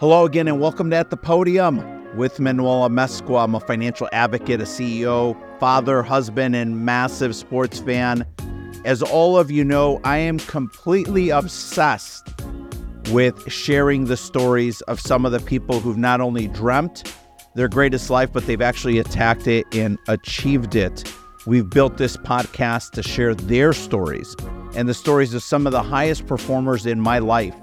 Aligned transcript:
Hello 0.00 0.24
again, 0.24 0.46
and 0.46 0.60
welcome 0.60 0.90
to 0.90 0.96
At 0.96 1.10
the 1.10 1.16
Podium 1.16 2.16
with 2.16 2.38
Manuel 2.38 2.88
Amezcua. 2.88 3.42
I'm 3.42 3.56
a 3.56 3.58
financial 3.58 4.08
advocate, 4.12 4.60
a 4.60 4.64
CEO, 4.64 5.36
father, 5.58 6.04
husband, 6.04 6.54
and 6.54 6.84
massive 6.84 7.34
sports 7.34 7.80
fan. 7.80 8.24
As 8.84 9.02
all 9.02 9.36
of 9.36 9.50
you 9.50 9.64
know, 9.64 10.00
I 10.04 10.18
am 10.18 10.38
completely 10.38 11.30
obsessed 11.30 12.32
with 13.10 13.50
sharing 13.50 14.04
the 14.04 14.16
stories 14.16 14.82
of 14.82 15.00
some 15.00 15.26
of 15.26 15.32
the 15.32 15.40
people 15.40 15.80
who've 15.80 15.98
not 15.98 16.20
only 16.20 16.46
dreamt 16.46 17.12
their 17.56 17.66
greatest 17.66 18.08
life, 18.08 18.32
but 18.32 18.46
they've 18.46 18.62
actually 18.62 19.00
attacked 19.00 19.48
it 19.48 19.66
and 19.74 19.98
achieved 20.06 20.76
it. 20.76 21.12
We've 21.44 21.68
built 21.68 21.96
this 21.96 22.16
podcast 22.16 22.92
to 22.92 23.02
share 23.02 23.34
their 23.34 23.72
stories 23.72 24.36
and 24.76 24.88
the 24.88 24.94
stories 24.94 25.34
of 25.34 25.42
some 25.42 25.66
of 25.66 25.72
the 25.72 25.82
highest 25.82 26.28
performers 26.28 26.86
in 26.86 27.00
my 27.00 27.18
life 27.18 27.56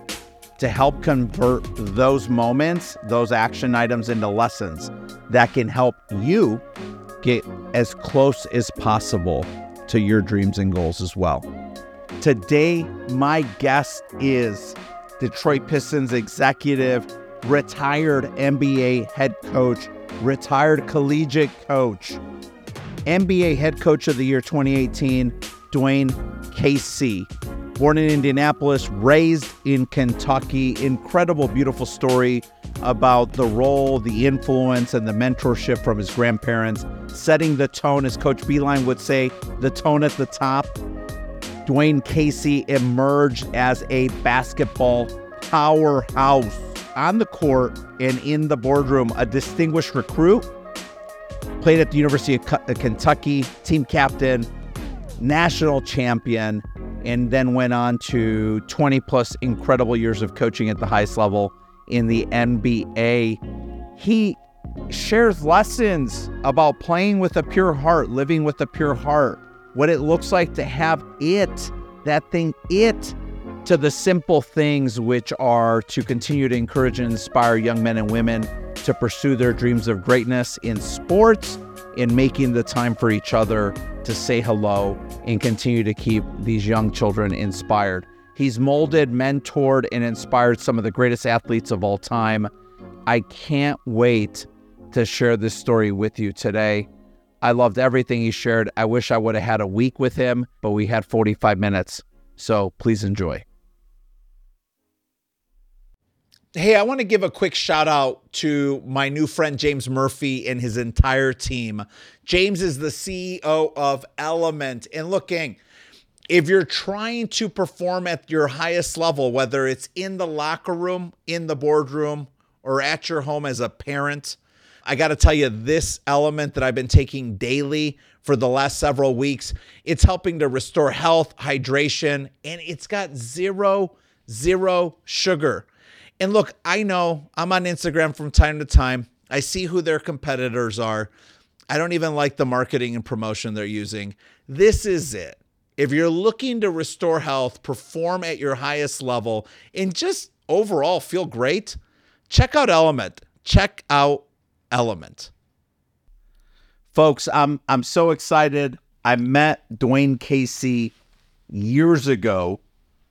to 0.60 0.70
help 0.70 1.04
convert 1.04 1.64
those 1.76 2.30
moments, 2.30 2.98
those 3.04 3.32
action 3.32 3.76
items 3.76 4.10
into 4.10 4.28
lessons 4.28 4.90
that 5.30 5.52
can 5.54 5.68
help 5.68 5.96
you 6.22 6.62
get 7.22 7.44
as 7.74 7.94
close 7.96 8.46
as 8.48 8.72
possible 8.78 9.46
to 9.88 10.00
your 10.00 10.22
dreams 10.22 10.58
and 10.58 10.74
goals 10.74 11.02
as 11.02 11.16
well. 11.16 11.44
Today, 12.22 12.84
my 13.12 13.42
guest 13.60 14.04
is 14.20 14.76
Detroit 15.20 15.68
Pistons 15.68 16.14
executive, 16.14 17.06
retired 17.46 18.26
NBA 18.36 19.12
head 19.12 19.36
coach, 19.44 19.90
retired 20.22 20.88
collegiate 20.88 21.52
coach, 21.68 22.14
NBA 23.06 23.58
head 23.58 23.82
coach 23.82 24.08
of 24.08 24.18
the 24.18 24.26
year 24.26 24.42
2018, 24.42 25.32
Dwane 25.72 26.56
Casey 26.56 27.28
born 27.76 27.98
in 27.98 28.10
Indianapolis, 28.10 28.90
raised 28.90 29.52
in 29.66 29.86
Kentucky. 29.86 30.76
Incredible, 30.84 31.48
beautiful 31.48 31.86
story 31.86 32.42
about 32.82 33.34
the 33.34 33.46
role, 33.46 34.00
the 34.00 34.26
influence, 34.26 34.94
and 34.94 35.08
the 35.08 35.12
mentorship 35.12 35.84
from 35.84 35.98
his 35.98 36.10
grandparents, 36.12 36.86
setting 37.08 37.58
the 37.58 37.68
tone, 37.68 38.06
as 38.06 38.18
Coach 38.18 38.42
Beilein 38.44 38.86
would 38.86 39.00
say, 39.00 39.30
the 39.60 39.70
tone 39.70 40.04
at 40.04 40.12
the 40.14 40.26
top. 40.26 40.66
Dwane 41.66 42.04
Casey 42.04 42.64
emerged 42.68 43.54
as 43.56 43.84
a 43.90 44.08
basketball 44.24 45.08
powerhouse 45.42 46.60
on 46.96 47.18
the 47.18 47.26
court 47.26 47.78
and 48.00 48.20
in 48.20 48.48
the 48.48 48.58
boardroom, 48.58 49.12
a 49.16 49.26
distinguished 49.26 49.96
recruit. 49.96 50.46
Played 51.62 51.80
at 51.80 51.92
the 51.92 51.98
University 51.98 52.36
of 52.36 52.46
Kentucky, 52.80 53.44
team 53.64 53.84
captain, 53.84 54.46
national 55.20 55.82
champion, 55.82 56.62
and 57.06 57.32
then 57.32 57.54
went 57.54 57.74
on 57.74 57.98
to 58.00 58.60
20 58.62 59.00
plus 59.02 59.36
incredible 59.42 59.96
years 59.96 60.22
of 60.22 60.36
coaching 60.36 60.70
at 60.70 60.80
the 60.80 60.86
highest 60.86 61.18
level 61.18 61.54
in 61.88 62.08
the 62.08 62.26
NBA. 62.28 63.40
He 63.98 64.36
shares 64.90 65.44
lessons 65.44 66.30
about 66.44 66.80
playing 66.80 67.20
with 67.20 67.38
a 67.38 67.44
pure 67.44 67.74
heart, 67.74 68.10
living 68.10 68.44
with 68.44 68.60
a 68.60 68.68
pure 68.68 68.96
heart, 68.96 69.40
what 69.74 69.90
it 69.90 70.00
looks 70.00 70.32
like 70.32 70.54
to 70.56 70.64
have 70.64 71.04
it, 71.20 71.72
that 72.06 72.30
thing, 72.32 72.54
it, 72.70 73.16
to 73.66 73.78
the 73.78 73.92
simple 73.92 74.42
things 74.42 75.00
which 75.00 75.34
are 75.40 75.82
to 75.84 76.04
continue 76.04 76.48
to 76.48 76.56
encourage 76.56 77.00
and 77.00 77.12
inspire 77.12 77.56
young 77.56 77.82
men 77.82 77.98
and 77.98 78.12
women 78.12 78.48
to 78.76 78.94
pursue 78.94 79.36
their 79.36 79.54
dreams 79.54 79.88
of 79.88 80.04
greatness 80.04 80.58
in 80.62 80.80
sports, 80.80 81.58
in 81.98 82.16
making 82.16 82.54
the 82.54 82.64
time 82.64 82.94
for 82.94 83.10
each 83.10 83.34
other 83.34 83.74
to 84.06 84.16
say 84.16 84.42
hello 84.42 84.98
and 85.26 85.42
continue 85.42 85.84
to 85.84 85.94
keep 85.94 86.24
these 86.40 86.66
young 86.66 86.92
children 86.92 87.34
inspired. 87.34 88.06
He's 88.36 88.60
molded, 88.60 89.12
mentored, 89.12 89.86
and 89.92 90.04
inspired 90.04 90.60
some 90.60 90.78
of 90.78 90.84
the 90.84 90.92
greatest 90.92 91.26
athletes 91.26 91.72
of 91.72 91.84
all 91.84 91.98
time. 91.98 92.48
I 93.08 93.22
can't 93.22 93.80
wait 93.86 94.46
to 94.92 95.06
share 95.06 95.38
this 95.38 95.54
story 95.54 95.92
with 95.92 96.20
you 96.20 96.34
today. 96.34 96.88
I 97.42 97.52
loved 97.52 97.78
everything 97.78 98.22
he 98.22 98.32
shared. 98.32 98.70
I 98.76 98.86
wish 98.86 99.12
I 99.12 99.18
would 99.18 99.36
have 99.36 99.44
had 99.44 99.62
a 99.62 99.68
week 99.68 100.00
with 100.00 100.16
him, 100.16 100.46
but 100.62 100.72
we 100.72 100.86
had 100.86 101.06
45 101.06 101.58
minutes. 101.58 102.02
So 102.36 102.72
please 102.78 103.04
enjoy. 103.04 103.45
Hey, 106.58 106.76
I 106.76 106.84
want 106.84 107.02
to 107.02 107.04
give 107.04 107.22
a 107.22 107.30
quick 107.30 107.54
shout 107.54 107.90
out 107.90 108.32
to 108.32 108.82
my 108.86 109.10
new 109.10 109.28
friend 109.28 109.60
James 109.60 109.90
Murphy 109.90 110.48
and 110.48 110.62
his 110.62 110.78
entire 110.78 111.34
team. 111.34 111.84
James 112.24 112.62
is 112.62 112.78
the 112.78 112.88
CEO 112.88 113.74
of 113.76 114.06
LMNT. 114.18 114.88
And 114.94 115.12
looking, 115.12 115.58
if 116.30 116.48
you're 116.48 116.64
trying 116.64 117.28
to 117.28 117.50
perform 117.50 118.08
at 118.08 118.32
your 118.32 118.48
highest 118.48 118.98
level, 118.98 119.34
whether 119.34 119.68
it's 119.68 119.90
in 119.96 120.16
the 120.16 120.26
locker 120.26 120.74
room, 120.74 121.12
in 121.28 121.48
the 121.48 121.58
boardroom, 121.58 122.30
or 122.64 122.82
at 122.82 123.10
your 123.10 123.20
home 123.20 123.46
as 123.46 123.60
a 123.60 123.68
parent, 123.68 124.38
I 124.86 124.96
got 124.96 125.10
to 125.10 125.18
tell 125.18 125.34
you, 125.34 125.50
this 125.50 126.00
element 126.08 126.54
that 126.54 126.64
I've 126.64 126.74
been 126.74 126.88
taking 126.88 127.36
daily 127.36 127.98
for 128.22 128.38
the 128.38 128.48
last 128.48 128.80
several 128.80 129.14
weeks, 129.14 129.54
it's 129.84 130.04
helping 130.06 130.40
to 130.40 130.48
restore 130.48 130.92
health, 130.92 131.36
hydration, 131.36 132.30
and 132.46 132.62
it's 132.64 132.88
got 132.88 133.14
zero, 133.14 133.98
zero 134.30 134.96
sugar. 135.04 135.66
And 136.20 136.34
look, 136.34 136.54
I 136.64 136.84
know 136.84 137.30
I'm 137.36 137.52
on 137.52 137.66
Instagram 137.66 138.16
from 138.16 138.32
time 138.32 138.60
to 138.60 138.66
time. 138.66 139.08
I 139.30 139.40
see 139.40 139.66
who 139.66 139.82
their 139.82 140.00
competitors 140.00 140.80
are. 140.80 141.10
I 141.70 141.78
don't 141.78 141.94
even 141.94 142.16
like 142.16 142.38
the 142.38 142.46
marketing 142.46 142.96
and 142.96 143.04
promotion 143.04 143.54
they're 143.54 143.66
using. 143.66 144.16
This 144.48 144.86
is 144.86 145.14
it. 145.14 145.40
If 145.78 145.92
you're 145.92 146.10
looking 146.10 146.62
to 146.62 146.72
restore 146.72 147.20
health, 147.20 147.64
perform 147.64 148.24
at 148.24 148.38
your 148.38 148.56
highest 148.56 149.02
level, 149.02 149.48
and 149.74 149.94
just 149.94 150.32
overall 150.48 151.00
feel 151.00 151.26
great, 151.26 151.76
check 152.30 152.56
out 152.56 152.70
LMNT. 152.70 153.20
Check 153.44 153.84
out 153.90 154.24
LMNT. 154.72 155.32
Folks, 156.94 157.28
I'm 157.34 157.60
I'm 157.68 157.84
so 157.84 158.12
excited. 158.12 158.80
I 159.04 159.18
met 159.18 159.66
Dwane 159.74 160.20
Casey 160.20 160.94
years 161.50 162.08
ago 162.08 162.62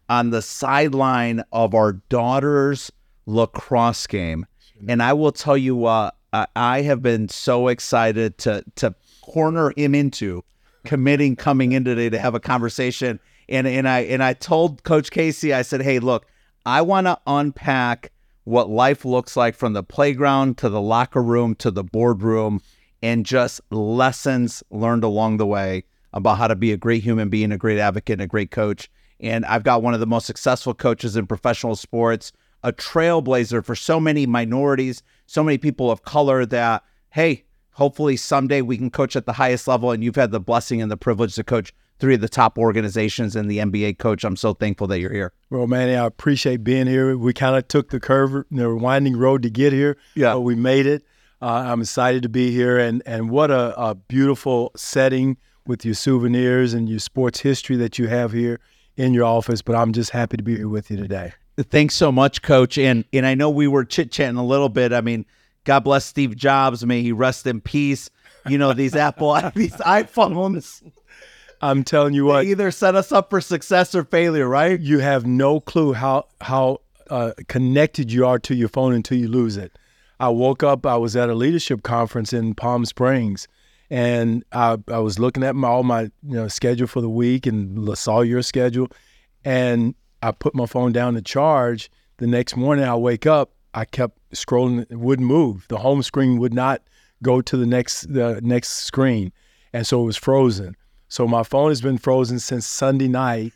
on 0.08 0.30
the 0.30 0.42
sideline 0.42 1.42
of 1.52 1.74
our 1.74 1.92
daughter's 1.92 2.90
lacrosse 3.26 4.06
game. 4.06 4.46
And 4.88 5.02
I 5.02 5.12
will 5.12 5.32
tell 5.32 5.56
you 5.56 5.76
what, 5.76 6.16
I 6.56 6.82
have 6.82 7.00
been 7.02 7.28
so 7.28 7.68
excited 7.68 8.38
to 8.38 8.64
to 8.76 8.94
corner 9.22 9.72
him 9.76 9.94
into 9.94 10.42
committing 10.84 11.36
coming 11.46 11.72
in 11.72 11.84
today 11.84 12.10
to 12.10 12.18
have 12.18 12.34
a 12.34 12.40
conversation. 12.40 13.20
And 13.48 13.66
and 13.66 13.88
I 13.88 14.00
and 14.00 14.22
I 14.22 14.34
told 14.34 14.82
Coach 14.84 15.10
Casey, 15.10 15.54
I 15.54 15.62
said, 15.62 15.82
hey, 15.82 16.00
look, 16.00 16.26
I 16.66 16.82
want 16.82 17.06
to 17.06 17.18
unpack 17.26 18.10
what 18.44 18.68
life 18.68 19.04
looks 19.04 19.36
like 19.36 19.54
from 19.54 19.72
the 19.72 19.82
playground 19.82 20.58
to 20.58 20.68
the 20.68 20.80
locker 20.80 21.22
room 21.22 21.54
to 21.56 21.70
the 21.70 21.84
boardroom 21.84 22.60
and 23.02 23.24
just 23.24 23.60
lessons 23.70 24.62
learned 24.70 25.04
along 25.04 25.36
the 25.36 25.46
way 25.46 25.84
about 26.12 26.38
how 26.38 26.48
to 26.48 26.56
be 26.56 26.72
a 26.72 26.76
great 26.76 27.02
human 27.02 27.28
being, 27.28 27.52
a 27.52 27.58
great 27.58 27.78
advocate, 27.78 28.14
and 28.14 28.22
a 28.22 28.26
great 28.26 28.50
coach. 28.50 28.90
And 29.20 29.44
I've 29.46 29.62
got 29.62 29.82
one 29.82 29.94
of 29.94 30.00
the 30.00 30.06
most 30.06 30.26
successful 30.26 30.74
coaches 30.74 31.16
in 31.16 31.26
professional 31.26 31.76
sports, 31.76 32.32
a 32.62 32.72
trailblazer 32.72 33.64
for 33.64 33.74
so 33.74 34.00
many 34.00 34.26
minorities, 34.26 35.02
so 35.26 35.42
many 35.42 35.58
people 35.58 35.90
of 35.90 36.02
color 36.02 36.44
that, 36.46 36.82
hey, 37.10 37.44
hopefully 37.72 38.16
someday 38.16 38.60
we 38.60 38.76
can 38.76 38.90
coach 38.90 39.16
at 39.16 39.26
the 39.26 39.32
highest 39.32 39.68
level. 39.68 39.90
And 39.90 40.02
you've 40.02 40.16
had 40.16 40.30
the 40.30 40.40
blessing 40.40 40.82
and 40.82 40.90
the 40.90 40.96
privilege 40.96 41.34
to 41.36 41.44
coach 41.44 41.72
three 41.98 42.14
of 42.14 42.20
the 42.20 42.28
top 42.28 42.58
organizations 42.58 43.36
in 43.36 43.46
the 43.46 43.58
NBA 43.58 43.98
coach. 43.98 44.24
I'm 44.24 44.36
so 44.36 44.52
thankful 44.52 44.86
that 44.88 44.98
you're 44.98 45.12
here. 45.12 45.32
Well, 45.50 45.66
Manny, 45.66 45.94
I 45.94 46.04
appreciate 46.06 46.64
being 46.64 46.86
here. 46.86 47.16
We 47.16 47.32
kind 47.32 47.56
of 47.56 47.68
took 47.68 47.90
the 47.90 48.00
curve, 48.00 48.44
the 48.50 48.74
winding 48.74 49.16
road 49.16 49.42
to 49.42 49.50
get 49.50 49.72
here. 49.72 49.96
Yeah. 50.14 50.34
But 50.34 50.40
we 50.40 50.54
made 50.54 50.86
it. 50.86 51.04
Uh, 51.40 51.64
I'm 51.66 51.82
excited 51.82 52.22
to 52.22 52.28
be 52.28 52.50
here. 52.50 52.78
And, 52.78 53.02
and 53.06 53.30
what 53.30 53.50
a, 53.50 53.78
a 53.80 53.94
beautiful 53.94 54.72
setting 54.76 55.36
with 55.66 55.84
your 55.84 55.94
souvenirs 55.94 56.74
and 56.74 56.88
your 56.88 56.98
sports 56.98 57.40
history 57.40 57.76
that 57.76 57.98
you 57.98 58.08
have 58.08 58.32
here 58.32 58.60
in 58.96 59.14
your 59.14 59.24
office, 59.24 59.62
but 59.62 59.74
I'm 59.74 59.92
just 59.92 60.10
happy 60.10 60.36
to 60.36 60.42
be 60.42 60.56
here 60.56 60.68
with 60.68 60.90
you 60.90 60.96
today. 60.96 61.32
Thanks 61.58 61.94
so 61.94 62.10
much, 62.10 62.42
Coach. 62.42 62.78
And 62.78 63.04
and 63.12 63.26
I 63.26 63.34
know 63.34 63.50
we 63.50 63.68
were 63.68 63.84
chit 63.84 64.10
chatting 64.10 64.36
a 64.36 64.44
little 64.44 64.68
bit. 64.68 64.92
I 64.92 65.00
mean, 65.00 65.24
God 65.64 65.80
bless 65.80 66.04
Steve 66.04 66.36
Jobs. 66.36 66.84
May 66.84 67.02
he 67.02 67.12
rest 67.12 67.46
in 67.46 67.60
peace. 67.60 68.10
You 68.46 68.58
know 68.58 68.72
these 68.72 68.96
Apple 68.96 69.34
these 69.54 69.76
iPhones. 69.76 70.82
I'm 71.62 71.82
telling 71.82 72.12
you 72.12 72.26
what, 72.26 72.44
either 72.44 72.70
set 72.70 72.94
us 72.94 73.10
up 73.10 73.30
for 73.30 73.40
success 73.40 73.94
or 73.94 74.04
failure, 74.04 74.46
right? 74.46 74.78
You 74.78 74.98
have 74.98 75.24
no 75.24 75.60
clue 75.60 75.92
how 75.92 76.26
how 76.40 76.80
uh, 77.08 77.32
connected 77.48 78.12
you 78.12 78.26
are 78.26 78.38
to 78.40 78.54
your 78.54 78.68
phone 78.68 78.92
until 78.92 79.18
you 79.18 79.28
lose 79.28 79.56
it. 79.56 79.72
I 80.20 80.28
woke 80.28 80.62
up. 80.62 80.86
I 80.86 80.96
was 80.96 81.16
at 81.16 81.30
a 81.30 81.34
leadership 81.34 81.82
conference 81.82 82.32
in 82.32 82.54
Palm 82.54 82.84
Springs, 82.84 83.48
and 83.90 84.44
I, 84.52 84.78
I 84.88 84.98
was 84.98 85.18
looking 85.18 85.42
at 85.42 85.54
my, 85.54 85.68
all 85.68 85.82
my 85.82 86.02
you 86.02 86.10
know 86.22 86.48
schedule 86.48 86.86
for 86.86 87.00
the 87.00 87.08
week 87.08 87.46
and 87.46 87.96
saw 87.96 88.20
your 88.20 88.42
schedule, 88.42 88.88
and 89.44 89.94
I 90.22 90.32
put 90.32 90.54
my 90.54 90.66
phone 90.66 90.92
down 90.92 91.14
to 91.14 91.22
charge. 91.22 91.90
The 92.18 92.26
next 92.26 92.56
morning, 92.56 92.84
I 92.84 92.94
wake 92.94 93.26
up. 93.26 93.52
I 93.74 93.84
kept 93.84 94.18
scrolling; 94.32 94.86
it 94.90 94.98
wouldn't 94.98 95.28
move. 95.28 95.66
The 95.68 95.78
home 95.78 96.02
screen 96.02 96.38
would 96.38 96.54
not 96.54 96.82
go 97.22 97.40
to 97.40 97.56
the 97.56 97.66
next 97.66 98.12
the 98.12 98.40
next 98.42 98.70
screen, 98.70 99.32
and 99.72 99.86
so 99.86 100.02
it 100.02 100.06
was 100.06 100.16
frozen. 100.16 100.76
So 101.08 101.28
my 101.28 101.42
phone 101.42 101.70
has 101.70 101.80
been 101.80 101.98
frozen 101.98 102.38
since 102.38 102.66
Sunday 102.66 103.08
night, 103.08 103.52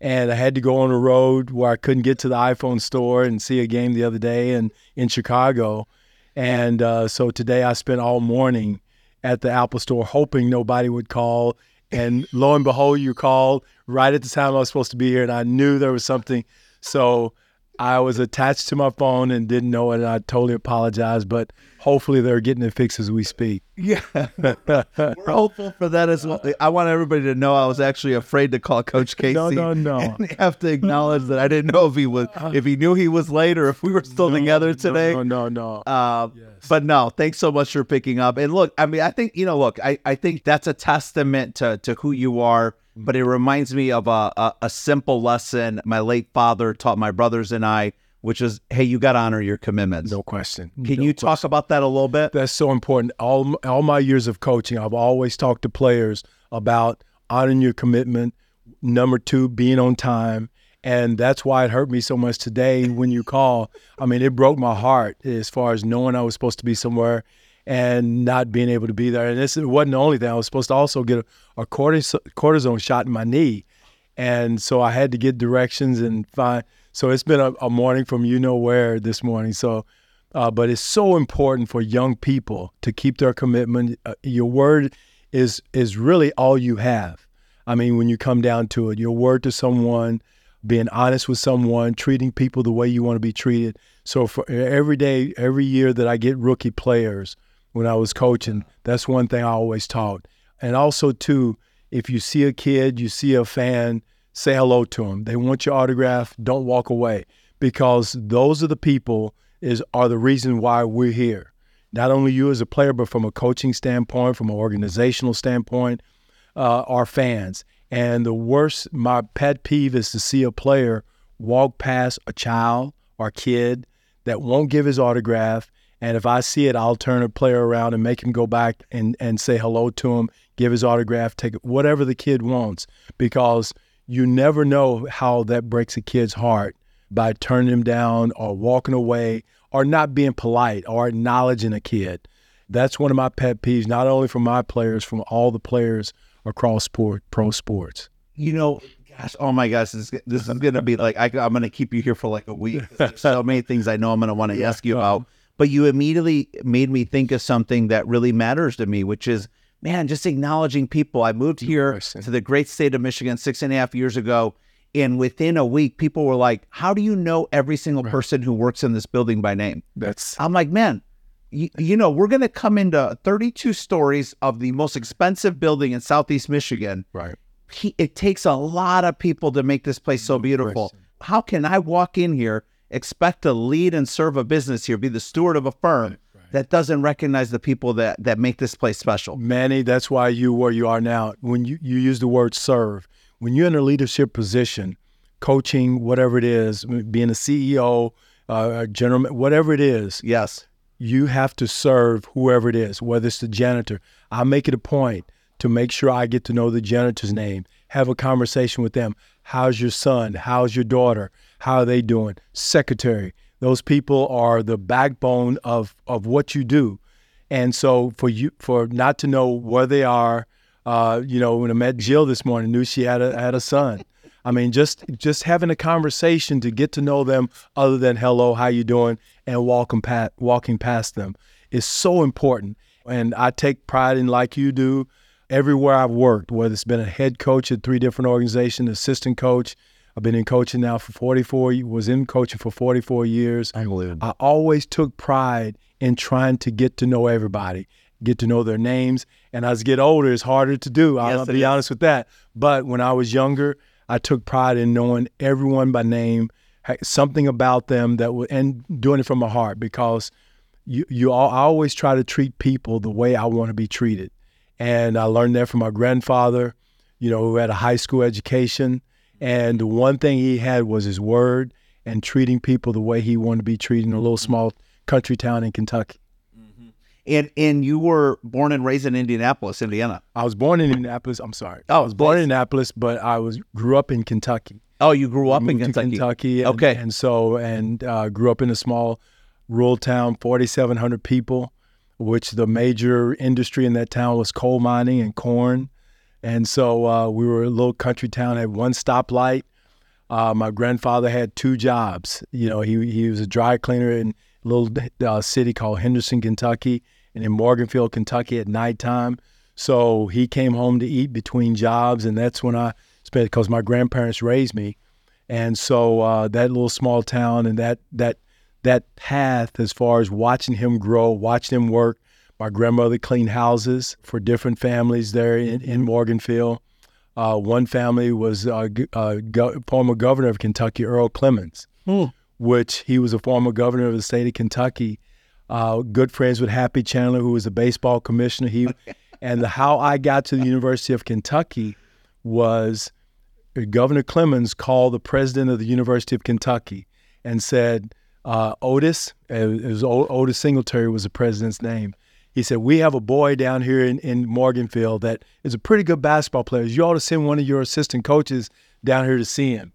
and 0.00 0.30
I 0.30 0.34
had 0.34 0.54
to 0.54 0.60
go 0.60 0.78
on 0.78 0.90
the 0.90 0.96
road 0.96 1.50
where 1.50 1.70
I 1.70 1.76
couldn't 1.76 2.02
get 2.02 2.18
to 2.20 2.28
the 2.28 2.34
iPhone 2.34 2.80
store 2.80 3.22
and 3.22 3.40
see 3.40 3.60
a 3.60 3.66
game 3.66 3.92
the 3.92 4.04
other 4.04 4.18
day 4.18 4.54
and 4.54 4.72
in 4.94 5.08
Chicago. 5.08 5.86
And 6.34 6.82
uh, 6.82 7.08
so 7.08 7.30
today 7.30 7.62
I 7.62 7.72
spent 7.72 8.00
all 8.00 8.20
morning 8.20 8.80
at 9.22 9.40
the 9.40 9.50
Apple 9.50 9.80
store 9.80 10.04
hoping 10.04 10.48
nobody 10.50 10.88
would 10.88 11.08
call. 11.08 11.58
And 11.92 12.26
lo 12.32 12.54
and 12.54 12.64
behold, 12.64 13.00
you 13.00 13.14
called 13.14 13.64
right 13.86 14.12
at 14.12 14.22
the 14.22 14.28
time 14.28 14.54
I 14.54 14.58
was 14.58 14.68
supposed 14.68 14.90
to 14.90 14.96
be 14.96 15.10
here. 15.10 15.22
And 15.22 15.32
I 15.32 15.42
knew 15.44 15.78
there 15.78 15.92
was 15.92 16.04
something. 16.04 16.44
So 16.80 17.32
I 17.78 18.00
was 18.00 18.18
attached 18.18 18.68
to 18.68 18.76
my 18.76 18.90
phone 18.90 19.30
and 19.30 19.48
didn't 19.48 19.70
know 19.70 19.92
it. 19.92 19.96
And 19.96 20.06
I 20.06 20.18
totally 20.18 20.54
apologize. 20.54 21.24
But 21.24 21.52
hopefully 21.78 22.20
they're 22.20 22.40
getting 22.40 22.64
it 22.64 22.74
fixed 22.74 22.98
as 23.00 23.10
we 23.10 23.22
speak. 23.24 23.62
Yeah. 23.78 24.00
We're 24.38 25.14
hopeful 25.26 25.72
for 25.72 25.90
that 25.90 26.08
as 26.08 26.26
well. 26.26 26.40
I 26.58 26.70
want 26.70 26.88
everybody 26.88 27.24
to 27.24 27.34
know 27.34 27.54
I 27.54 27.66
was 27.66 27.78
actually 27.78 28.14
afraid 28.14 28.52
to 28.52 28.58
call 28.58 28.82
Coach 28.82 29.16
Casey. 29.18 29.34
No, 29.34 29.50
no, 29.50 29.74
no. 29.74 29.98
And 29.98 30.30
have 30.38 30.58
to 30.60 30.68
acknowledge 30.68 31.24
that 31.24 31.38
I 31.38 31.46
didn't 31.46 31.74
know 31.74 31.86
if 31.86 31.94
he 31.94 32.06
was 32.06 32.28
if 32.54 32.64
he 32.64 32.76
knew 32.76 32.94
he 32.94 33.06
was 33.06 33.28
late 33.28 33.58
or 33.58 33.68
if 33.68 33.82
we 33.82 33.92
were 33.92 34.02
still 34.02 34.30
No, 34.30 34.38
together 34.38 34.72
today. 34.72 35.12
No, 35.12 35.22
no, 35.22 35.48
no. 35.50 35.82
Uh, 35.86 36.28
Yes. 36.34 36.46
But 36.68 36.84
no, 36.84 37.10
thanks 37.10 37.36
so 37.36 37.52
much 37.52 37.70
for 37.70 37.84
picking 37.84 38.18
up. 38.18 38.38
And 38.38 38.52
look, 38.52 38.72
I 38.78 38.86
mean, 38.86 39.02
I 39.02 39.10
think 39.10 39.36
you 39.36 39.44
know, 39.44 39.58
look, 39.58 39.78
I, 39.84 39.98
I 40.06 40.14
think 40.14 40.44
that's 40.44 40.66
a 40.66 40.72
testament 40.74 41.56
to 41.56 41.76
to 41.82 41.94
who 41.96 42.12
you 42.12 42.40
are. 42.40 42.74
But 42.96 43.14
it 43.14 43.24
reminds 43.24 43.74
me 43.74 43.92
of 43.92 44.06
a, 44.06 44.32
a 44.36 44.52
a 44.62 44.70
simple 44.70 45.20
lesson 45.22 45.80
my 45.84 46.00
late 46.00 46.28
father 46.32 46.72
taught 46.72 46.96
my 46.98 47.10
brothers 47.10 47.52
and 47.52 47.64
I, 47.64 47.92
which 48.22 48.40
is, 48.40 48.60
hey, 48.70 48.84
you 48.84 48.98
got 48.98 49.12
to 49.12 49.18
honor 49.18 49.40
your 49.40 49.58
commitments. 49.58 50.10
no 50.10 50.22
question. 50.22 50.70
Can 50.84 50.96
No 50.96 51.04
you 51.04 51.12
talk 51.12 51.44
about 51.44 51.68
that 51.68 51.82
a 51.82 51.86
little 51.86 52.08
bit? 52.08 52.32
That's 52.32 52.52
so 52.52 52.72
important. 52.72 53.12
All 53.20 53.54
all 53.64 53.82
my 53.82 53.98
years 53.98 54.26
of 54.26 54.40
coaching, 54.40 54.78
I've 54.78 54.94
always 54.94 55.36
talked 55.36 55.62
to 55.62 55.68
players 55.68 56.24
about 56.50 57.04
honoring 57.28 57.60
your 57.60 57.74
commitment. 57.74 58.34
Number 58.82 59.18
two, 59.18 59.48
being 59.48 59.78
on 59.78 59.94
time, 59.94 60.50
and 60.82 61.18
that's 61.18 61.44
why 61.44 61.64
it 61.64 61.70
hurt 61.70 61.90
me 61.90 62.00
so 62.00 62.16
much 62.16 62.38
today 62.38 62.88
when 62.88 63.10
you 63.10 63.22
call. 63.22 63.70
I 63.98 64.06
mean, 64.06 64.22
it 64.22 64.34
broke 64.34 64.58
my 64.58 64.74
heart 64.74 65.18
as 65.24 65.50
far 65.50 65.72
as 65.72 65.84
knowing 65.84 66.14
I 66.14 66.22
was 66.22 66.34
supposed 66.34 66.58
to 66.60 66.64
be 66.64 66.74
somewhere 66.74 67.24
and 67.66 68.24
not 68.24 68.52
being 68.52 68.68
able 68.68 68.86
to 68.86 68.94
be 68.94 69.10
there. 69.10 69.28
And 69.28 69.38
this 69.38 69.56
wasn't 69.56 69.92
the 69.92 69.98
only 69.98 70.18
thing. 70.18 70.28
I 70.28 70.34
was 70.34 70.46
supposed 70.46 70.68
to 70.68 70.74
also 70.74 71.02
get 71.02 71.18
a, 71.18 71.24
a 71.62 71.66
cortis- 71.66 72.18
cortisone 72.36 72.80
shot 72.80 73.06
in 73.06 73.12
my 73.12 73.24
knee, 73.24 73.64
and 74.16 74.62
so 74.62 74.80
I 74.80 74.92
had 74.92 75.12
to 75.12 75.18
get 75.18 75.38
directions 75.38 76.00
and 76.00 76.28
find. 76.30 76.64
So 76.92 77.10
it's 77.10 77.22
been 77.22 77.40
a, 77.40 77.52
a 77.60 77.68
morning 77.68 78.04
from 78.04 78.24
you 78.24 78.38
know 78.38 78.56
where 78.56 79.00
this 79.00 79.22
morning. 79.22 79.52
So. 79.52 79.84
Uh, 80.34 80.50
but 80.50 80.68
it's 80.68 80.82
so 80.82 81.16
important 81.16 81.66
for 81.70 81.80
young 81.80 82.14
people 82.14 82.74
to 82.82 82.92
keep 82.92 83.16
their 83.16 83.32
commitment. 83.32 83.98
Uh, 84.04 84.12
your 84.22 84.44
word 84.44 84.94
is 85.32 85.62
is 85.72 85.96
really 85.96 86.30
all 86.32 86.58
you 86.58 86.76
have. 86.76 87.26
I 87.66 87.74
mean, 87.74 87.96
when 87.96 88.08
you 88.08 88.18
come 88.18 88.42
down 88.42 88.68
to 88.68 88.90
it, 88.90 88.98
your 88.98 89.16
word 89.16 89.42
to 89.44 89.52
someone, 89.52 90.20
being 90.66 90.88
honest 90.90 91.28
with 91.28 91.38
someone, 91.38 91.94
treating 91.94 92.32
people 92.32 92.62
the 92.62 92.72
way 92.72 92.86
you 92.86 93.02
want 93.02 93.16
to 93.16 93.20
be 93.20 93.32
treated. 93.32 93.78
So 94.04 94.26
for 94.26 94.48
every 94.50 94.96
day, 94.96 95.32
every 95.36 95.64
year 95.64 95.92
that 95.92 96.06
I 96.06 96.16
get 96.16 96.36
rookie 96.36 96.70
players 96.70 97.36
when 97.76 97.86
I 97.86 97.94
was 97.94 98.14
coaching, 98.14 98.64
that's 98.84 99.06
one 99.06 99.28
thing 99.28 99.44
I 99.44 99.48
always 99.48 99.86
taught. 99.86 100.26
And 100.62 100.74
also 100.74 101.12
too, 101.12 101.58
if 101.90 102.08
you 102.08 102.20
see 102.20 102.44
a 102.44 102.52
kid, 102.54 102.98
you 102.98 103.10
see 103.10 103.34
a 103.34 103.44
fan, 103.44 104.00
say 104.32 104.54
hello 104.54 104.86
to 104.86 105.04
them. 105.04 105.24
They 105.24 105.36
want 105.36 105.66
your 105.66 105.74
autograph. 105.74 106.34
Don't 106.42 106.64
walk 106.64 106.88
away 106.88 107.26
because 107.60 108.16
those 108.18 108.62
are 108.62 108.66
the 108.66 108.76
people 108.76 109.34
is 109.60 109.82
are 109.92 110.08
the 110.08 110.16
reason 110.16 110.60
why 110.60 110.84
we're 110.84 111.12
here. 111.12 111.52
Not 111.92 112.10
only 112.10 112.32
you 112.32 112.50
as 112.50 112.62
a 112.62 112.66
player, 112.66 112.94
but 112.94 113.10
from 113.10 113.26
a 113.26 113.30
coaching 113.30 113.74
standpoint, 113.74 114.36
from 114.36 114.48
an 114.48 114.56
organizational 114.56 115.34
standpoint, 115.34 116.02
uh, 116.56 116.80
our 116.86 117.04
fans. 117.04 117.62
And 117.90 118.24
the 118.24 118.34
worst, 118.34 118.90
my 118.90 119.20
pet 119.34 119.64
peeve 119.64 119.94
is 119.94 120.10
to 120.12 120.18
see 120.18 120.44
a 120.44 120.50
player 120.50 121.04
walk 121.38 121.76
past 121.76 122.18
a 122.26 122.32
child 122.32 122.94
or 123.18 123.30
kid 123.30 123.86
that 124.24 124.40
won't 124.40 124.70
give 124.70 124.86
his 124.86 124.98
autograph. 124.98 125.70
And 126.00 126.16
if 126.16 126.26
I 126.26 126.40
see 126.40 126.66
it, 126.66 126.76
I'll 126.76 126.96
turn 126.96 127.22
a 127.22 127.28
player 127.28 127.66
around 127.66 127.94
and 127.94 128.02
make 128.02 128.22
him 128.22 128.32
go 128.32 128.46
back 128.46 128.82
and, 128.90 129.16
and 129.18 129.40
say 129.40 129.56
hello 129.56 129.90
to 129.90 130.18
him, 130.18 130.28
give 130.56 130.72
his 130.72 130.84
autograph, 130.84 131.36
take 131.36 131.54
whatever 131.56 132.04
the 132.04 132.14
kid 132.14 132.42
wants, 132.42 132.86
because 133.18 133.72
you 134.06 134.26
never 134.26 134.64
know 134.64 135.06
how 135.10 135.42
that 135.44 135.70
breaks 135.70 135.96
a 135.96 136.02
kid's 136.02 136.34
heart 136.34 136.76
by 137.10 137.32
turning 137.34 137.72
him 137.72 137.82
down 137.82 138.32
or 138.36 138.56
walking 138.56 138.94
away 138.94 139.42
or 139.70 139.84
not 139.84 140.14
being 140.14 140.32
polite 140.32 140.84
or 140.86 141.08
acknowledging 141.08 141.72
a 141.72 141.80
kid. 141.80 142.28
That's 142.68 142.98
one 142.98 143.10
of 143.10 143.16
my 143.16 143.28
pet 143.28 143.62
peeves, 143.62 143.86
not 143.86 144.06
only 144.06 144.28
from 144.28 144.42
my 144.42 144.62
players, 144.62 145.04
from 145.04 145.22
all 145.28 145.50
the 145.50 145.60
players 145.60 146.12
across 146.44 146.84
sport, 146.84 147.22
pro 147.30 147.50
sports. 147.50 148.08
You 148.34 148.52
know, 148.52 148.80
gosh, 149.16 149.36
oh 149.38 149.52
my 149.52 149.68
gosh, 149.68 149.92
this, 149.92 150.10
this 150.26 150.48
is 150.48 150.58
gonna 150.58 150.82
be 150.82 150.96
like 150.96 151.16
I, 151.16 151.26
I'm 151.38 151.52
gonna 151.52 151.70
keep 151.70 151.94
you 151.94 152.02
here 152.02 152.14
for 152.14 152.28
like 152.28 152.48
a 152.48 152.54
week. 152.54 152.82
So 153.16 153.42
many 153.42 153.62
things 153.62 153.88
I 153.88 153.96
know 153.96 154.12
I'm 154.12 154.20
gonna 154.20 154.34
want 154.34 154.52
to 154.52 154.62
ask 154.62 154.84
you 154.84 154.96
about. 154.98 155.26
But 155.58 155.70
you 155.70 155.86
immediately 155.86 156.50
made 156.64 156.90
me 156.90 157.04
think 157.04 157.32
of 157.32 157.40
something 157.40 157.88
that 157.88 158.06
really 158.06 158.32
matters 158.32 158.76
to 158.76 158.86
me, 158.86 159.04
which 159.04 159.26
is 159.26 159.48
man, 159.82 160.08
just 160.08 160.26
acknowledging 160.26 160.88
people. 160.88 161.22
I 161.22 161.32
moved 161.32 161.60
here 161.60 161.98
to 162.00 162.30
the 162.30 162.40
great 162.40 162.68
state 162.68 162.94
of 162.94 163.00
Michigan 163.00 163.36
six 163.36 163.62
and 163.62 163.72
a 163.72 163.76
half 163.76 163.94
years 163.94 164.16
ago. 164.16 164.54
And 164.94 165.18
within 165.18 165.56
a 165.56 165.66
week, 165.66 165.98
people 165.98 166.24
were 166.24 166.36
like, 166.36 166.66
How 166.70 166.94
do 166.94 167.02
you 167.02 167.14
know 167.14 167.48
every 167.52 167.76
single 167.76 168.02
person 168.02 168.42
who 168.42 168.52
works 168.52 168.82
in 168.82 168.92
this 168.92 169.06
building 169.06 169.42
by 169.42 169.54
name? 169.54 169.82
That's 169.94 170.38
I'm 170.40 170.52
like, 170.52 170.70
man, 170.70 171.02
you, 171.50 171.68
you 171.78 171.96
know, 171.96 172.10
we're 172.10 172.28
going 172.28 172.40
to 172.40 172.48
come 172.48 172.78
into 172.78 173.16
32 173.22 173.72
stories 173.72 174.34
of 174.42 174.60
the 174.60 174.72
most 174.72 174.96
expensive 174.96 175.60
building 175.60 175.92
in 175.92 176.00
Southeast 176.00 176.48
Michigan. 176.48 177.04
right. 177.12 177.36
He, 177.70 177.96
it 177.98 178.14
takes 178.14 178.44
a 178.44 178.54
lot 178.54 179.04
of 179.04 179.18
people 179.18 179.50
to 179.52 179.62
make 179.64 179.82
this 179.82 179.98
place 179.98 180.22
so 180.22 180.38
beautiful. 180.38 180.94
How 181.20 181.40
can 181.40 181.64
I 181.64 181.80
walk 181.80 182.16
in 182.16 182.32
here, 182.32 182.64
expect 182.90 183.42
to 183.42 183.52
lead 183.52 183.94
and 183.94 184.08
serve 184.08 184.36
a 184.36 184.44
business 184.44 184.86
here, 184.86 184.96
be 184.96 185.08
the 185.08 185.20
steward 185.20 185.56
of 185.56 185.66
a 185.66 185.72
firm 185.72 186.18
that 186.52 186.70
doesn't 186.70 187.02
recognize 187.02 187.50
the 187.50 187.58
people 187.58 187.92
that, 187.94 188.22
that 188.22 188.38
make 188.38 188.58
this 188.58 188.74
place 188.74 188.98
special? 188.98 189.36
Manny, 189.36 189.82
that's 189.82 190.10
why 190.10 190.28
you 190.28 190.52
where 190.52 190.70
you 190.70 190.86
are 190.88 191.00
now. 191.00 191.34
When 191.40 191.64
you, 191.64 191.78
you 191.82 191.96
use 191.98 192.20
the 192.20 192.28
word 192.28 192.54
serve, 192.54 193.08
when 193.38 193.54
you're 193.54 193.66
in 193.66 193.74
a 193.74 193.80
leadership 193.80 194.32
position, 194.32 194.96
coaching, 195.40 196.00
whatever 196.00 196.38
it 196.38 196.44
is, 196.44 196.84
being 196.84 197.30
a 197.30 197.34
CEO, 197.34 198.12
uh, 198.48 198.70
a 198.82 198.86
general, 198.86 199.34
whatever 199.34 199.72
it 199.72 199.80
is, 199.80 200.20
Yes. 200.24 200.66
you 200.98 201.26
have 201.26 201.54
to 201.56 201.66
serve 201.66 202.24
whoever 202.34 202.68
it 202.68 202.76
is, 202.76 203.02
whether 203.02 203.26
it's 203.26 203.40
the 203.40 203.48
janitor. 203.48 204.00
I 204.30 204.44
make 204.44 204.68
it 204.68 204.74
a 204.74 204.78
point 204.78 205.30
to 205.58 205.68
make 205.68 205.90
sure 205.90 206.10
I 206.10 206.26
get 206.26 206.44
to 206.44 206.52
know 206.52 206.70
the 206.70 206.80
janitor's 206.80 207.32
name, 207.32 207.64
have 207.88 208.08
a 208.08 208.14
conversation 208.14 208.82
with 208.82 208.92
them. 208.92 209.14
How's 209.42 209.80
your 209.80 209.90
son? 209.90 210.34
How's 210.34 210.74
your 210.76 210.84
daughter? 210.84 211.30
How 211.58 211.78
are 211.78 211.84
they 211.84 212.02
doing? 212.02 212.36
Secretary. 212.52 213.32
Those 213.60 213.80
people 213.80 214.28
are 214.28 214.62
the 214.62 214.78
backbone 214.78 215.58
of 215.64 215.94
of 216.06 216.26
what 216.26 216.54
you 216.54 216.64
do. 216.64 216.98
And 217.50 217.74
so 217.74 218.10
for 218.16 218.28
you 218.28 218.50
for 218.58 218.86
not 218.88 219.18
to 219.18 219.26
know 219.26 219.48
where 219.48 219.86
they 219.86 220.02
are, 220.02 220.46
uh, 220.84 221.22
you 221.24 221.40
know, 221.40 221.56
when 221.56 221.70
I 221.70 221.74
met 221.74 221.96
Jill 221.96 222.26
this 222.26 222.44
morning, 222.44 222.70
knew 222.70 222.84
she 222.84 223.02
had 223.02 223.22
a 223.22 223.38
had 223.38 223.54
a 223.54 223.60
son. 223.60 224.02
I 224.44 224.52
mean, 224.52 224.72
just 224.72 225.04
just 225.16 225.42
having 225.42 225.70
a 225.70 225.76
conversation 225.76 226.60
to 226.60 226.70
get 226.70 226.92
to 226.92 227.02
know 227.02 227.24
them, 227.24 227.50
other 227.74 227.98
than 227.98 228.16
hello, 228.16 228.54
how 228.54 228.68
you 228.68 228.84
doing, 228.84 229.18
and 229.46 229.64
walking 229.64 230.02
past 230.02 230.32
walking 230.38 230.78
past 230.78 231.14
them, 231.14 231.34
is 231.70 231.84
so 231.84 232.22
important. 232.22 232.76
And 233.06 233.34
I 233.34 233.50
take 233.50 233.86
pride 233.86 234.18
in, 234.18 234.26
like 234.26 234.56
you 234.56 234.70
do, 234.72 235.08
everywhere 235.50 235.94
I've 235.94 236.10
worked, 236.10 236.50
whether 236.50 236.72
it's 236.72 236.84
been 236.84 237.00
a 237.00 237.04
head 237.04 237.38
coach 237.38 237.72
at 237.72 237.82
three 237.82 237.98
different 237.98 238.28
organizations, 238.28 238.90
assistant 238.90 239.36
coach. 239.36 239.76
I've 240.16 240.22
been 240.22 240.34
in 240.34 240.44
coaching 240.44 240.80
now 240.80 240.98
for 240.98 241.12
44. 241.12 241.74
Was 241.84 242.08
in 242.08 242.24
coaching 242.26 242.58
for 242.58 242.70
44 242.70 243.26
years. 243.26 243.70
Unbelievable. 243.72 244.26
I 244.26 244.30
always 244.40 244.86
took 244.86 245.16
pride 245.16 245.76
in 246.00 246.16
trying 246.16 246.56
to 246.58 246.70
get 246.70 246.96
to 246.98 247.06
know 247.06 247.26
everybody, 247.26 247.86
get 248.22 248.38
to 248.38 248.46
know 248.46 248.62
their 248.62 248.78
names. 248.78 249.26
And 249.52 249.64
as 249.64 249.80
I 249.80 249.84
get 249.84 249.98
older, 249.98 250.32
it's 250.32 250.42
harder 250.42 250.76
to 250.76 250.90
do. 250.90 251.18
I'll 251.18 251.38
Yes, 251.38 251.48
be 251.48 251.64
honest 251.64 251.90
with 251.90 252.00
that. 252.00 252.28
But 252.54 252.86
when 252.86 253.00
I 253.00 253.12
was 253.12 253.34
younger, 253.34 253.76
I 254.08 254.18
took 254.18 254.44
pride 254.46 254.78
in 254.78 254.94
knowing 254.94 255.28
everyone 255.38 255.92
by 255.92 256.02
name, 256.02 256.50
something 257.02 257.46
about 257.46 257.88
them 257.88 258.16
that 258.16 258.34
would, 258.34 258.50
and 258.50 258.84
doing 259.00 259.20
it 259.20 259.26
from 259.26 259.38
my 259.38 259.48
heart 259.48 259.78
because 259.78 260.30
you, 260.86 261.04
you 261.10 261.32
all, 261.32 261.50
I 261.50 261.58
always 261.58 261.92
try 261.94 262.14
to 262.14 262.24
treat 262.24 262.58
people 262.58 263.00
the 263.00 263.10
way 263.10 263.36
I 263.36 263.44
want 263.44 263.68
to 263.68 263.74
be 263.74 263.88
treated. 263.88 264.30
And 264.78 265.18
I 265.18 265.24
learned 265.24 265.56
that 265.56 265.68
from 265.68 265.80
my 265.80 265.90
grandfather, 265.90 266.74
you 267.18 267.28
know, 267.30 267.40
who 267.40 267.56
had 267.56 267.68
a 267.70 267.74
high 267.74 267.96
school 267.96 268.22
education. 268.22 269.02
And 269.40 269.78
the 269.78 269.86
one 269.86 270.18
thing 270.18 270.38
he 270.38 270.58
had 270.58 270.84
was 270.84 271.04
his 271.04 271.20
word 271.20 271.74
and 272.04 272.22
treating 272.22 272.60
people 272.60 272.92
the 272.92 273.00
way 273.00 273.20
he 273.20 273.36
wanted 273.36 273.58
to 273.58 273.64
be 273.64 273.76
treated 273.76 274.06
in 274.06 274.12
a 274.12 274.20
little 274.20 274.36
small 274.36 274.72
country 275.06 275.36
town 275.36 275.64
in 275.64 275.72
Kentucky. 275.72 276.20
And 277.28 277.50
and 277.56 277.84
you 277.84 277.98
were 277.98 278.38
born 278.44 278.70
and 278.70 278.84
raised 278.84 279.04
in 279.04 279.16
Indianapolis, 279.16 279.82
Indiana. 279.82 280.22
I 280.36 280.44
was 280.44 280.54
born 280.54 280.80
in 280.80 280.92
Indianapolis. 280.92 281.40
I'm 281.40 281.52
sorry. 281.52 281.82
Oh, 281.88 281.96
I 281.96 282.04
was 282.04 282.14
born 282.14 282.36
in 282.36 282.44
Indianapolis, 282.44 282.92
but 282.92 283.18
I 283.18 283.38
was 283.38 283.58
grew 283.74 283.96
up 283.96 284.12
in 284.12 284.22
Kentucky. 284.22 284.80
Oh, 285.00 285.10
you 285.10 285.28
grew 285.28 285.50
up 285.50 285.62
in 285.62 285.78
Kentucky. 285.78 286.10
Kentucky. 286.10 286.62
And, 286.62 286.74
Okay. 286.74 286.94
And 286.94 287.12
so, 287.12 287.56
and 287.56 288.02
uh, 288.04 288.28
grew 288.28 288.50
up 288.50 288.62
in 288.62 288.70
a 288.70 288.76
small 288.76 289.20
rural 289.68 289.96
town, 289.96 290.36
4,700 290.40 291.22
people, 291.22 291.72
which 292.18 292.52
the 292.52 292.66
major 292.66 293.34
industry 293.34 293.84
in 293.84 293.92
that 293.94 294.10
town 294.10 294.38
was 294.38 294.52
coal 294.52 294.80
mining 294.80 295.20
and 295.20 295.34
corn. 295.34 295.90
And 296.42 296.68
so 296.68 297.06
uh, 297.06 297.28
we 297.28 297.46
were 297.46 297.64
a 297.64 297.70
little 297.70 297.92
country 297.92 298.28
town, 298.28 298.56
had 298.56 298.68
one 298.76 298.92
stoplight, 298.92 299.62
Uh, 300.28 300.52
my 300.54 300.70
grandfather 300.70 301.28
had 301.28 301.54
two 301.54 301.76
jobs. 301.76 302.42
You 302.50 302.68
know, 302.68 302.80
he 302.80 303.10
he 303.10 303.30
was 303.30 303.40
a 303.40 303.46
dry 303.46 303.78
cleaner 303.78 304.10
in 304.10 304.34
a 304.64 304.68
little 304.68 304.90
uh, 305.24 305.40
city 305.40 305.72
called 305.72 306.00
Henderson, 306.00 306.40
Kentucky, 306.40 307.02
and 307.34 307.44
in 307.44 307.52
Morganfield, 307.52 308.12
Kentucky 308.12 308.58
at 308.58 308.66
nighttime. 308.66 309.38
So 309.76 310.26
he 310.26 310.48
came 310.48 310.74
home 310.74 310.98
to 311.00 311.06
eat 311.06 311.32
between 311.32 311.74
jobs, 311.74 312.24
and 312.24 312.36
that's 312.36 312.62
when 312.62 312.74
I 312.74 312.92
spent 313.22 313.46
because 313.46 313.68
my 313.68 313.82
grandparents 313.82 314.42
raised 314.42 314.74
me, 314.74 314.96
and 315.48 315.78
so 315.78 316.20
uh, 316.22 316.48
that 316.48 316.70
little 316.70 316.88
small 316.88 317.22
town 317.22 317.66
and 317.66 317.78
that 317.78 318.00
that 318.12 318.38
that 318.82 319.14
path 319.16 319.78
as 319.78 319.92
far 319.92 320.20
as 320.20 320.30
watching 320.30 320.74
him 320.74 320.98
grow, 320.98 321.30
watching 321.30 321.76
him 321.76 321.88
work. 321.88 322.18
My 322.58 322.70
grandmother 322.70 323.18
cleaned 323.18 323.50
houses 323.50 324.16
for 324.22 324.40
different 324.40 324.78
families 324.78 325.32
there 325.32 325.58
in, 325.58 325.82
in 325.82 326.06
Morganfield. 326.06 326.78
Uh, 327.36 327.56
one 327.58 327.84
family 327.84 328.32
was 328.32 328.66
uh, 328.66 328.88
uh, 329.12 329.36
go- 329.50 329.78
former 329.86 330.14
governor 330.14 330.48
of 330.48 330.58
Kentucky, 330.58 331.04
Earle 331.04 331.28
Clements, 331.28 331.86
Hmm. 332.06 332.24
which 332.58 332.98
he 333.06 333.18
was 333.18 333.34
a 333.34 333.38
former 333.38 333.72
governor 333.72 334.06
of 334.06 334.14
the 334.14 334.22
state 334.22 334.46
of 334.46 334.54
Kentucky. 334.54 335.18
Uh, 335.68 336.00
good 336.00 336.32
friends 336.32 336.60
with 336.60 336.70
Happy 336.70 337.02
Chandler, 337.02 337.40
who 337.40 337.52
was 337.52 337.66
a 337.66 337.70
baseball 337.70 338.20
commissioner. 338.20 338.68
He 338.68 338.88
and 339.42 339.60
the, 339.60 339.68
how 339.68 339.98
I 339.98 340.16
got 340.16 340.46
to 340.46 340.56
the 340.56 340.64
University 340.64 341.12
of 341.12 341.24
Kentucky 341.26 341.94
was 342.42 343.12
Governor 343.90 344.22
Clements 344.22 344.72
called 344.72 345.12
the 345.12 345.20
president 345.20 345.70
of 345.70 345.78
the 345.78 345.84
University 345.84 346.34
of 346.34 346.44
Kentucky 346.44 347.06
and 347.44 347.62
said, 347.62 348.14
uh, 348.46 348.74
Otis, 348.80 349.34
it 349.50 349.82
was 349.84 350.02
O- 350.02 350.26
Otis 350.28 350.56
Singletary 350.56 351.08
was 351.10 351.24
the 351.24 351.30
president's 351.30 351.82
name. 351.82 352.14
He 352.56 352.62
said, 352.62 352.78
We 352.78 352.98
have 352.98 353.12
a 353.12 353.20
boy 353.20 353.54
down 353.54 353.82
here 353.82 354.02
in, 354.02 354.18
in 354.20 354.46
Morganfield 354.46 355.20
that 355.20 355.44
is 355.62 355.74
a 355.74 355.78
pretty 355.78 356.02
good 356.02 356.22
basketball 356.22 356.64
player. 356.64 356.84
You 356.84 357.02
ought 357.02 357.12
to 357.12 357.20
send 357.20 357.46
one 357.46 357.58
of 357.58 357.68
your 357.68 357.82
assistant 357.82 358.24
coaches 358.24 358.70
down 359.04 359.26
here 359.26 359.36
to 359.36 359.44
see 359.44 359.76
him. 359.76 359.92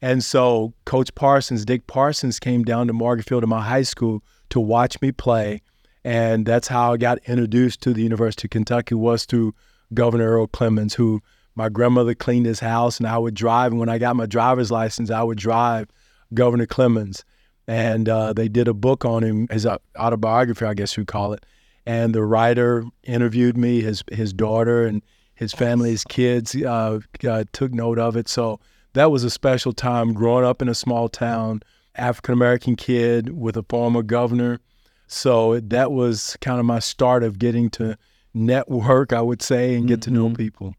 And 0.00 0.24
so 0.24 0.72
Coach 0.86 1.14
Parsons, 1.14 1.66
Dick 1.66 1.86
Parsons, 1.86 2.40
came 2.40 2.64
down 2.64 2.86
to 2.86 2.94
Morganfield 2.94 3.42
to 3.42 3.46
my 3.46 3.60
high 3.60 3.82
school 3.82 4.22
to 4.48 4.58
watch 4.58 4.98
me 5.02 5.12
play. 5.12 5.60
And 6.02 6.46
that's 6.46 6.66
how 6.66 6.94
I 6.94 6.96
got 6.96 7.18
introduced 7.26 7.82
to 7.82 7.92
the 7.92 8.04
University 8.04 8.46
of 8.46 8.52
Kentucky 8.52 8.94
was 8.94 9.26
through 9.26 9.54
Governor 9.92 10.30
Earle 10.30 10.46
Clements, 10.46 10.94
who 10.94 11.20
my 11.56 11.68
grandmother 11.68 12.14
cleaned 12.14 12.46
his 12.46 12.60
house 12.60 12.96
and 12.96 13.06
I 13.06 13.18
would 13.18 13.34
drive. 13.34 13.72
And 13.72 13.78
when 13.78 13.90
I 13.90 13.98
got 13.98 14.16
my 14.16 14.24
driver's 14.24 14.70
license, 14.70 15.10
I 15.10 15.22
would 15.22 15.36
drive 15.36 15.90
Governor 16.32 16.64
Clements. 16.64 17.22
And 17.66 18.08
uh, 18.08 18.32
they 18.32 18.48
did 18.48 18.66
a 18.66 18.72
book 18.72 19.04
on 19.04 19.22
him, 19.22 19.46
his 19.50 19.66
uh, 19.66 19.76
autobiography, 19.98 20.64
I 20.64 20.72
guess 20.72 20.96
you 20.96 21.04
call 21.04 21.34
it. 21.34 21.44
And 21.88 22.14
the 22.14 22.22
writer 22.22 22.84
interviewed 23.02 23.56
me, 23.56 23.80
his 23.80 24.04
his 24.12 24.34
daughter 24.34 24.84
and 24.84 25.00
his 25.34 25.54
family, 25.54 25.92
his 25.92 26.04
kids 26.04 26.54
uh, 26.54 27.00
uh, 27.26 27.44
took 27.54 27.72
note 27.72 27.98
of 27.98 28.14
it. 28.14 28.28
So 28.28 28.60
that 28.92 29.10
was 29.10 29.24
a 29.24 29.30
special 29.30 29.72
time 29.72 30.12
growing 30.12 30.44
up 30.44 30.60
in 30.60 30.68
a 30.68 30.74
small 30.74 31.08
town, 31.08 31.62
African 31.94 32.34
American 32.34 32.76
kid 32.76 33.30
with 33.30 33.56
a 33.56 33.62
former 33.62 34.02
governor. 34.02 34.60
So 35.06 35.60
that 35.60 35.90
was 35.90 36.36
kind 36.42 36.60
of 36.60 36.66
my 36.66 36.78
start 36.78 37.22
of 37.22 37.38
getting 37.38 37.70
to 37.70 37.96
network, 38.34 39.14
I 39.14 39.22
would 39.22 39.40
say, 39.40 39.74
and 39.74 39.88
get 39.88 40.02
to 40.02 40.10
know 40.10 40.28
people. 40.34 40.74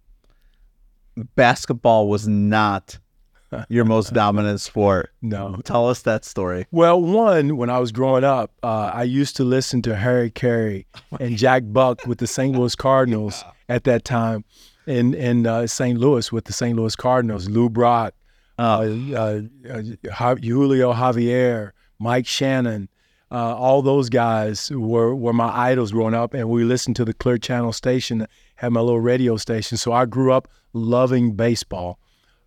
Basketball 1.36 2.08
was 2.08 2.28
not 2.28 3.00
your 3.70 3.86
most 3.86 4.13
dominant 4.13 4.62
sport. 4.62 5.12
No. 5.22 5.60
Tell 5.63 5.88
us 5.89 6.01
that 6.03 6.25
story. 6.25 6.68
Well, 6.72 7.01
one, 7.01 7.58
when 7.58 7.70
I 7.70 7.79
was 7.79 7.91
growing 7.91 8.24
up, 8.24 8.51
uh, 8.63 8.91
I 8.94 9.03
used 9.03 9.36
to 9.38 9.44
listen 9.44 9.82
to 9.84 9.96
Harry 9.96 10.32
Caray 10.32 10.86
and 11.20 11.38
Jack 11.38 11.63
Buck 11.65 12.06
with 12.06 12.20
the 12.20 12.27
St. 12.27 12.56
Louis 12.56 12.75
Cardinals 12.75 13.44
at 13.70 13.84
that 13.86 14.06
time, 14.06 14.46
in 14.88 15.13
in 15.13 15.46
uh, 15.46 15.68
St. 15.68 16.00
Louis 16.00 16.32
with 16.32 16.46
the 16.46 16.53
St. 16.53 16.77
Louis 16.77 16.96
Cardinals. 16.96 17.48
Lou 17.48 17.70
Brock, 17.70 18.13
uh, 18.58 18.88
uh, 19.13 19.41
uh, 19.70 20.36
Julio 20.36 20.94
Javier, 20.94 21.72
Mike 22.00 22.25
Shannon, 22.25 22.89
uh, 23.32 23.56
all 23.56 23.82
those 23.82 24.10
guys 24.10 24.72
were 24.72 25.13
were 25.13 25.34
my 25.34 25.50
idols 25.50 25.91
growing 25.91 26.15
up, 26.15 26.34
and 26.34 26.50
we 26.50 26.63
listened 26.63 26.96
to 26.96 27.06
the 27.06 27.13
Clear 27.13 27.38
Channel 27.38 27.74
station, 27.74 28.25
had 28.56 28.72
my 28.72 28.82
little 28.82 29.00
radio 29.00 29.38
station. 29.38 29.77
So 29.77 29.94
I 29.94 30.06
grew 30.06 30.34
up 30.34 30.48
loving 30.74 31.34
baseball. 31.34 32.00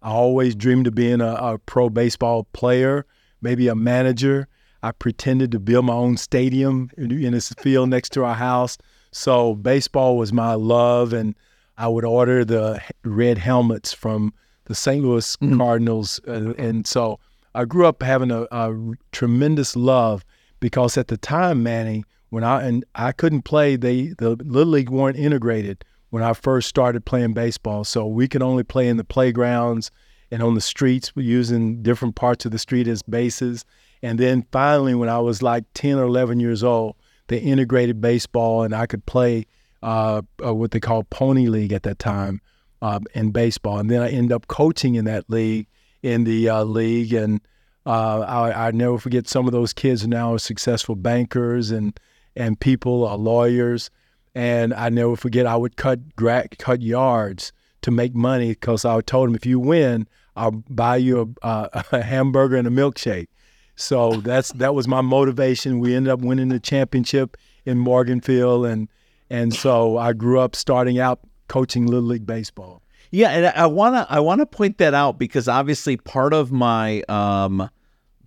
I 0.02 0.10
always 0.10 0.54
dreamed 0.54 0.86
of 0.86 0.94
being 0.94 1.20
a, 1.20 1.34
a 1.34 1.58
pro 1.58 1.88
baseball 1.88 2.44
player, 2.52 3.06
maybe 3.40 3.68
a 3.68 3.74
manager. 3.74 4.48
I 4.82 4.90
pretended 4.90 5.52
to 5.52 5.60
build 5.60 5.84
my 5.84 5.94
own 5.94 6.16
stadium 6.16 6.90
in, 6.96 7.12
in 7.12 7.32
this 7.32 7.50
field 7.50 7.88
next 7.88 8.10
to 8.10 8.24
our 8.24 8.34
house. 8.34 8.78
So 9.12 9.54
baseball 9.54 10.16
was 10.16 10.32
my 10.32 10.54
love, 10.54 11.12
and 11.12 11.36
I 11.78 11.86
would 11.86 12.04
order 12.04 12.44
the 12.44 12.82
red 13.04 13.38
helmets 13.38 13.92
from 13.92 14.32
the 14.64 14.74
St. 14.74 15.04
Louis 15.04 15.36
Cardinals, 15.56 16.20
uh, 16.26 16.54
and 16.58 16.86
so 16.86 17.18
I 17.54 17.64
grew 17.64 17.86
up 17.86 18.02
having 18.02 18.30
a, 18.30 18.46
a 18.50 18.74
tremendous 19.12 19.76
love 19.76 20.24
because 20.60 20.96
at 20.96 21.08
the 21.08 21.16
time, 21.16 21.62
Manny, 21.62 22.04
when 22.30 22.44
I 22.44 22.62
and 22.62 22.84
I 22.94 23.12
couldn't 23.12 23.42
play, 23.42 23.76
they 23.76 24.14
the 24.18 24.30
little 24.30 24.72
league 24.72 24.88
weren't 24.88 25.18
integrated 25.18 25.84
when 26.12 26.22
I 26.22 26.34
first 26.34 26.68
started 26.68 27.06
playing 27.06 27.32
baseball, 27.32 27.84
so 27.84 28.06
we 28.06 28.28
could 28.28 28.42
only 28.42 28.64
play 28.64 28.86
in 28.86 28.98
the 28.98 29.02
playgrounds 29.02 29.90
and 30.30 30.42
on 30.42 30.54
the 30.54 30.60
streets, 30.60 31.10
using 31.16 31.82
different 31.82 32.16
parts 32.16 32.44
of 32.44 32.52
the 32.52 32.58
street 32.58 32.86
as 32.86 33.00
bases. 33.00 33.64
And 34.02 34.18
then 34.18 34.46
finally, 34.52 34.94
when 34.94 35.08
I 35.08 35.20
was 35.20 35.40
like 35.40 35.64
10 35.72 35.98
or 35.98 36.02
11 36.02 36.38
years 36.38 36.62
old, 36.62 36.96
they 37.28 37.38
integrated 37.38 38.02
baseball 38.02 38.62
and 38.62 38.74
I 38.74 38.84
could 38.84 39.06
play 39.06 39.46
uh, 39.82 40.20
uh, 40.44 40.54
what 40.54 40.72
they 40.72 40.80
call 40.80 41.04
Pony 41.04 41.46
League 41.46 41.72
at 41.72 41.82
that 41.84 41.98
time 41.98 42.42
uh, 42.82 43.00
in 43.14 43.30
baseball. 43.30 43.78
And 43.78 43.90
then 43.90 44.02
I 44.02 44.10
ended 44.10 44.32
up 44.32 44.48
coaching 44.48 44.96
in 44.96 45.06
that 45.06 45.30
league, 45.30 45.66
in 46.02 46.24
the 46.24 46.50
uh, 46.50 46.64
league. 46.64 47.14
And 47.14 47.40
uh, 47.86 48.20
I, 48.20 48.68
I 48.68 48.70
never 48.72 48.98
forget 48.98 49.28
some 49.28 49.46
of 49.46 49.52
those 49.52 49.72
kids 49.72 50.06
now 50.06 50.34
are 50.34 50.38
successful 50.38 50.94
bankers 50.94 51.70
and, 51.70 51.98
and 52.36 52.60
people, 52.60 53.00
lawyers. 53.16 53.90
And 54.34 54.72
I 54.72 54.88
never 54.88 55.16
forget, 55.16 55.46
I 55.46 55.56
would 55.56 55.76
cut 55.76 56.16
gra- 56.16 56.48
cut 56.58 56.80
yards 56.80 57.52
to 57.82 57.90
make 57.90 58.14
money 58.14 58.50
because 58.50 58.84
I 58.84 59.00
told 59.02 59.28
him, 59.28 59.34
if 59.34 59.44
you 59.44 59.58
win, 59.58 60.08
I'll 60.36 60.50
buy 60.50 60.96
you 60.96 61.36
a, 61.42 61.48
a, 61.48 61.84
a 61.92 62.02
hamburger 62.02 62.56
and 62.56 62.66
a 62.66 62.70
milkshake. 62.70 63.28
So 63.74 64.20
that's 64.20 64.52
that 64.52 64.74
was 64.74 64.86
my 64.86 65.00
motivation. 65.00 65.80
We 65.80 65.94
ended 65.94 66.12
up 66.12 66.20
winning 66.20 66.48
the 66.48 66.60
championship 66.60 67.36
in 67.64 67.78
Morganfield, 67.78 68.70
and 68.70 68.88
and 69.30 69.54
so 69.54 69.96
I 69.98 70.12
grew 70.12 70.40
up 70.40 70.54
starting 70.54 70.98
out 70.98 71.20
coaching 71.48 71.86
little 71.86 72.08
league 72.08 72.26
baseball. 72.26 72.82
Yeah, 73.10 73.30
and 73.30 73.46
I 73.46 73.66
wanna 73.66 74.06
I 74.08 74.20
wanna 74.20 74.46
point 74.46 74.78
that 74.78 74.94
out 74.94 75.18
because 75.18 75.48
obviously 75.48 75.96
part 75.96 76.32
of 76.32 76.52
my 76.52 77.02
um 77.08 77.68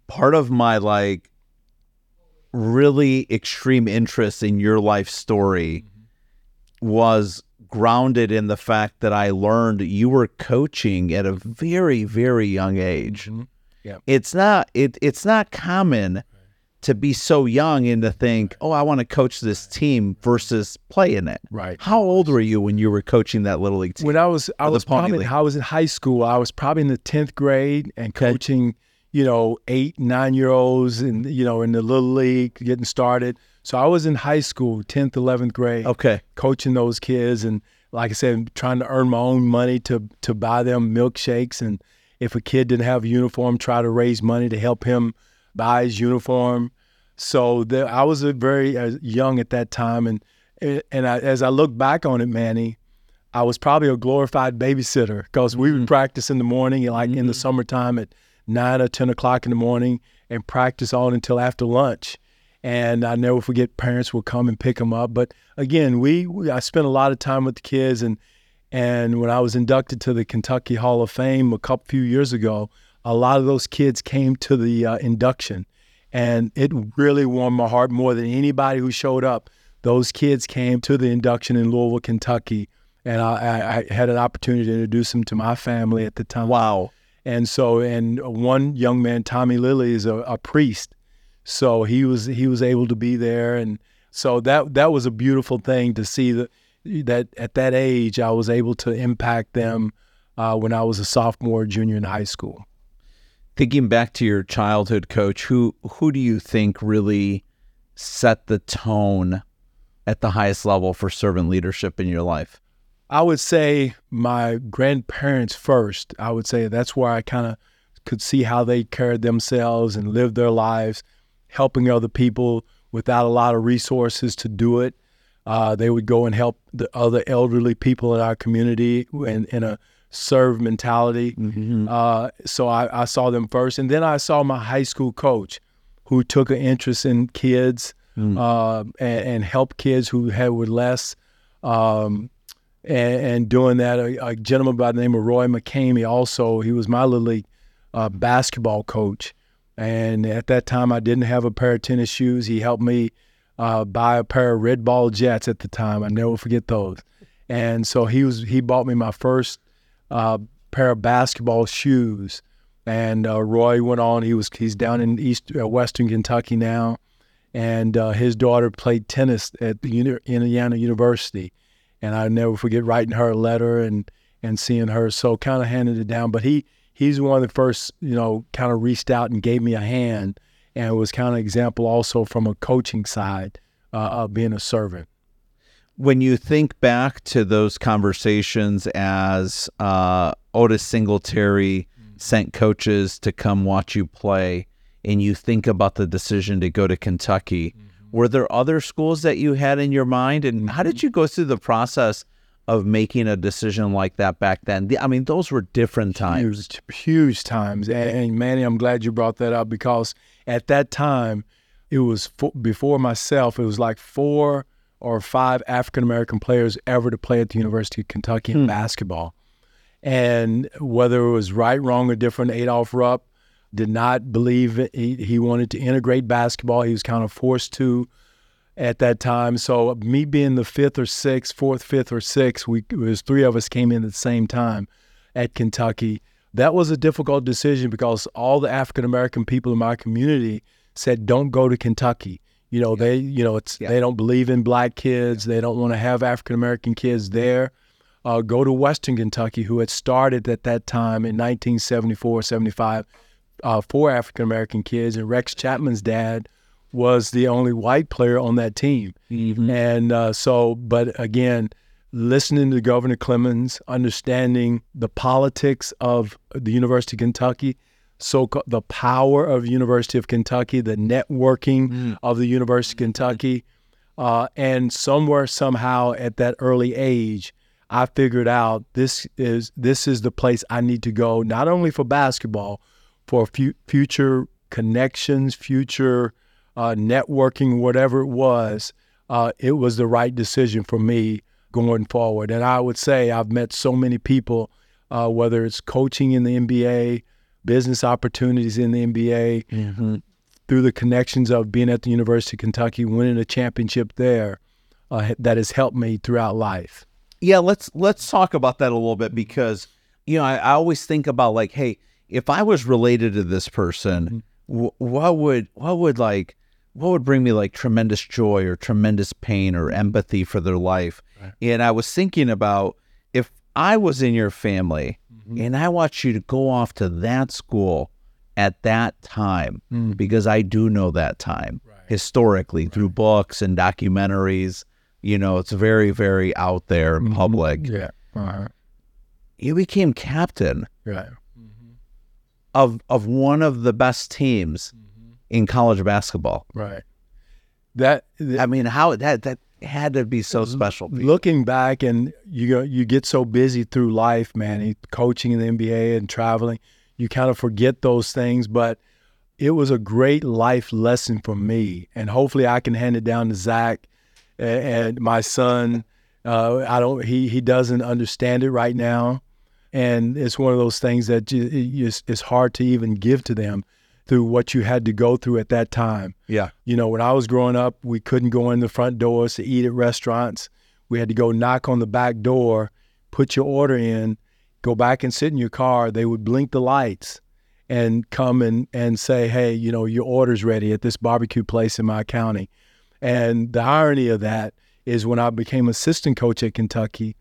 part 0.08 0.36
of 0.36 0.50
my 0.50 0.78
like 0.78 1.30
really 2.52 3.28
extreme 3.30 3.88
interest 3.88 4.44
in 4.44 4.60
your 4.60 4.80
life 4.80 5.10
story 5.10 5.84
was 6.82 7.44
grounded 7.68 8.32
in 8.32 8.48
the 8.48 8.58
fact 8.58 9.00
that 9.02 9.14
I 9.14 9.32
learned 9.32 9.82
you 9.82 10.10
were 10.10 10.28
coaching 10.28 11.14
at 11.14 11.26
a 11.26 11.34
very 11.34 12.04
very 12.04 12.48
young 12.48 12.78
age. 12.78 13.26
Mm-hmm. 13.26 13.44
Yeah. 13.84 13.98
It's 14.08 14.34
not 14.34 14.70
it 14.74 14.98
it's 15.02 15.26
not 15.26 15.52
common 15.52 16.24
to 16.82 16.94
be 16.94 17.14
so 17.14 17.48
young 17.48 17.88
and 17.88 18.04
to 18.04 18.12
think, 18.12 18.56
"Oh, 18.62 18.70
I 18.70 18.84
want 18.84 19.00
to 19.00 19.06
coach 19.06 19.42
this 19.42 19.66
team" 19.66 20.16
versus 20.22 20.78
play 20.90 21.16
in 21.16 21.28
it. 21.28 21.42
Right. 21.50 21.82
How 21.82 22.00
old 22.00 22.30
were 22.30 22.40
you 22.40 22.62
when 22.62 22.78
you 22.78 22.92
were 22.92 23.02
coaching 23.02 23.44
that 23.44 23.60
little 23.60 23.80
league 23.80 23.96
team? 23.96 24.06
When 24.06 24.18
I 24.18 24.28
was 24.28 24.52
I 24.60 24.70
was 24.70 24.86
probably 24.86 25.20
League. 25.20 25.28
I 25.28 25.42
was 25.42 25.56
in 25.56 25.64
high 25.64 25.88
school. 25.88 26.24
I 26.24 26.38
was 26.38 26.52
probably 26.52 26.82
in 26.82 26.88
the 26.88 27.00
tenth 27.00 27.34
grade 27.34 27.92
and 27.98 28.14
coaching, 28.14 28.76
you 29.16 29.24
know, 29.24 29.58
eight 29.70 29.98
nine 29.98 30.34
year 30.34 30.50
olds 30.50 31.00
and 31.00 31.26
you 31.26 31.46
know 31.46 31.62
in 31.62 31.72
the 31.72 31.82
little 31.82 32.12
league 32.12 32.56
getting 32.56 32.84
started. 32.84 33.38
So 33.64 33.78
I 33.78 33.86
was 33.86 34.06
in 34.06 34.16
high 34.16 34.42
school, 34.42 34.84
tenth 34.84 35.16
eleventh 35.16 35.54
grade. 35.54 35.86
Okay. 35.86 36.20
coaching 36.36 36.74
those 36.74 37.00
kids 37.00 37.46
and 37.46 37.62
like 37.94 38.12
I 38.12 38.14
said, 38.14 38.54
trying 38.56 38.80
to 38.80 38.88
earn 38.88 39.08
my 39.08 39.18
own 39.18 39.48
money 39.48 39.80
to 39.82 40.10
to 40.24 40.34
buy 40.34 40.64
them 40.64 40.94
milkshakes 40.94 41.62
and 41.62 41.82
if 42.20 42.36
a 42.36 42.42
kid 42.42 42.68
didn't 42.68 42.84
have 42.84 43.06
a 43.06 43.08
uniform, 43.08 43.58
try 43.58 43.82
to 43.82 43.90
raise 43.90 44.22
money 44.22 44.50
to 44.50 44.60
help 44.60 44.84
him 44.84 45.14
buy 45.56 45.86
his 45.86 45.98
uniform. 45.98 46.72
So 47.16 47.64
there, 47.64 47.88
I 47.88 48.04
was 48.04 48.22
a 48.22 48.34
very 48.34 48.78
uh, 48.78 48.98
young 49.02 49.40
at 49.40 49.50
that 49.52 49.72
time, 49.72 50.08
and 50.08 50.24
and 50.92 51.08
I, 51.08 51.20
as 51.20 51.42
I 51.42 51.48
look 51.48 51.78
back 51.78 52.06
on 52.06 52.20
it, 52.20 52.28
Manny, 52.28 52.78
I 53.34 53.44
was 53.44 53.58
probably 53.58 53.88
a 53.88 53.96
glorified 53.96 54.60
babysitter 54.60 55.24
because 55.24 55.56
we 55.56 55.72
would 55.72 55.88
practice 55.88 56.30
in 56.30 56.38
the 56.38 56.44
morning, 56.44 56.86
like 56.88 57.12
in 57.12 57.28
the 57.28 57.34
summertime 57.34 57.98
at 57.98 58.14
nine 58.48 58.82
or 58.82 58.88
ten 58.88 59.10
o'clock 59.10 59.46
in 59.46 59.50
the 59.50 59.56
morning, 59.56 60.02
and 60.30 60.46
practice 60.46 60.94
on 60.94 61.14
until 61.14 61.40
after 61.40 61.66
lunch. 61.66 62.18
And 62.64 63.06
I 63.06 63.16
never 63.16 63.42
forget, 63.42 63.78
parents 63.78 64.12
would 64.14 64.26
come 64.26 64.50
and 64.50 64.60
pick 64.60 64.78
them 64.78 64.92
up. 64.92 65.14
But 65.14 65.34
again, 65.56 66.00
we, 66.00 66.26
we 66.26 66.50
I 66.50 66.60
spent 66.60 66.88
a 66.88 66.90
lot 66.90 67.12
of 67.12 67.20
time 67.20 67.46
with 67.46 67.56
the 67.56 67.62
kids, 67.62 68.02
and 68.02 68.18
and 68.72 69.22
when 69.22 69.30
I 69.30 69.40
was 69.40 69.56
inducted 69.56 70.02
to 70.02 70.14
the 70.14 70.26
Kentucky 70.26 70.76
Hall 70.76 71.02
of 71.02 71.12
Fame 71.12 71.54
a 71.54 71.60
couple 71.60 71.86
few 71.88 72.02
years 72.02 72.34
ago, 72.34 72.70
a 73.04 73.14
lot 73.14 73.40
of 73.40 73.46
those 73.46 73.68
kids 73.68 74.02
came 74.02 74.36
to 74.38 74.58
the 74.58 74.86
uh, 74.86 74.98
induction, 74.98 75.68
and 76.12 76.52
it 76.56 76.72
really 76.98 77.26
warmed 77.26 77.56
my 77.56 77.68
heart 77.68 77.92
more 77.92 78.16
than 78.16 78.26
anybody 78.26 78.80
who 78.80 78.90
showed 78.90 79.24
up. 79.24 79.50
Those 79.84 80.12
kids 80.12 80.48
came 80.48 80.82
to 80.82 80.98
the 80.98 81.12
induction 81.12 81.56
in 81.56 81.70
Louisville, 81.70 82.00
Kentucky, 82.00 82.68
and 83.06 83.22
I, 83.22 83.86
I 83.90 83.94
had 83.94 84.10
an 84.10 84.18
opportunity 84.18 84.66
to 84.66 84.74
introduce 84.74 85.12
them 85.12 85.24
to 85.26 85.36
my 85.36 85.54
family 85.54 86.06
at 86.06 86.16
the 86.16 86.24
time. 86.24 86.48
Wow. 86.48 86.90
And 87.26 87.50
so 87.50 87.80
and 87.80 88.20
one 88.22 88.76
young 88.76 89.02
man, 89.02 89.24
Tommy 89.24 89.58
Lilly, 89.58 89.94
is 89.94 90.06
a, 90.06 90.18
a 90.18 90.38
priest, 90.38 90.94
so 91.44 91.84
he 91.84 92.06
was 92.06 92.28
he 92.28 92.48
was 92.48 92.62
able 92.62 92.88
to 92.88 92.96
be 92.96 93.16
there, 93.16 93.56
and 93.56 93.80
so 94.12 94.40
that 94.42 94.76
that 94.76 94.92
was 94.92 95.06
a 95.06 95.12
beautiful 95.12 95.58
thing 95.58 95.94
to 95.96 96.06
see 96.06 96.32
that 96.32 96.52
that 96.86 97.28
at 97.38 97.56
that 97.56 97.74
age 97.74 98.20
I 98.20 98.30
was 98.32 98.50
able 98.50 98.76
to 98.76 98.92
impact 98.92 99.54
them 99.54 99.92
uh, 100.38 100.56
when 100.56 100.72
I 100.72 100.84
was 100.84 101.00
a 101.00 101.06
sophomore, 101.06 101.66
junior 101.66 101.96
in 101.96 102.04
high 102.04 102.24
school. 102.24 102.66
Thinking 103.56 103.88
back 103.88 104.14
to 104.14 104.26
your 104.26 104.44
childhood 104.44 105.10
coach, 105.10 105.46
who 105.46 105.76
who 105.94 106.12
do 106.12 106.20
you 106.20 106.40
think 106.40 106.82
really 106.82 107.44
set 107.96 108.48
the 108.48 108.60
tone 108.60 109.42
at 110.06 110.22
the 110.22 110.32
highest 110.32 110.66
level 110.66 110.94
for 110.94 111.10
servant 111.10 111.50
leadership 111.50 112.00
in 112.00 112.08
your 112.08 112.22
life? 112.22 112.62
I 113.10 113.22
would 113.22 113.40
say 113.40 113.96
my 114.10 114.56
grandparents 114.56 115.56
first. 115.56 116.14
I 116.18 116.32
would 116.32 116.48
say 116.48 116.68
that's 116.68 116.96
where 116.96 117.12
I 117.12 117.22
kind 117.22 117.48
of 117.48 117.58
could 118.06 118.22
see 118.22 118.44
how 118.44 118.64
they 118.64 118.84
carried 118.84 119.22
themselves 119.22 119.96
and 119.96 120.14
lived 120.14 120.36
their 120.36 120.52
lives, 120.52 121.04
helping 121.48 121.90
other 121.90 122.08
people 122.08 122.66
without 122.92 123.26
a 123.26 123.30
lot 123.30 123.56
of 123.56 123.64
resources 123.64 124.36
to 124.38 124.50
do 124.50 124.80
it. 124.80 124.96
Uh, 125.46 125.76
they 125.76 125.90
would 125.90 126.06
go 126.06 126.26
and 126.26 126.34
help 126.34 126.60
the 126.74 126.90
other 126.96 127.24
elderly 127.28 127.76
people 127.76 128.16
in 128.16 128.22
our 128.22 128.36
community 128.36 129.08
in, 129.14 129.46
in 129.46 129.64
a 129.64 129.78
serve 130.10 130.60
mentality. 130.60 131.34
Mm-hmm. 131.34 131.88
Uh, 131.88 132.30
so 132.46 132.68
I, 132.68 133.02
I, 133.02 133.06
saw 133.06 133.30
them 133.30 133.48
first. 133.48 133.78
And 133.78 133.92
then 133.92 134.04
I 134.04 134.18
saw 134.18 134.42
my 134.44 134.58
high 134.58 134.84
school 134.84 135.14
coach 135.14 135.60
who 136.06 136.24
took 136.24 136.50
an 136.50 136.58
interest 136.58 137.06
in 137.06 137.28
kids 137.28 137.94
mm. 138.18 138.40
uh, 138.40 138.86
and, 139.00 139.28
and 139.28 139.44
helped 139.44 139.78
kids 139.78 140.10
who 140.10 140.30
had 140.30 140.50
with 140.50 140.70
less. 140.70 141.16
Um, 141.62 142.30
and, 142.88 143.26
and, 143.26 143.50
doing 143.50 143.78
that, 143.78 144.00
a, 144.00 144.26
a, 144.26 144.36
gentleman 144.36 144.76
by 144.76 144.92
the 144.92 145.02
name 145.02 145.16
of 145.16 145.24
Roy 145.24 145.48
McCamey 145.48 146.08
also, 146.08 146.62
he 146.62 146.72
was 146.72 146.88
my 146.88 147.04
little 147.04 147.28
league 147.28 147.46
uh, 147.94 148.10
basketball 148.10 148.84
coach. 148.84 149.34
And 149.78 150.26
at 150.26 150.48
that 150.48 150.66
time, 150.66 150.92
I 150.92 151.00
didn't 151.00 151.24
have 151.24 151.46
a 151.46 151.52
pair 151.52 151.74
of 151.74 151.82
tennis 151.82 152.10
shoes. 152.10 152.46
He 152.46 152.60
helped 152.60 152.84
me 152.84 153.10
uh, 153.58 153.86
buy 153.86 154.18
a 154.18 154.24
pair 154.24 154.54
of 154.54 154.62
red 154.62 154.86
ball 154.86 155.10
jets 155.10 155.48
at 155.48 155.60
the 155.60 155.68
time. 155.68 156.04
I 156.04 156.10
never 156.10 156.38
forget 156.38 156.68
those. 156.68 157.00
And 157.50 157.86
so 157.86 158.06
he 158.06 158.24
was 158.24 158.44
he 158.44 158.62
bought 158.62 158.88
me 158.88 158.94
my 158.94 159.12
first 159.12 159.60
uh, 160.10 160.40
pair 160.72 160.92
of 160.92 161.02
basketball 161.02 161.66
shoes. 161.66 162.42
And 162.86 163.26
uh, 163.28 163.42
Roy 163.42 163.82
went 163.84 164.00
on. 164.00 164.24
He 164.24 164.34
was 164.34 164.50
he's 164.56 164.76
down 164.76 165.02
in 165.02 165.20
East 165.20 165.52
uh, 165.58 165.68
Western 165.68 166.08
Kentucky 166.08 166.56
now, 166.56 166.98
and 167.54 167.98
uh, 167.98 168.12
his 168.12 168.36
daughter 168.36 168.70
played 168.70 169.08
tennis 169.08 169.52
at 169.60 169.82
the 169.82 170.00
Indiana 170.26 170.76
University. 170.76 171.52
And 172.06 172.16
I 172.16 172.28
never 172.28 172.56
forget 172.56 172.86
writing 172.86 173.16
her 173.16 173.32
a 173.32 173.38
letter 173.38 173.80
and 173.80 174.10
and 174.44 174.60
seeing 174.60 174.90
her. 174.90 175.10
So 175.10 175.38
kind 175.38 175.62
of 175.62 175.68
handed 175.68 175.98
it 175.98 176.08
down. 176.08 176.32
But 176.32 176.44
he 176.44 176.66
he's 176.94 177.20
one 177.20 177.42
of 177.42 177.48
the 177.48 177.54
first 177.54 177.92
you 178.00 178.16
know 178.16 178.46
kind 178.54 178.72
of 178.72 178.84
reached 178.84 179.10
out 179.10 179.32
and 179.32 179.42
gave 179.42 179.62
me 179.62 179.74
a 179.74 179.80
hand 179.80 180.40
and 180.76 180.90
it 180.90 180.94
was 180.94 181.12
kind 181.12 181.34
of 181.34 181.40
example 181.40 181.86
also 181.86 182.26
from 182.26 182.46
a 182.46 182.56
coaching 182.56 183.06
side 183.06 183.60
uh, 183.94 183.98
of 183.98 184.34
being 184.34 184.54
a 184.54 184.60
servant. 184.60 185.08
When 185.98 186.20
you 186.20 186.36
think 186.36 186.78
back 186.82 187.24
to 187.26 187.46
those 187.46 187.78
conversations 187.78 188.86
as 188.88 189.70
uh, 189.80 190.34
Otis 190.54 190.84
Singletary 190.84 191.88
mm-hmm. 191.98 192.18
sent 192.18 192.52
coaches 192.52 193.18
to 193.20 193.32
come 193.32 193.64
watch 193.64 193.96
you 193.96 194.06
play, 194.06 194.68
and 195.06 195.22
you 195.22 195.34
think 195.34 195.68
about 195.68 195.96
the 195.96 196.06
decision 196.06 196.60
to 196.60 196.70
go 196.70 196.88
to 196.88 196.98
Kentucky, 196.98 197.70
mm-hmm. 197.70 197.85
Were 198.16 198.30
there 198.30 198.50
other 198.50 198.80
schools 198.80 199.24
that 199.24 199.38
you 199.38 199.56
had 199.56 199.78
in 199.78 199.92
your 199.92 200.06
mind? 200.06 200.46
And 200.46 200.70
how 200.70 200.84
did 200.84 201.04
you 201.04 201.10
go 201.10 201.28
through 201.28 201.46
the 201.46 201.58
process 201.58 202.24
of 202.66 202.86
making 202.86 203.28
a 203.28 203.36
decision 203.36 203.92
like 203.92 204.16
that 204.16 204.40
back 204.40 204.62
then? 204.64 204.90
I 205.02 205.08
mean, 205.08 205.26
those 205.26 205.52
were 205.52 205.64
different 205.64 206.16
times. 206.16 206.70
Huge, 206.88 206.96
huge 206.96 207.44
times. 207.44 207.90
And, 207.90 208.10
and 208.10 208.40
Manny, 208.40 208.64
I'm 208.64 208.78
glad 208.78 209.04
you 209.04 209.12
brought 209.12 209.36
that 209.40 209.52
up 209.52 209.68
because 209.68 210.16
at 210.48 210.68
that 210.68 210.92
time, 210.92 211.44
it 211.92 212.00
was 212.00 212.28
for, 212.28 212.54
before 212.54 213.00
myself, 213.00 213.60
it 213.60 213.66
was 213.66 213.80
like 213.80 213.98
four 213.98 214.66
or 215.02 215.20
five 215.20 215.62
African 215.68 216.02
American 216.02 216.40
players 216.40 216.78
ever 216.88 217.12
to 217.12 217.18
play 217.18 217.42
at 217.42 217.50
the 217.50 217.58
University 217.58 218.00
of 218.00 218.08
Kentucky 218.08 218.54
in 218.54 218.62
hmm. 218.62 218.68
basketball. 218.68 219.36
And 220.02 220.70
whether 220.80 221.20
it 221.20 221.32
was 221.32 221.52
right, 221.52 221.82
wrong, 221.82 222.10
or 222.10 222.16
different, 222.16 222.52
Adolph 222.52 222.94
Rupp 222.94 223.26
did 223.76 223.90
not 223.90 224.32
believe. 224.32 224.90
He, 224.94 225.16
he 225.16 225.40
wanted 225.40 225.70
to 225.72 225.80
integrate 225.80 226.28
basketball. 226.28 226.82
He 226.82 226.92
was 226.92 227.04
kind 227.04 227.24
of 227.24 227.32
forced 227.32 227.74
to 227.74 228.08
at 228.78 229.00
that 229.00 229.20
time. 229.20 229.58
So 229.58 229.96
me 229.96 230.26
being 230.26 230.56
the 230.56 230.66
fifth 230.66 231.00
or 231.00 231.06
sixth, 231.06 231.56
fourth, 231.56 231.84
fifth 231.84 232.12
or 232.12 232.22
sixth, 232.22 232.68
we 232.68 232.84
it 232.90 232.98
was 232.98 233.22
three 233.22 233.44
of 233.44 233.56
us 233.56 233.70
came 233.70 233.92
in 233.92 234.04
at 234.04 234.12
the 234.12 234.18
same 234.18 234.48
time 234.48 234.88
at 235.36 235.54
Kentucky. 235.54 236.22
That 236.54 236.74
was 236.74 236.90
a 236.90 236.98
difficult 236.98 237.44
decision 237.44 237.90
because 237.90 238.28
all 238.28 238.60
the 238.60 238.70
African 238.70 239.06
American 239.06 239.46
people 239.46 239.72
in 239.74 239.78
my 239.78 239.96
community 239.96 240.64
said, 240.96 241.26
"Don't 241.26 241.50
go 241.50 241.70
to 241.70 241.78
Kentucky." 241.78 242.42
You 242.70 242.82
know, 242.82 242.96
yeah. 242.98 243.04
they 243.04 243.16
you 243.18 243.44
know 243.44 243.58
it's 243.58 243.80
yeah. 243.80 243.90
they 243.90 244.00
don't 244.00 244.16
believe 244.16 244.50
in 244.50 244.64
black 244.64 244.96
kids. 244.96 245.46
Yeah. 245.46 245.56
They 245.56 245.62
don't 245.62 245.78
want 245.78 245.94
to 245.94 245.98
have 245.98 246.24
African 246.24 246.56
American 246.56 246.96
kids 246.96 247.32
there. 247.32 247.72
Uh, 248.24 248.42
go 248.42 248.64
to 248.64 248.74
Western 248.74 249.16
Kentucky, 249.16 249.62
who 249.62 249.80
had 249.80 249.90
started 249.90 250.48
at 250.50 250.64
that 250.64 250.88
time 250.88 251.26
in 251.26 251.38
1974, 251.38 252.42
75, 252.42 253.06
uh, 253.66 253.82
for 253.82 254.12
African 254.12 254.44
American 254.44 254.84
kids, 254.84 255.18
and 255.18 255.28
Rex 255.28 255.56
Chapman's 255.56 256.02
dad 256.02 256.48
was 256.92 257.32
the 257.32 257.48
only 257.48 257.74
white 257.74 258.10
player 258.10 258.40
on 258.40 258.56
that 258.56 258.76
team. 258.76 259.14
Mm-hmm. 259.30 259.70
And 259.70 260.12
uh, 260.12 260.32
so, 260.32 260.76
but 260.76 261.20
again, 261.20 261.72
listening 262.14 262.72
to 262.72 262.80
Governor 262.80 263.18
Clements, 263.18 263.82
understanding 263.88 264.82
the 264.94 265.10
politics 265.10 265.92
of 266.00 266.38
the 266.54 266.72
University 266.72 267.16
of 267.16 267.20
Kentucky, 267.20 267.76
so 268.20 268.48
the 268.68 268.84
power 268.84 269.44
of 269.44 269.66
University 269.66 270.18
of 270.18 270.28
Kentucky, 270.28 270.80
the 270.80 270.96
networking 270.96 271.90
mm. 271.90 272.18
of 272.24 272.38
the 272.38 272.46
University 272.46 272.94
of 272.94 272.98
Kentucky, 272.98 273.66
uh, 274.18 274.48
and 274.56 274.94
somewhere 274.94 275.48
somehow 275.48 276.14
at 276.14 276.38
that 276.38 276.56
early 276.60 276.96
age, 276.96 277.54
I 277.90 278.06
figured 278.06 278.48
out 278.48 278.86
this 278.94 279.28
is 279.38 279.72
this 279.76 280.08
is 280.08 280.22
the 280.22 280.32
place 280.32 280.64
I 280.70 280.82
need 280.82 281.02
to 281.04 281.12
go, 281.12 281.42
not 281.42 281.68
only 281.68 281.92
for 281.92 282.06
basketball, 282.06 282.80
for 283.28 283.46
fu- 283.46 283.74
future 283.88 284.48
connections, 284.70 285.56
future 285.56 286.34
uh, 286.78 286.96
networking, 286.96 287.80
whatever 287.80 288.22
it 288.22 288.28
was, 288.28 288.94
uh, 289.30 289.52
it 289.60 289.74
was 289.74 289.98
the 289.98 290.08
right 290.08 290.34
decision 290.34 290.84
for 290.84 291.00
me 291.00 291.42
going 291.72 292.06
forward. 292.06 292.52
And 292.52 292.64
I 292.64 292.80
would 292.80 292.98
say 292.98 293.32
I've 293.32 293.52
met 293.52 293.74
so 293.74 293.94
many 293.94 294.18
people, 294.18 294.70
uh, 295.12 295.30
whether 295.30 295.66
it's 295.66 295.82
coaching 295.82 296.32
in 296.32 296.44
the 296.44 296.58
NBA, 296.58 297.24
business 297.64 298.04
opportunities 298.04 298.78
in 298.78 298.92
the 298.92 299.06
NBA, 299.06 299.66
mm-hmm. 299.68 300.16
through 300.68 300.82
the 300.82 300.92
connections 300.92 301.50
of 301.50 301.72
being 301.72 301.90
at 301.90 302.04
the 302.04 302.12
University 302.12 302.56
of 302.56 302.60
Kentucky, 302.60 303.06
winning 303.06 303.38
a 303.38 303.46
championship 303.46 304.14
there, 304.16 304.60
uh, 305.12 305.34
that 305.40 305.58
has 305.58 305.72
helped 305.72 305.98
me 305.98 306.18
throughout 306.18 306.56
life. 306.56 307.06
Yeah, 307.42 307.60
let's 307.60 307.92
let's 307.94 308.30
talk 308.30 308.54
about 308.54 308.80
that 308.80 308.92
a 308.92 308.96
little 308.96 309.16
bit 309.16 309.36
because 309.36 309.88
you 310.26 310.38
know 310.38 310.44
I, 310.44 310.56
I 310.56 310.72
always 310.72 311.06
think 311.06 311.28
about 311.28 311.54
like, 311.54 311.72
hey, 311.72 312.00
if 312.36 312.50
I 312.50 312.64
was 312.64 312.86
related 312.86 313.34
to 313.34 313.44
this 313.44 313.70
person, 313.70 314.44
mm-hmm. 314.68 314.74
w- 314.74 314.92
what 314.98 315.38
would 315.38 315.68
what 315.76 316.00
would 316.00 316.20
like 316.20 316.58
what 316.92 317.10
would 317.10 317.24
bring 317.24 317.44
me 317.44 317.54
like 317.54 317.74
tremendous 317.74 318.22
joy 318.22 318.66
or 318.66 318.76
tremendous 318.76 319.32
pain 319.32 319.74
or 319.76 319.90
empathy 319.90 320.44
for 320.44 320.60
their 320.60 320.78
life. 320.78 321.22
Right. 321.42 321.54
And 321.62 321.82
I 321.82 321.92
was 321.92 322.12
thinking 322.12 322.50
about 322.50 322.98
if 323.34 323.52
I 323.76 323.96
was 323.96 324.22
in 324.22 324.34
your 324.34 324.50
family 324.50 325.18
mm-hmm. 325.34 325.62
and 325.62 325.78
I 325.78 325.88
want 325.88 326.26
you 326.26 326.34
to 326.34 326.42
go 326.42 326.70
off 326.70 326.94
to 326.96 327.08
that 327.08 327.52
school 327.52 328.12
at 328.58 328.82
that 328.84 329.22
time, 329.22 329.82
mm. 329.92 330.16
because 330.16 330.48
I 330.48 330.62
do 330.62 330.90
know 330.90 331.12
that 331.12 331.40
time 331.40 331.82
right. 331.86 332.00
historically 332.08 332.84
right. 332.84 332.94
through 332.94 333.10
books 333.10 333.62
and 333.62 333.78
documentaries. 333.78 334.84
You 335.22 335.38
know, 335.38 335.58
it's 335.58 335.72
very, 335.72 336.12
very 336.12 336.56
out 336.56 336.88
there 336.88 337.18
in 337.18 337.26
mm-hmm. 337.26 337.34
public. 337.34 337.88
Yeah. 337.88 338.10
You 339.58 339.76
became 339.76 340.14
captain 340.14 340.86
right. 341.06 341.30
Mm-hmm. 342.76 342.94
of 342.94 343.02
of 343.10 343.26
one 343.26 343.62
of 343.62 343.84
the 343.84 343.94
best 343.94 344.32
teams 344.32 344.94
mm-hmm 344.96 345.06
in 345.50 345.66
college 345.66 346.04
basketball. 346.04 346.66
Right. 346.74 347.04
That, 347.96 348.26
that 348.40 348.60
I 348.60 348.66
mean, 348.66 348.86
how 348.86 349.16
that 349.16 349.44
that 349.44 349.60
had 349.82 350.14
to 350.14 350.26
be 350.26 350.42
so 350.42 350.66
special. 350.66 351.10
Looking 351.10 351.64
back, 351.64 352.04
and 352.04 352.34
you 352.50 352.68
go, 352.68 352.82
you 352.82 353.06
get 353.06 353.26
so 353.26 353.46
busy 353.46 353.84
through 353.84 354.14
life, 354.14 354.56
man. 354.56 354.96
Coaching 355.12 355.52
in 355.52 355.60
the 355.60 355.68
NBA 355.68 356.18
and 356.18 356.28
traveling, 356.28 356.80
you 357.18 357.30
kind 357.30 357.50
of 357.50 357.58
forget 357.58 358.02
those 358.02 358.34
things. 358.34 358.68
But 358.68 359.00
it 359.58 359.72
was 359.72 359.92
a 359.92 359.98
great 359.98 360.44
life 360.44 360.92
lesson 360.92 361.40
for 361.42 361.56
me, 361.56 362.10
and 362.16 362.30
hopefully, 362.30 362.68
I 362.68 362.82
can 362.82 362.94
hand 362.94 363.16
it 363.16 363.24
down 363.24 363.50
to 363.50 363.56
Zach 363.56 364.08
and, 364.58 364.84
and 364.84 365.22
my 365.22 365.42
son. 365.42 366.04
Uh, 366.44 366.86
I 366.88 367.00
don't. 367.00 367.24
He 367.24 367.48
he 367.48 367.62
doesn't 367.62 368.02
understand 368.02 368.64
it 368.64 368.72
right 368.72 368.96
now, 368.96 369.42
and 369.96 370.36
it's 370.36 370.60
one 370.60 370.74
of 370.74 370.78
those 370.78 371.00
things 371.00 371.28
that 371.28 371.54
it's 371.54 372.42
hard 372.42 372.74
to 372.74 372.84
even 372.84 373.14
give 373.14 373.46
to 373.46 373.56
them 373.56 373.86
through 374.28 374.44
what 374.44 374.74
you 374.74 374.82
had 374.82 375.06
to 375.06 375.14
go 375.14 375.38
through 375.38 375.58
at 375.58 375.70
that 375.70 375.90
time. 375.90 376.36
Yeah. 376.48 376.72
You 376.84 376.98
know, 376.98 377.08
when 377.08 377.22
I 377.22 377.32
was 377.32 377.48
growing 377.48 377.78
up, 377.78 377.96
we 378.04 378.20
couldn't 378.20 378.50
go 378.50 378.72
in 378.72 378.82
the 378.82 378.90
front 378.90 379.20
doors 379.20 379.54
to 379.54 379.64
eat 379.64 379.86
at 379.86 379.94
restaurants. 379.94 380.68
We 381.08 381.20
had 381.20 381.30
to 381.30 381.34
go 381.34 381.54
knock 381.54 381.88
on 381.88 382.00
the 382.00 382.08
back 382.08 382.42
door, 382.42 382.92
put 383.32 383.56
your 383.56 383.64
order 383.64 383.96
in, 383.96 384.38
go 384.82 384.96
back 384.96 385.24
and 385.24 385.34
sit 385.34 385.54
in 385.54 385.58
your 385.58 385.70
car, 385.70 386.12
they 386.12 386.26
would 386.26 386.44
blink 386.44 386.72
the 386.72 386.82
lights 386.82 387.40
and 387.88 388.30
come 388.32 388.62
and, 388.62 388.90
and 388.92 389.18
say, 389.18 389.48
hey, 389.48 389.72
you 389.72 389.94
know, 389.94 390.04
your 390.04 390.26
order's 390.26 390.66
ready 390.66 390.92
at 390.92 391.04
this 391.04 391.16
barbecue 391.16 391.64
place 391.64 392.00
in 392.00 392.06
my 392.06 392.26
county. 392.26 392.70
And 393.22 393.72
the 393.72 393.82
irony 393.82 394.28
of 394.28 394.42
that 394.42 394.74
is 395.06 395.26
when 395.26 395.40
I 395.40 395.52
became 395.52 395.88
assistant 395.88 396.36
coach 396.36 396.64
at 396.64 396.74
Kentucky, 396.74 397.38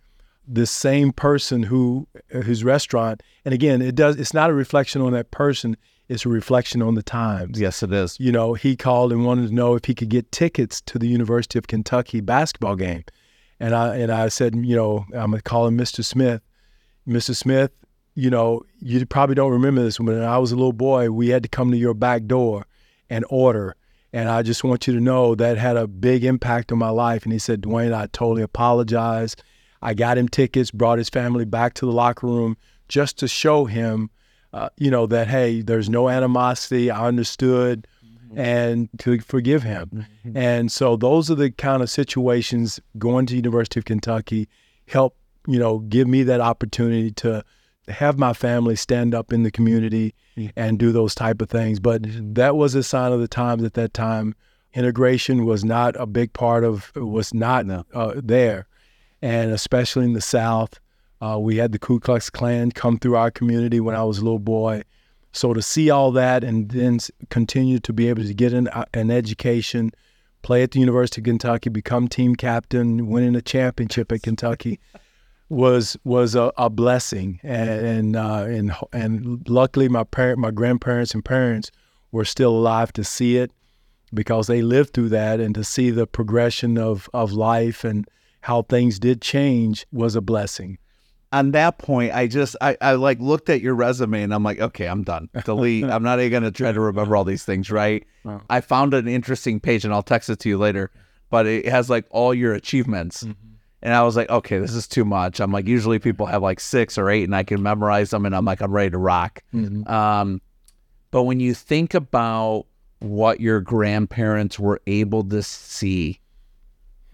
the 0.47 0.67
same 0.67 1.13
person 1.13 1.63
who 1.63 2.07
whose 2.29 2.65
restaurant, 2.65 3.23
and 3.45 3.55
again, 3.55 3.83
it 3.83 3.95
does 3.95 4.17
it's 4.17 4.35
not 4.35 4.51
a 4.51 4.55
reflection 4.55 5.01
on 5.03 5.13
that 5.13 5.31
person, 5.31 5.77
it's 6.09 6.27
a 6.27 6.29
reflection 6.29 6.83
on 6.83 6.95
the 6.95 7.03
times. 7.03 7.61
Yes, 7.61 7.83
it 7.83 7.93
is. 7.93 8.19
You 8.21 8.33
know, 8.33 8.55
he 8.55 8.77
called 8.77 9.13
and 9.13 9.25
wanted 9.25 9.49
to 9.49 9.55
know 9.55 9.75
if 9.75 9.85
he 9.87 9.95
could 9.95 10.11
get 10.11 10.31
tickets 10.33 10.81
to 10.83 10.99
the 10.99 11.07
University 11.07 11.59
of 11.59 11.67
Kentucky 11.67 12.21
basketball 12.21 12.77
game. 12.77 13.05
And 13.61 13.75
I 13.75 13.97
and 13.97 14.13
I 14.13 14.29
said, 14.29 14.55
you 14.55 14.77
know, 14.77 15.07
I'm 15.15 15.31
gonna 15.31 15.43
call 15.43 15.67
him 15.67 15.79
Mr. 15.79 16.05
Smith. 16.05 16.43
Mr. 17.07 17.35
Smith, 17.35 17.71
you 18.15 18.31
know, 18.31 18.63
you 18.81 19.05
probably 19.05 19.35
don't 19.35 19.53
remember 19.53 19.83
this, 19.83 19.99
but 19.99 20.07
when 20.07 20.23
I 20.23 20.39
was 20.39 20.53
a 20.53 20.57
little 20.57 20.73
boy, 20.73 21.11
we 21.11 21.29
had 21.29 21.43
to 21.43 21.49
come 21.49 21.71
to 21.71 21.77
your 21.77 21.95
back 21.95 22.27
door 22.27 22.67
and 23.11 23.25
order. 23.29 23.77
And 24.13 24.29
I 24.29 24.43
just 24.43 24.63
want 24.63 24.87
you 24.87 24.95
to 24.95 25.01
know 25.01 25.35
that 25.35 25.59
had 25.59 25.77
a 25.77 25.89
big 25.89 26.25
impact 26.25 26.71
on 26.71 26.79
my 26.79 26.91
life. 26.91 27.25
And 27.25 27.33
he 27.33 27.39
said, 27.39 27.63
Dwane, 27.63 27.93
I 27.93 28.07
totally 28.07 28.43
apologize. 28.43 29.35
I 29.85 29.93
got 29.93 30.17
him 30.19 30.29
tickets, 30.29 30.71
brought 30.71 30.99
his 30.99 31.11
family 31.11 31.45
back 31.45 31.75
to 31.75 31.87
the 31.87 31.93
locker 31.93 32.27
room 32.27 32.57
just 32.89 33.19
to 33.19 33.29
show 33.29 33.67
him, 33.67 34.11
uh, 34.55 34.71
you 34.79 34.91
know, 34.91 35.07
that, 35.07 35.29
hey, 35.29 35.61
there's 35.61 35.91
no 35.91 36.09
animosity. 36.09 36.91
I 36.91 37.07
understood 37.07 37.87
mm-hmm. 38.05 38.39
and 38.39 38.89
to 39.01 39.21
forgive 39.21 39.63
him. 39.63 40.07
Mm-hmm. 40.27 40.37
And 40.37 40.73
so 40.73 40.97
those 40.97 41.31
are 41.31 41.35
the 41.35 41.51
kind 41.51 41.83
of 41.83 41.91
situations 41.91 42.81
going 42.97 43.27
to 43.27 43.37
University 43.37 43.79
of 43.79 43.85
Kentucky 43.85 44.49
help, 44.89 45.17
you 45.47 45.59
know, 45.59 45.81
give 45.81 46.09
me 46.09 46.23
that 46.23 46.41
opportunity 46.41 47.11
to 47.11 47.45
have 47.89 48.19
my 48.19 48.33
family 48.33 48.77
stand 48.77 49.15
up 49.15 49.35
in 49.35 49.43
the 49.43 49.51
community 49.51 50.15
and 50.57 50.79
do 50.79 50.93
those 50.93 51.15
type 51.15 51.43
of 51.43 51.51
things. 51.51 51.79
But 51.79 52.03
that 52.35 52.57
was 52.57 52.75
a 52.75 52.83
sign 52.83 53.13
of 53.13 53.21
the 53.21 53.29
times 53.29 53.63
at 53.63 53.75
that 53.75 53.93
time. 53.93 54.35
Integration 54.73 55.45
was 55.45 55.63
not 55.63 55.95
a 56.01 56.07
big 56.07 56.33
part 56.33 56.65
of, 56.65 56.91
was 56.97 57.35
not 57.35 57.67
no. 57.67 57.85
uh, 57.93 58.15
there. 58.17 58.67
And 59.25 59.53
especially 59.53 60.05
in 60.05 60.13
the 60.13 60.21
South, 60.21 60.79
uh, 61.23 61.39
we 61.41 61.57
had 61.57 61.73
the 61.73 61.79
Ku 61.79 61.99
Klux 61.99 62.29
Klan 62.29 62.71
come 62.71 62.99
through 62.99 63.17
our 63.17 63.31
community 63.31 63.81
when 63.81 63.97
I 63.97 64.05
was 64.05 64.19
a 64.19 64.23
little 64.23 64.39
boy. 64.39 64.83
So 65.33 65.55
to 65.55 65.63
see 65.63 65.89
all 65.89 66.13
that 66.13 66.45
and 66.45 66.69
then 66.69 66.99
continue 67.31 67.79
to 67.79 67.93
be 67.95 68.11
able 68.11 68.23
to 68.23 68.35
get 68.35 68.53
an, 68.53 68.69
uh, 68.69 68.85
an 68.93 69.11
education, 69.11 69.93
play 70.43 70.63
at 70.63 70.73
the 70.73 70.81
University 70.81 71.23
of 71.23 71.25
Kentucky, 71.25 71.71
become 71.71 72.07
team 72.07 72.37
captain, 72.37 73.07
winning 73.07 73.35
a 73.35 73.41
championship 73.41 74.13
at 74.13 74.21
Kentucky 74.21 74.79
was 75.49 75.97
was 76.05 76.35
a, 76.35 76.53
a 76.59 76.69
blessing, 76.69 77.41
and 77.43 77.71
and, 77.71 78.17
uh, 78.17 78.45
and 78.47 78.73
and 78.93 79.49
luckily 79.49 79.89
my 79.89 80.05
parent, 80.05 80.39
my 80.39 80.51
grandparents 80.51 81.15
and 81.15 81.25
parents 81.25 81.71
were 82.13 82.27
still 82.27 82.55
alive 82.55 82.93
to 82.93 83.05
see 83.05 83.39
it 83.39 83.51
because 84.13 84.49
they 84.49 84.61
lived 84.61 84.93
through 84.93 85.09
that, 85.09 85.41
and 85.41 85.55
to 85.55 85.65
see 85.65 85.89
the 85.89 86.07
progression 86.07 86.77
of 86.77 87.09
of 87.15 87.33
life 87.33 87.85
and 87.85 88.07
how 88.45 88.61
things 88.61 88.99
did 88.99 89.23
change 89.23 89.87
was 89.91 90.17
a 90.17 90.21
blessing. 90.21 90.77
On 91.33 91.53
that 91.53 91.79
point, 91.79 92.15
I 92.15 92.27
just 92.27 92.57
I, 92.61 92.77
I 92.81 92.93
like 92.93 93.19
looked 93.19 93.49
at 93.49 93.63
your 93.63 93.75
resume 93.75 94.23
and 94.23 94.35
I'm 94.35 94.45
like, 94.45 94.61
okay, 94.61 94.87
I'm 94.87 95.03
done. 95.03 95.31
Delete. 95.45 95.85
I'm 95.85 96.03
not 96.03 96.21
even 96.21 96.31
gonna 96.31 96.51
try 96.51 96.71
to 96.71 96.81
remember 96.81 97.17
all 97.17 97.25
these 97.25 97.43
things, 97.43 97.71
right? 97.71 98.07
Oh. 98.27 98.43
I 98.51 98.61
found 98.61 98.93
an 98.93 99.09
interesting 99.09 99.61
page 99.61 99.85
and 99.85 99.95
I'll 99.95 100.03
text 100.03 100.29
it 100.29 100.39
to 100.41 100.51
you 100.51 100.59
later, 100.59 100.91
but 101.31 101.47
it 101.47 101.67
has 101.67 101.89
like 101.89 102.05
all 102.11 102.35
your 102.35 102.53
achievements. 102.53 103.25
Mm-hmm 103.25 103.53
and 103.85 103.93
I 103.93 104.03
was 104.03 104.17
like, 104.17 104.31
okay, 104.31 104.59
this 104.59 104.73
is 104.73 104.89
too 104.89 105.05
much. 105.05 105.41
I'm 105.41 105.53
like, 105.53 105.69
usually 105.69 105.99
people 105.99 106.25
have 106.25 106.43
like 106.43 106.59
six 106.59 106.97
or 106.97 107.11
eight 107.11 107.25
and 107.25 107.37
I 107.37 107.43
can 107.43 107.63
memorize 107.63 108.09
them 108.09 108.25
and 108.25 108.35
I'm 108.35 108.47
like, 108.47 108.63
I'm 108.63 108.73
ready 108.73 108.89
to 108.89 108.99
rock. 108.99 109.43
Mm-hmm. 109.53 109.87
Um, 109.93 110.41
but 111.11 111.25
when 111.25 111.39
you 111.39 111.53
think 111.53 111.93
about 111.93 112.65
what 113.01 113.41
your 113.41 113.61
grandparents 113.61 114.59
were 114.59 114.81
able 114.87 115.23
to 115.25 115.43
see 115.43 116.19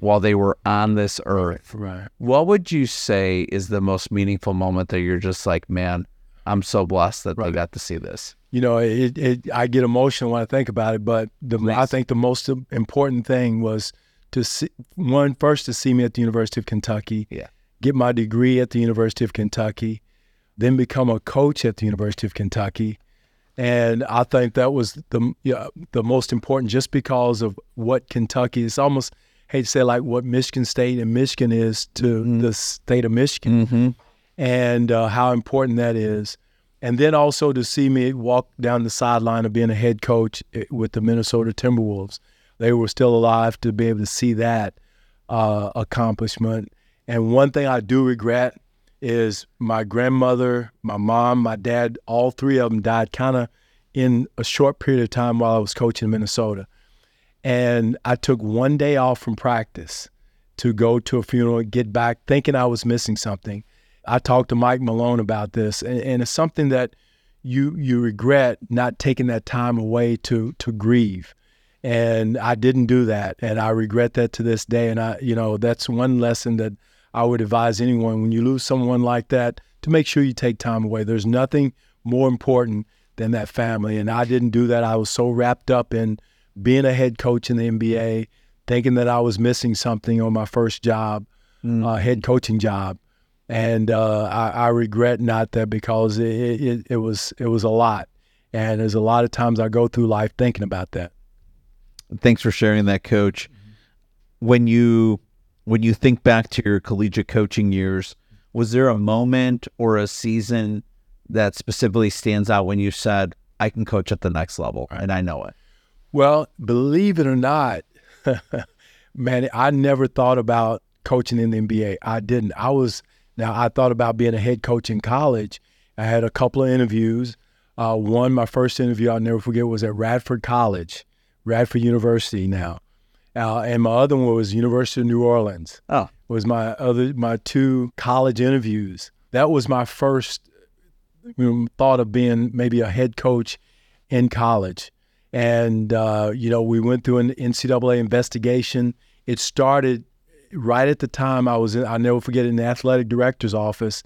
while 0.01 0.21
they 0.21 0.35
were 0.35 0.59
on 0.67 0.95
this 0.95 1.21
earth, 1.27 1.75
right. 1.75 2.09
what 2.19 2.47
would 2.47 2.73
you 2.73 2.87
say 2.87 3.43
is 3.43 3.69
the 3.69 3.81
most 3.81 4.11
meaningful 4.11 4.55
moment 4.55 4.89
that 4.91 5.01
you're 5.01 5.19
just 5.19 5.47
like, 5.47 5.69
man, 5.71 6.07
I'm 6.47 6.63
so 6.63 6.87
blessed 6.87 7.25
that 7.25 7.39
right. 7.39 7.47
they 7.47 7.53
got 7.53 7.73
to 7.73 7.79
see 7.79 7.97
this? 7.97 8.35
You 8.51 8.61
know, 8.61 8.79
it, 8.79 9.17
it, 9.17 9.51
I 9.53 9.67
get 9.67 9.85
emotional 9.85 10.33
when 10.33 10.43
I 10.43 10.47
think 10.47 10.69
about 10.69 10.95
it, 10.95 11.05
but 11.05 11.31
the, 11.41 11.59
I 11.75 11.87
think 11.87 12.09
the 12.09 12.15
most 12.15 12.49
important 12.71 13.27
thing 13.27 13.61
was– 13.61 13.93
to 14.33 14.45
see 14.45 14.69
one 14.95 15.35
first 15.35 15.67
to 15.67 15.75
see 15.75 15.95
me 15.95 16.05
at 16.05 16.15
the 16.15 16.21
University 16.21 16.61
of 16.61 16.67
Kentucky. 16.67 17.27
Yeah. 17.31 17.49
Get 17.83 17.95
my 17.95 18.13
degree 18.13 18.61
at 18.61 18.71
the 18.71 18.79
University 18.79 19.25
of 19.25 19.33
Kentucky, 19.33 20.03
then 20.57 20.77
become 20.77 21.09
a 21.09 21.21
coach 21.21 21.65
at 21.65 21.79
the 21.79 21.87
University 21.87 22.27
of 22.27 22.35
Kentucky. 22.35 22.99
And 23.57 24.05
I 24.05 24.25
think 24.25 24.55
that 24.55 24.73
was 24.73 24.99
the 25.11 25.35
yeah, 25.43 25.69
the 25.93 26.03
most 26.03 26.33
important 26.33 26.71
just 26.71 26.91
because 26.91 27.43
of 27.43 27.59
what 27.75 28.09
Kentucky 28.09 28.63
is 28.63 28.79
almost 28.79 29.15
hate 29.51 29.63
to 29.63 29.69
say 29.69 29.83
like 29.83 30.03
what 30.03 30.25
Michigan 30.25 30.65
State 30.65 30.99
and 30.99 31.13
Michigan 31.13 31.53
is 31.53 31.87
to 31.95 32.23
mm-hmm. 32.23 32.41
the 32.41 32.53
state 32.53 33.05
of 33.05 33.13
Michigan 33.13 33.67
mm-hmm. 33.67 33.89
and 34.39 34.93
uh, 34.93 35.09
how 35.09 35.33
important 35.33 35.77
that 35.79 35.97
is. 35.97 36.37
And 36.83 36.97
then 36.97 37.15
also 37.15 37.53
to 37.53 37.63
see 37.63 37.89
me 37.89 38.13
walk 38.15 38.49
down 38.61 38.85
the 38.85 38.91
sideline 38.91 39.45
of 39.45 39.53
being 39.53 39.71
a 39.71 39.75
head 39.75 40.01
coach 40.03 40.43
eh, 40.55 40.65
with 40.71 40.93
the 40.93 41.01
Minnesota 41.01 41.53
Timberwolves 41.53 42.21
they 42.61 42.75
were 42.75 42.89
still 42.89 43.15
alive 43.15 43.59
to 43.63 43.73
be 43.73 43.89
able 43.89 44.01
to 44.01 44.07
see 44.07 44.35
that 44.35 44.75
uh, 45.31 45.71
accomplishment. 45.75 46.71
And 47.09 47.33
one 47.33 47.51
thing 47.51 47.67
I 47.67 47.81
do 47.81 48.05
regret 48.05 48.55
is 49.01 49.47
my 49.59 49.83
grandmother, 49.83 50.71
my 50.83 50.99
mom, 50.99 51.39
my 51.39 51.57
dad, 51.57 51.99
all 52.07 52.31
three 52.31 52.59
of 52.59 52.71
them 52.71 52.83
died 52.83 53.13
kind 53.13 53.35
of 53.35 53.49
in 53.95 54.29
a 54.37 54.45
short 54.45 54.79
period 54.79 55.03
of 55.03 55.09
time 55.09 55.39
while 55.39 55.57
I 55.57 55.59
was 55.59 55.73
coaching 55.73 56.07
in 56.07 56.11
Minnesota. 56.11 56.67
And 57.43 57.97
I 58.05 58.17
took 58.17 58.43
one 58.43 58.77
day 58.77 58.97
off 58.97 59.19
from 59.19 59.37
practice 59.37 60.09
to 60.59 60.73
go 60.73 60.99
to 61.01 61.19
a 61.19 61.23
funeral 61.23 61.59
and 61.59 61.71
get 61.71 61.93
back 61.93 62.19
thinking 62.27 62.55
I 62.55 62.67
was 62.67 62.85
missing 62.85 63.17
something. 63.17 63.65
I 64.07 64.19
talked 64.19 64.51
to 64.51 64.55
Mike 64.55 64.81
Malone 64.81 65.21
about 65.21 65.53
this, 65.53 65.83
and, 65.83 66.01
and 66.01 66.23
it's 66.23 66.31
something 66.31 66.69
that 66.71 66.97
you 67.43 67.75
you 67.77 68.01
regret 68.01 68.59
not 68.69 68.99
taking 68.99 69.29
that 69.29 69.47
time 69.47 69.79
away 69.79 70.17
to 70.17 70.53
to 70.59 70.73
grieve 70.73 71.35
and 71.83 72.37
I 72.37 72.55
didn't 72.55 72.87
do 72.87 73.07
that, 73.07 73.37
and 73.41 73.59
I 73.59 73.71
regret 73.71 74.15
that 74.15 74.33
to 74.35 74.43
this 74.43 74.65
day. 74.65 74.91
And 74.91 75.01
I, 75.01 75.19
you 75.21 75.35
know, 75.35 75.57
that's 75.57 75.89
one 75.89 76.19
lesson 76.19 76.57
that 76.59 76.73
I 77.15 77.25
would 77.25 77.41
advise 77.41 77.81
anyone 77.81 78.23
when 78.23 78.33
you 78.33 78.43
lose 78.43 78.63
someone 78.63 79.03
like 79.03 79.29
that 79.29 79.61
to 79.83 79.91
make 79.91 80.07
sure 80.07 80.23
you 80.23 80.35
take 80.35 80.59
time 80.59 80.85
away. 80.85 81.05
There's 81.05 81.27
nothing 81.27 81.73
more 82.05 82.29
important 82.29 82.87
than 83.17 83.31
that 83.31 83.49
family, 83.49 83.97
and 83.97 84.11
I 84.11 84.25
didn't 84.25 84.51
do 84.51 84.67
that. 84.67 84.85
I 84.85 84.97
was 84.97 85.11
so 85.11 85.31
wrapped 85.31 85.71
up 85.71 85.95
in 85.95 86.19
being 86.61 86.85
a 86.85 86.93
head 86.93 87.19
coach 87.19 87.51
in 87.51 87.57
the 87.57 87.71
NBA, 87.71 88.29
thinking 88.67 88.95
that 88.95 89.09
I 89.09 89.21
was 89.21 89.39
missing 89.39 89.75
something 89.75 90.21
on 90.21 90.33
my 90.33 90.45
first 90.45 90.83
job, 90.83 91.27
mm. 91.65 91.85
uh, 91.85 91.97
head 91.97 92.23
coaching 92.23 92.59
job, 92.59 92.99
and 93.49 93.91
uh, 93.91 94.25
I, 94.25 94.51
I, 94.51 94.69
regret 94.69 95.21
not 95.21 95.53
that 95.53 95.69
because 95.69 96.19
it, 96.19 96.61
it, 96.61 96.87
it 96.91 96.97
was 96.99 97.33
it 97.39 97.47
was 97.47 97.65
a 97.65 97.69
lot, 97.69 98.09
and 98.53 98.81
there's 98.81 98.95
a 98.95 99.01
lot 99.01 99.25
of 99.25 99.31
times 99.31 99.59
I 99.59 99.69
go 99.69 99.89
through 99.89 100.07
life 100.07 100.33
thinking 100.39 100.63
about 100.63 100.93
that. 100.93 101.13
Thanks 102.21 102.43
for 102.43 102.51
sharing 102.51 102.85
that, 102.87 103.03
Coach. 103.03 103.51
When 104.39 104.67
you 104.67 105.21
when 105.65 105.83
you 105.83 105.95
think 105.95 106.23
back 106.23 106.51
to 106.51 106.63
your 106.65 106.81
collegiate 106.81 107.29
coaching 107.29 107.73
years, 107.73 108.17
was 108.53 108.73
there 108.73 108.89
a 108.89 108.99
moment 108.99 109.69
or 109.79 109.97
a 109.97 110.07
season 110.07 110.83
that 111.29 111.55
specifically 111.55 112.11
stands 112.11 112.51
out 112.51 112.67
when 112.67 112.79
you 112.79 112.91
said, 112.91 113.35
"I 113.59 113.71
can 113.71 113.85
coach 113.85 114.13
at 114.13 114.21
the 114.21 114.31
next 114.31 114.59
level," 114.59 114.87
right. 114.91 115.03
and 115.03 115.13
I 115.13 115.21
know 115.21 115.45
it? 115.45 115.55
Well, 116.13 116.49
believe 116.65 117.19
it 117.19 117.27
or 117.27 117.37
not, 117.37 117.83
man, 119.15 119.49
I 119.53 119.71
never 119.71 120.07
thought 120.07 120.39
about 120.39 120.83
coaching 121.05 121.39
in 121.39 121.51
the 121.51 121.61
NBA. 121.61 121.97
I 122.03 122.21
didn't. 122.21 122.53
I 122.57 122.71
was 122.71 123.03
now 123.37 123.53
I 123.59 123.69
thought 123.69 123.93
about 123.93 124.17
being 124.17 124.35
a 124.35 124.39
head 124.39 124.63
coach 124.63 124.91
in 124.91 125.01
college. 125.01 125.61
I 125.97 126.05
had 126.05 126.25
a 126.25 126.31
couple 126.31 126.63
of 126.63 126.71
interviews. 126.71 127.37
Uh, 127.79 127.97
one, 127.97 128.33
my 128.33 128.47
first 128.47 128.81
interview 128.81 129.11
I'll 129.11 129.21
never 129.21 129.41
forget 129.41 129.67
was 129.67 129.83
at 129.83 129.95
Radford 129.95 130.43
College, 130.43 131.07
Radford 131.45 131.83
University 131.83 132.47
now. 132.47 132.81
Uh, 133.35 133.61
and 133.61 133.83
my 133.83 133.91
other 133.91 134.17
one 134.17 134.35
was 134.35 134.53
University 134.53 135.03
of 135.03 135.07
New 135.07 135.23
Orleans. 135.23 135.81
Oh, 135.89 136.09
was 136.29 136.47
my 136.47 136.69
other 136.73 137.15
my 137.15 137.37
two 137.39 137.93
college 137.97 138.41
interviews. 138.41 139.11
That 139.31 139.51
was 139.51 139.69
my 139.69 139.85
first 139.85 140.49
you 141.37 141.53
know, 141.53 141.67
thought 141.79 142.01
of 142.01 142.13
being 142.13 142.51
maybe 142.53 142.81
a 142.81 142.89
head 142.89 143.17
coach 143.17 143.59
in 144.09 144.29
college. 144.29 144.91
And 145.33 145.93
uh, 145.93 146.33
you 146.35 146.51
know, 146.51 146.63
we 146.63 146.81
went 146.81 147.05
through 147.05 147.19
an 147.19 147.31
NCAA 147.35 147.99
investigation. 147.99 148.95
It 149.27 149.39
started 149.39 150.05
right 150.53 150.89
at 150.89 150.99
the 150.99 151.09
time 151.09 151.47
I 151.47 151.57
was 151.57 151.77
in. 151.77 151.85
I 151.85 151.97
never 151.99 152.21
forget 152.21 152.47
in 152.47 152.57
the 152.57 152.65
athletic 152.65 153.09
director's 153.09 153.55
office 153.55 154.03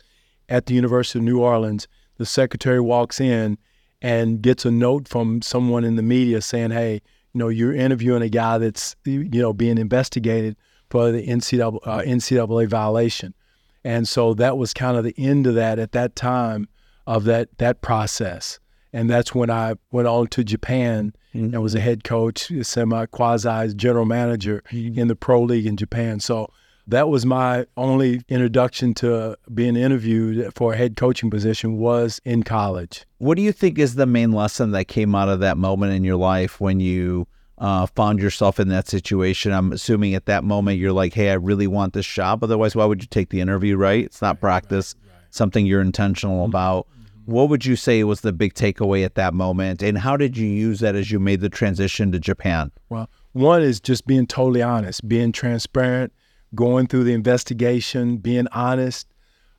at 0.49 0.67
the 0.67 0.75
University 0.75 1.19
of 1.19 1.25
New 1.25 1.41
Orleans. 1.41 1.89
The 2.19 2.27
secretary 2.27 2.81
walks 2.81 3.21
in 3.21 3.59
and 4.03 4.43
gets 4.43 4.65
a 4.65 4.71
note 4.71 5.09
from 5.09 5.41
someone 5.41 5.85
in 5.85 5.97
the 5.97 6.03
media 6.03 6.43
saying, 6.43 6.73
"Hey, 6.73 7.01
you 7.35 7.39
know, 7.39 7.49
you're 7.49 7.75
interviewing 7.75 8.23
a 8.23 8.29
guy 8.29 8.59
that's, 8.59 8.95
you 9.05 9.25
know, 9.25 9.53
being 9.53 9.77
investigated 9.77 10.57
for 10.89 11.11
the 11.11 11.27
NCAA, 11.27 11.81
uh, 11.85 12.03
NCAA 12.03 12.69
violation. 12.69 13.35
And 13.83 14.07
so 14.09 14.33
that 14.35 14.57
was 14.57 14.73
kind 14.73 14.97
of 14.97 15.05
the 15.05 15.15
end 15.19 15.47
of 15.47 15.57
that 15.57 15.79
at 15.79 15.93
that 15.93 16.15
time 16.17 16.69
of 17.07 17.25
that 17.25 17.49
that 17.59 17.83
process. 17.83 18.59
And 18.95 19.11
that's 19.11 19.35
when 19.35 19.51
I 19.51 19.75
went 19.91 20.07
on 20.07 20.29
to 20.29 20.45
Japan 20.45 21.13
mm-hmm. 21.35 21.53
and 21.53 21.63
was 21.63 21.75
a 21.75 21.81
head 21.81 22.05
coach, 22.05 22.53
semi 22.63 23.07
quasi 23.07 23.75
general 23.75 24.07
manager 24.07 24.63
mm-hmm. 24.71 24.99
in 24.99 25.09
the 25.09 25.17
pro 25.17 25.43
league 25.43 25.67
in 25.67 25.77
Japan. 25.77 26.21
So 26.21 26.53
that 26.87 27.09
was 27.09 27.27
my 27.27 27.67
only 27.77 28.23
introduction 28.29 28.95
to 28.95 29.37
being 29.53 29.75
interviewed 29.75 30.55
for 30.55 30.75
a 30.75 30.77
head 30.77 30.97
coaching 30.97 31.29
position 31.29 31.79
was 31.79 32.21
in 32.25 32.45
college. 32.45 33.05
What 33.19 33.35
do 33.35 33.43
you 33.43 33.51
think 33.51 33.81
is 33.81 33.97
the 33.97 34.07
main 34.07 34.31
lesson 34.31 34.71
that 34.71 34.85
came 34.87 35.17
out 35.17 35.29
of 35.29 35.41
that 35.41 35.57
moment 35.57 35.93
in 35.93 36.05
your 36.05 36.17
life 36.17 36.61
when 36.61 36.79
you 36.79 37.27
uh, 37.59 37.87
found 37.87 38.21
yourself 38.21 38.61
in 38.61 38.69
that 38.69 38.87
situation? 38.87 39.51
I'm 39.51 39.73
assuming 39.73 40.15
at 40.15 40.27
that 40.27 40.45
moment 40.45 40.79
you're 40.79 40.93
like, 40.93 41.15
hey, 41.15 41.31
I 41.31 41.35
really 41.35 41.67
want 41.67 41.95
this 41.95 42.07
job. 42.07 42.45
Otherwise, 42.45 42.77
why 42.77 42.85
would 42.85 43.03
you 43.03 43.09
take 43.09 43.31
the 43.31 43.41
interview, 43.41 43.77
right? 43.77 44.05
It's 44.05 44.23
not 44.23 44.39
practice, 44.39 44.95
right, 45.03 45.15
right. 45.15 45.35
something 45.35 45.67
you're 45.67 45.81
intentional 45.81 46.43
mm-hmm. 46.43 46.51
about. 46.51 46.87
What 47.27 47.49
would 47.49 47.65
you 47.65 47.77
say 47.77 48.05
was 48.05 48.21
the 48.21 48.33
big 48.33 48.55
takeaway 48.55 49.05
at 49.05 49.15
that 49.15 49.35
moment? 49.35 49.83
And 49.83 49.99
how 49.99 50.17
did 50.17 50.37
you 50.37 50.47
use 50.47 50.81
that 50.81 50.95
as 50.95 51.11
you 51.11 51.19
made 51.19 51.41
the 51.41 51.49
transition 51.49 52.13
to 52.13 52.19
Japan? 52.19 52.71
Well, 52.89 53.09
one 53.33 53.63
is 53.63 53.81
just 53.81 54.07
being 54.07 54.27
totally 54.27 54.63
honest, 54.63 55.07
being 55.09 55.33
transparent 55.33 56.13
going 56.55 56.87
through 56.87 57.05
the 57.05 57.13
investigation, 57.13 58.19
being 58.19 58.47
honest. 58.53 59.09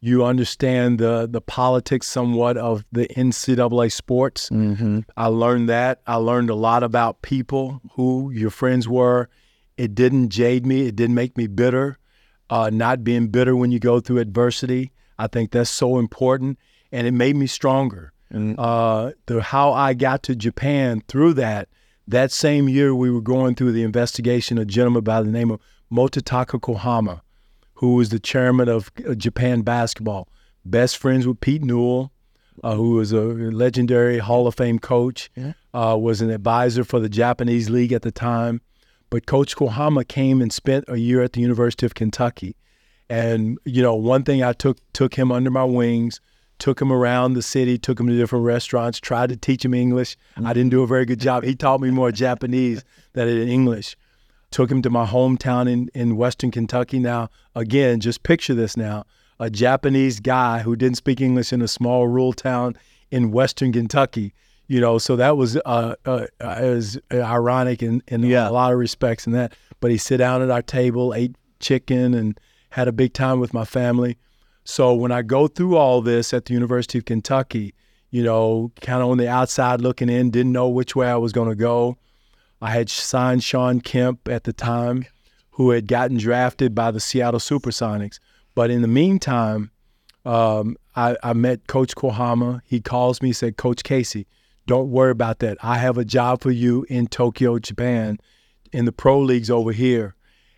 You 0.02 0.24
understand 0.24 1.00
the 1.00 1.28
the 1.30 1.42
politics 1.42 2.08
somewhat 2.08 2.58
of 2.58 2.86
the 2.92 3.08
NCAA 3.08 3.92
sports. 3.92 4.50
Mm-hmm. 4.50 5.00
I 5.18 5.28
learned 5.28 5.68
that. 5.70 6.02
I 6.06 6.16
learned 6.16 6.50
a 6.50 6.56
lot 6.56 6.84
about 6.84 7.22
people, 7.22 7.82
who 7.94 8.30
your 8.32 8.52
friends 8.52 8.88
were. 8.88 9.30
It 9.78 9.96
didn't 9.96 10.30
jade 10.30 10.66
me. 10.66 10.88
It 10.88 10.96
didn't 10.96 11.16
make 11.16 11.38
me 11.38 11.48
bitter. 11.48 11.98
Uh, 12.50 12.70
not 12.72 13.04
being 13.04 13.28
bitter 13.28 13.56
when 13.56 13.72
you 13.72 13.80
go 13.80 14.00
through 14.00 14.20
adversity. 14.20 14.92
I 15.18 15.28
think 15.28 15.52
that's 15.52 15.70
so 15.70 15.98
important, 15.98 16.60
and 16.92 17.08
it 17.08 17.12
made 17.12 17.36
me 17.36 17.48
stronger. 17.48 18.12
Mm-hmm. 18.34 18.60
Uh, 18.60 19.12
the 19.28 19.42
how 19.42 19.72
I 19.74 19.94
got 19.94 20.24
to 20.24 20.36
Japan 20.36 21.04
through 21.08 21.34
that. 21.36 21.70
That 22.08 22.32
same 22.32 22.70
year, 22.70 22.94
we 22.94 23.10
were 23.10 23.22
going 23.22 23.56
through 23.56 23.72
the 23.72 23.84
investigation. 23.84 24.58
of 24.58 24.64
A 24.64 24.66
gentleman 24.66 25.04
by 25.04 25.22
the 25.22 25.32
name 25.32 25.52
of 25.52 25.60
Mototaka 25.92 26.60
Kohama, 26.60 27.22
who 27.76 27.96
was 27.96 28.10
the 28.10 28.20
chairman 28.20 28.70
of 28.70 28.92
uh, 29.08 29.16
Japan 29.16 29.62
basketball, 29.62 30.28
best 30.64 30.98
friends 30.98 31.26
with 31.26 31.40
Pete 31.40 31.64
Newell, 31.64 32.12
uh, 32.64 32.76
who 32.76 32.92
was 32.92 33.12
a 33.12 33.22
legendary 33.22 34.20
Hall 34.20 34.48
of 34.48 34.56
Fame 34.56 34.80
coach, 34.80 35.30
yeah. 35.36 35.54
uh, 35.74 35.98
was 36.00 36.22
an 36.22 36.30
advisor 36.30 36.84
for 36.84 37.00
the 37.00 37.10
Japanese 37.10 37.70
league 37.70 37.92
at 37.92 38.02
the 38.02 38.12
time. 38.12 38.62
But 39.10 39.26
Coach 39.26 39.56
Kohama 39.56 40.08
came 40.08 40.42
and 40.42 40.52
spent 40.52 40.86
a 40.88 40.98
year 40.98 41.22
at 41.22 41.34
the 41.34 41.42
University 41.42 41.86
of 41.86 41.94
Kentucky. 41.96 42.56
And, 43.10 43.60
you 43.66 43.82
know, 43.82 43.96
one 43.96 44.24
thing 44.24 44.44
I 44.44 44.54
took 44.54 44.78
took 44.94 45.14
him 45.14 45.32
under 45.32 45.52
my 45.52 45.64
wings, 45.64 46.22
took 46.60 46.82
him 46.82 46.92
around 46.92 47.34
the 47.34 47.42
city, 47.42 47.78
took 47.78 48.00
him 48.00 48.08
to 48.08 48.18
different 48.18 48.46
restaurants, 48.46 49.00
tried 49.00 49.30
to 49.30 49.38
teach 49.38 49.64
him 49.64 49.74
English. 49.74 50.18
Mm-hmm. 50.36 50.48
I 50.48 50.54
didn't 50.54 50.72
do 50.72 50.84
a 50.84 50.88
very 50.88 51.06
good 51.06 51.20
job. 51.20 51.44
He 51.44 51.56
taught 51.56 51.82
me 51.82 51.92
more 51.92 52.12
Japanese 52.12 52.84
than 53.14 53.28
English 53.28 53.96
took 54.52 54.72
him 54.72 54.82
to 54.82 54.90
my 54.90 55.06
hometown 55.06 55.70
in, 55.70 55.90
in 55.94 56.16
Western 56.16 56.50
Kentucky. 56.50 56.98
Now, 56.98 57.30
again, 57.56 58.00
just 58.00 58.24
picture 58.24 58.54
this 58.54 58.78
now 58.78 59.06
a 59.38 59.50
Japanese 59.50 60.22
guy 60.22 60.60
who 60.60 60.78
didn't 60.78 60.96
speak 60.96 61.20
English 61.20 61.52
in 61.52 61.62
a 61.62 61.68
small 61.68 62.08
rural 62.08 62.32
town 62.32 62.74
in 63.12 63.32
Western 63.32 63.74
Kentucky. 63.74 64.34
You 64.68 64.80
know, 64.80 64.98
so 64.98 65.18
that 65.18 65.38
was 65.38 65.58
uh, 65.58 65.96
uh, 66.06 66.26
was 66.40 66.98
ironic 67.12 67.84
in, 67.84 68.02
in 68.08 68.24
yeah. 68.24 68.50
a 68.50 68.52
lot 68.52 68.72
of 68.72 68.80
respects 68.80 69.28
and 69.28 69.36
that. 69.36 69.54
But 69.80 69.92
he 69.92 69.98
sit 69.98 70.18
down 70.18 70.42
at 70.42 70.50
our 70.50 70.62
table, 70.62 71.14
ate 71.14 71.36
chicken, 71.60 72.14
and 72.14 72.40
had 72.70 72.88
a 72.88 72.92
big 72.92 73.14
time 73.14 73.40
with 73.40 73.54
my 73.54 73.66
family. 73.66 74.18
So 74.66 74.94
when 74.96 75.12
I 75.12 75.22
go 75.22 75.48
through 75.48 75.78
all 75.78 76.02
this 76.02 76.34
at 76.34 76.46
the 76.46 76.54
University 76.54 76.98
of 76.98 77.06
Kentucky, 77.06 77.74
you 78.10 78.24
know, 78.24 78.72
kind 78.82 79.02
of 79.02 79.10
on 79.10 79.18
the 79.18 79.28
outside 79.28 79.80
looking 79.80 80.10
in, 80.10 80.32
didn't 80.32 80.52
know 80.52 80.68
which 80.68 80.96
way 80.96 81.08
I 81.08 81.16
was 81.16 81.32
going 81.32 81.50
to 81.50 81.56
go. 81.56 81.98
I 82.62 82.72
had 82.72 82.90
signed 82.90 83.44
Shawn 83.44 83.80
Kemp 83.80 84.28
at 84.28 84.44
the 84.44 84.54
time, 84.54 85.06
who 85.52 85.70
had 85.70 85.88
gotten 85.88 86.18
drafted 86.18 86.74
by 86.74 86.90
the 86.92 87.00
Seattle 87.00 87.40
Supersonics. 87.40 88.20
But 88.56 88.72
in 88.72 88.82
the 88.82 88.88
meantime, 88.88 89.70
um, 90.26 90.78
I, 90.96 91.16
I, 91.22 91.34
met 91.34 91.68
Coach 91.68 91.96
Kohama. 91.96 92.62
He 92.66 92.82
calls 92.82 93.22
me, 93.22 93.34
said, 93.34 93.58
Coach 93.58 93.84
Casey, 93.84 94.26
don't 94.66 94.90
worry 94.90 95.12
about 95.12 95.40
that. 95.40 95.58
I 95.62 95.78
have 95.78 96.00
a 96.00 96.06
job 96.06 96.42
for 96.42 96.50
you 96.50 96.86
in 96.90 97.08
Tokyo, 97.08 97.60
Japan, 97.60 98.18
in 98.72 98.86
the 98.86 98.92
pro 98.92 99.20
leagues 99.20 99.52
over 99.52 99.72
here. 99.72 100.16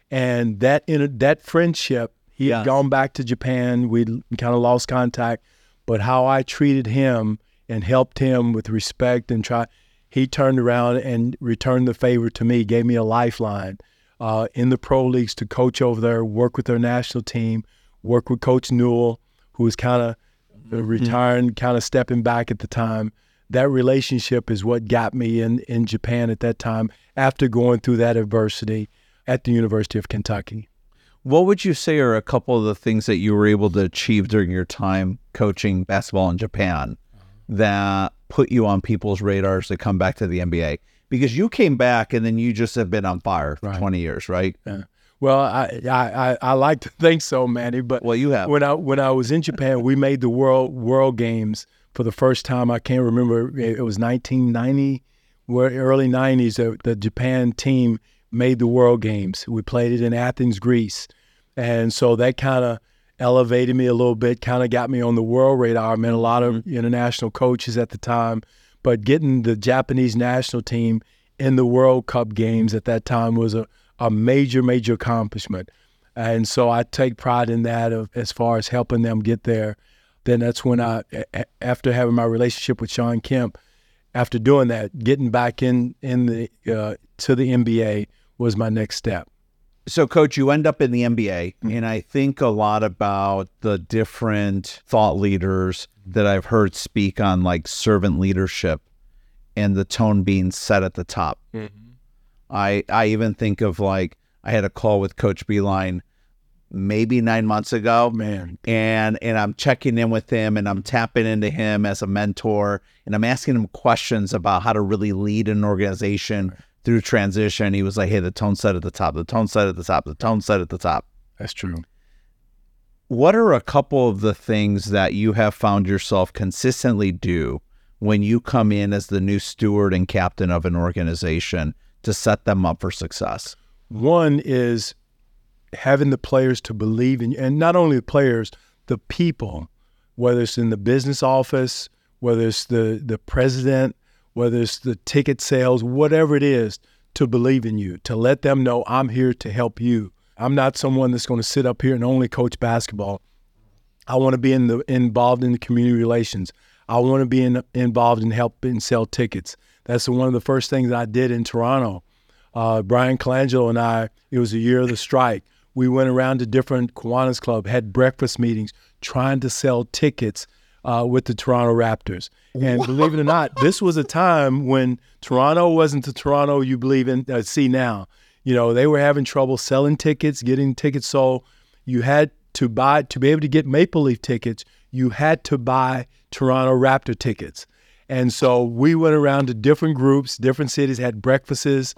And 0.09 0.61
that 0.61 0.85
in, 0.87 1.17
that 1.17 1.41
friendship, 1.41 2.13
he 2.37 2.49
yes. 2.49 2.57
had 2.57 2.65
gone 2.67 2.87
back 2.87 3.13
to 3.13 3.23
Japan. 3.23 3.89
We 3.89 4.05
kind 4.05 4.53
of 4.53 4.59
lost 4.59 4.87
contact, 4.87 5.43
but 5.87 6.01
how 6.01 6.27
I 6.27 6.43
treated 6.43 6.85
him 6.85 7.39
and 7.67 7.83
helped 7.83 8.19
him 8.19 8.53
with 8.53 8.69
respect 8.69 9.31
and 9.31 9.43
try 9.43 9.65
he 10.09 10.27
turned 10.27 10.59
around 10.59 10.97
and 10.97 11.35
returned 11.39 11.87
the 11.87 11.95
favor 11.95 12.29
to 12.29 12.45
me, 12.45 12.63
gave 12.63 12.85
me 12.85 12.93
a 12.93 13.03
lifeline 13.03 13.79
uh, 14.19 14.47
in 14.53 14.69
the 14.69 14.77
pro 14.77 15.05
leagues 15.05 15.33
to 15.35 15.47
coach 15.47 15.81
over 15.81 15.99
there, 15.99 16.23
work 16.23 16.55
with 16.57 16.67
their 16.67 16.77
national 16.77 17.23
team, 17.23 17.63
work 18.03 18.29
with 18.29 18.39
Coach 18.39 18.71
Newell, 18.71 19.19
who 19.53 19.63
was 19.63 19.75
kind 19.75 20.03
of 20.03 20.15
mm-hmm. 20.69 20.85
retiring, 20.85 21.55
kind 21.55 21.75
of 21.75 21.83
stepping 21.83 22.21
back 22.21 22.51
at 22.51 22.59
the 22.59 22.67
time. 22.67 23.11
That 23.49 23.67
relationship 23.67 24.51
is 24.51 24.63
what 24.63 24.87
got 24.87 25.15
me 25.15 25.41
in, 25.41 25.59
in 25.61 25.87
Japan 25.87 26.29
at 26.29 26.41
that 26.41 26.59
time 26.59 26.91
after 27.15 27.47
going 27.47 27.79
through 27.79 27.97
that 27.97 28.15
adversity 28.15 28.89
at 29.25 29.43
the 29.43 29.51
University 29.51 29.97
of 29.97 30.07
Kentucky. 30.07 30.69
What 31.27 31.45
would 31.45 31.65
you 31.65 31.73
say 31.73 31.99
are 31.99 32.15
a 32.15 32.21
couple 32.21 32.57
of 32.57 32.63
the 32.63 32.73
things 32.73 33.05
that 33.07 33.17
you 33.17 33.35
were 33.35 33.45
able 33.45 33.69
to 33.71 33.81
achieve 33.81 34.29
during 34.29 34.49
your 34.49 34.63
time 34.63 35.19
coaching 35.33 35.83
basketball 35.83 36.29
in 36.29 36.37
Japan 36.37 36.95
that 37.49 38.13
put 38.29 38.49
you 38.49 38.65
on 38.65 38.79
people's 38.79 39.19
radars 39.21 39.67
to 39.67 39.75
come 39.75 39.97
back 39.97 40.15
to 40.15 40.27
the 40.27 40.39
NBA? 40.39 40.79
Because 41.09 41.35
you 41.35 41.49
came 41.49 41.75
back 41.75 42.13
and 42.13 42.25
then 42.25 42.37
you 42.37 42.53
just 42.53 42.75
have 42.75 42.89
been 42.89 43.03
on 43.03 43.19
fire 43.19 43.57
for 43.57 43.67
right. 43.67 43.77
20 43.77 43.99
years, 43.99 44.29
right? 44.29 44.55
Yeah. 44.65 44.83
Well, 45.19 45.41
I, 45.41 45.81
I 45.91 46.37
I 46.41 46.53
like 46.53 46.79
to 46.81 46.89
think 46.91 47.21
so, 47.21 47.45
Manny. 47.45 47.81
But 47.81 48.03
well, 48.03 48.15
you 48.15 48.29
have. 48.29 48.49
When 48.49 48.63
I 48.63 48.73
when 48.73 48.99
I 48.99 49.11
was 49.11 49.29
in 49.29 49.41
Japan, 49.41 49.81
we 49.81 49.97
made 49.97 50.21
the 50.21 50.29
world 50.29 50.73
world 50.73 51.17
games 51.17 51.67
for 51.93 52.03
the 52.03 52.11
first 52.13 52.45
time. 52.45 52.71
I 52.71 52.79
can't 52.79 53.01
remember. 53.01 53.49
It 53.59 53.83
was 53.83 53.99
1990, 53.99 55.03
where 55.47 55.71
early 55.71 56.07
90s. 56.07 56.55
The, 56.55 56.77
the 56.85 56.95
Japan 56.95 57.51
team 57.51 57.99
made 58.31 58.59
the 58.59 58.67
world 58.67 59.01
games. 59.01 59.45
We 59.45 59.61
played 59.61 59.91
it 59.91 60.01
in 60.01 60.13
Athens, 60.13 60.59
Greece, 60.59 61.07
and 61.57 61.91
so 61.91 62.15
that 62.15 62.37
kind 62.37 62.63
of 62.63 62.77
elevated 63.19 63.75
me 63.75 63.87
a 63.87 63.93
little 63.93 64.15
bit, 64.15 64.41
kind 64.41 64.63
of 64.63 64.69
got 64.69 64.89
me 64.89 65.01
on 65.01 65.15
the 65.15 65.23
world 65.23 65.59
radar. 65.59 65.93
I 65.93 65.95
met 65.95 66.13
a 66.13 66.17
lot 66.17 66.43
of 66.43 66.55
mm-hmm. 66.55 66.75
international 66.75 67.31
coaches 67.31 67.77
at 67.77 67.89
the 67.89 67.97
time, 67.97 68.43
but 68.83 69.01
getting 69.01 69.41
the 69.41 69.55
Japanese 69.55 70.15
national 70.15 70.61
team 70.61 71.01
in 71.39 71.55
the 71.55 71.65
World 71.65 72.05
Cup 72.05 72.35
games 72.35 72.73
at 72.73 72.85
that 72.85 73.05
time 73.05 73.35
was 73.35 73.55
a, 73.55 73.67
a 73.99 74.11
major, 74.11 74.61
major 74.61 74.93
accomplishment. 74.93 75.69
And 76.15 76.47
so 76.47 76.69
I 76.69 76.83
take 76.83 77.17
pride 77.17 77.49
in 77.49 77.63
that 77.63 77.91
of, 77.91 78.09
as 78.15 78.31
far 78.31 78.57
as 78.57 78.67
helping 78.67 79.01
them 79.01 79.19
get 79.19 79.43
there. 79.43 79.77
Then 80.23 80.39
that's 80.39 80.63
when 80.63 80.79
I, 80.79 81.03
after 81.61 81.91
having 81.91 82.15
my 82.15 82.23
relationship 82.23 82.81
with 82.81 82.91
Shawn 82.91 83.21
Kemp, 83.21 83.57
after 84.13 84.39
doing 84.39 84.67
that, 84.67 84.97
getting 84.99 85.29
back 85.29 85.61
in 85.61 85.95
in 86.01 86.25
the 86.25 86.49
uh, 86.67 86.95
to 87.17 87.35
the 87.35 87.49
NBA 87.53 88.07
was 88.37 88.57
my 88.57 88.69
next 88.69 88.95
step. 88.95 89.29
So, 89.87 90.05
coach, 90.05 90.35
you 90.35 90.51
end 90.51 90.67
up 90.67 90.81
in 90.81 90.91
the 90.91 91.03
NBA, 91.03 91.55
mm-hmm. 91.55 91.71
and 91.71 91.85
I 91.85 92.01
think 92.01 92.41
a 92.41 92.47
lot 92.47 92.83
about 92.83 93.47
the 93.61 93.77
different 93.77 94.81
thought 94.85 95.17
leaders 95.17 95.87
that 96.05 96.27
I've 96.27 96.45
heard 96.45 96.75
speak 96.75 97.21
on 97.21 97.43
like 97.43 97.67
servant 97.67 98.19
leadership 98.19 98.81
and 99.55 99.75
the 99.75 99.85
tone 99.85 100.23
being 100.23 100.51
set 100.51 100.83
at 100.83 100.95
the 100.95 101.03
top. 101.03 101.39
Mm-hmm. 101.53 101.91
I 102.49 102.83
I 102.89 103.07
even 103.07 103.33
think 103.33 103.61
of 103.61 103.79
like 103.79 104.17
I 104.43 104.51
had 104.51 104.63
a 104.63 104.69
call 104.69 104.99
with 104.99 105.15
Coach 105.15 105.45
Beilein 105.47 106.01
maybe 106.71 107.21
nine 107.21 107.45
months 107.45 107.73
ago, 107.73 108.09
man, 108.09 108.57
and 108.65 109.17
and 109.21 109.37
I'm 109.37 109.53
checking 109.53 109.97
in 109.97 110.09
with 110.09 110.29
him 110.29 110.57
and 110.57 110.67
I'm 110.67 110.83
tapping 110.83 111.25
into 111.25 111.49
him 111.49 111.85
as 111.85 112.01
a 112.01 112.07
mentor 112.07 112.81
and 113.05 113.15
I'm 113.15 113.23
asking 113.23 113.55
him 113.55 113.67
questions 113.69 114.33
about 114.33 114.63
how 114.63 114.73
to 114.73 114.81
really 114.81 115.13
lead 115.13 115.47
an 115.47 115.63
organization. 115.63 116.55
Through 116.87 117.01
transition, 117.01 117.73
he 117.73 117.83
was 117.83 117.97
like, 117.97 118.07
hey, 118.07 118.21
the 118.21 118.31
tone 118.31 118.55
set 118.55 118.77
at 118.77 118.81
the 118.81 118.91
top, 118.91 119.13
the 119.13 119.25
tone 119.25 119.49
set 119.49 119.67
at 119.67 119.75
the 119.75 119.83
top, 119.83 120.05
the 120.05 120.15
tone 120.15 120.39
set 120.39 120.61
at 120.61 120.69
the 120.69 120.77
top. 120.77 121.05
That's 121.37 121.51
true. 121.51 121.83
What 123.09 123.35
are 123.35 123.51
a 123.51 123.59
couple 123.59 124.07
of 124.07 124.21
the 124.21 124.33
things 124.33 124.85
that 124.85 125.13
you 125.13 125.33
have 125.33 125.53
found 125.53 125.85
yourself 125.85 126.31
consistently 126.31 127.11
do 127.11 127.61
when 127.99 128.23
you 128.23 128.39
come 128.39 128.71
in 128.71 128.93
as 128.93 129.07
the 129.07 129.19
new 129.19 129.37
steward 129.37 129.93
and 129.93 130.07
captain 130.07 130.49
of 130.49 130.63
an 130.63 130.77
organization 130.77 131.75
to 132.03 132.13
set 132.13 132.45
them 132.45 132.65
up 132.65 132.79
for 132.79 132.89
success? 132.89 133.57
One 133.89 134.39
is 134.45 134.95
having 135.73 136.09
the 136.09 136.17
players 136.17 136.61
to 136.61 136.73
believe 136.73 137.21
in, 137.21 137.35
and 137.35 137.59
not 137.59 137.75
only 137.75 137.97
the 137.97 138.01
players, 138.01 138.49
the 138.85 138.97
people, 138.97 139.67
whether 140.15 140.39
it's 140.39 140.57
in 140.57 140.69
the 140.69 140.77
business 140.77 141.21
office, 141.21 141.89
whether 142.19 142.47
it's 142.47 142.63
the 142.63 143.01
the 143.03 143.17
president, 143.17 143.97
whether 144.37 144.61
it's 144.61 144.77
the 144.77 144.95
ticket 144.97 145.41
sales, 145.41 145.83
whatever 145.83 146.35
it 146.35 146.43
is, 146.43 146.77
to 147.15 147.25
believe 147.25 147.65
in 147.65 147.79
you, 147.79 147.97
to 147.97 148.15
let 148.15 148.43
them 148.43 148.61
know 148.61 148.83
I'm 148.85 149.09
here 149.09 149.33
to 149.33 149.51
help 149.51 149.81
you. 149.81 150.13
I'm 150.37 150.53
not 150.53 150.77
someone 150.77 151.09
that's 151.09 151.25
going 151.25 151.39
to 151.39 151.47
sit 151.47 151.65
up 151.65 151.81
here 151.81 151.95
and 151.95 152.03
only 152.03 152.27
coach 152.27 152.59
basketball. 152.59 153.19
I 154.05 154.15
want 154.17 154.35
to 154.35 154.37
be 154.37 154.53
in 154.53 154.67
the 154.67 154.83
involved 154.87 155.43
in 155.43 155.53
the 155.53 155.57
community 155.57 155.97
relations. 155.97 156.53
I 156.87 156.99
want 156.99 157.21
to 157.21 157.25
be 157.25 157.41
in, 157.41 157.63
involved 157.73 158.21
in 158.21 158.29
helping 158.29 158.79
sell 158.79 159.07
tickets. 159.07 159.57
That's 159.85 160.07
one 160.07 160.27
of 160.27 160.33
the 160.33 160.39
first 160.39 160.69
things 160.69 160.91
I 160.91 161.05
did 161.05 161.31
in 161.31 161.43
Toronto. 161.43 162.03
Uh, 162.53 162.83
Bryan 162.83 163.17
Colangelo 163.17 163.69
and 163.69 163.79
I, 163.79 164.09
it 164.29 164.37
was 164.37 164.51
the 164.51 164.59
year 164.59 164.81
of 164.81 164.89
the 164.89 164.97
strike. 164.97 165.45
We 165.73 165.87
went 165.87 166.09
around 166.09 166.37
to 166.39 166.45
different 166.45 166.93
Kiwanis 166.93 167.41
Club, 167.41 167.65
had 167.65 167.91
breakfast 167.91 168.37
meetings, 168.37 168.71
trying 169.01 169.39
to 169.39 169.49
sell 169.49 169.85
tickets 169.85 170.45
uh, 170.85 171.05
with 171.07 171.25
the 171.25 171.33
Toronto 171.33 171.73
Raptors. 171.73 172.29
And 172.53 172.85
believe 172.85 173.13
it 173.13 173.19
or 173.19 173.23
not, 173.23 173.55
this 173.57 173.81
was 173.81 173.97
a 173.97 174.03
time 174.03 174.67
when 174.67 174.99
Toronto 175.21 175.69
wasn't 175.69 176.05
the 176.05 176.13
Toronto 176.13 176.61
you 176.61 176.77
believe 176.77 177.07
in 177.07 177.25
uh, 177.29 177.41
see 177.41 177.67
now. 177.67 178.07
You 178.43 178.53
know, 178.53 178.73
they 178.73 178.87
were 178.87 178.99
having 178.99 179.25
trouble 179.25 179.57
selling 179.57 179.97
tickets, 179.97 180.41
getting 180.41 180.73
tickets 180.73 181.07
sold. 181.07 181.43
You 181.85 182.01
had 182.01 182.31
to 182.53 182.69
buy 182.69 183.03
to 183.03 183.19
be 183.19 183.29
able 183.29 183.41
to 183.41 183.47
get 183.47 183.65
Maple 183.65 184.03
Leaf 184.03 184.21
tickets. 184.21 184.63
You 184.89 185.09
had 185.09 185.43
to 185.45 185.57
buy 185.57 186.07
Toronto 186.31 186.73
Raptor 186.73 187.17
tickets. 187.17 187.67
And 188.09 188.31
so 188.31 188.63
we 188.63 188.95
went 188.95 189.15
around 189.15 189.47
to 189.47 189.53
different 189.53 189.95
groups, 189.95 190.37
different 190.37 190.71
cities, 190.71 190.97
had 190.97 191.21
breakfasts. 191.21 191.93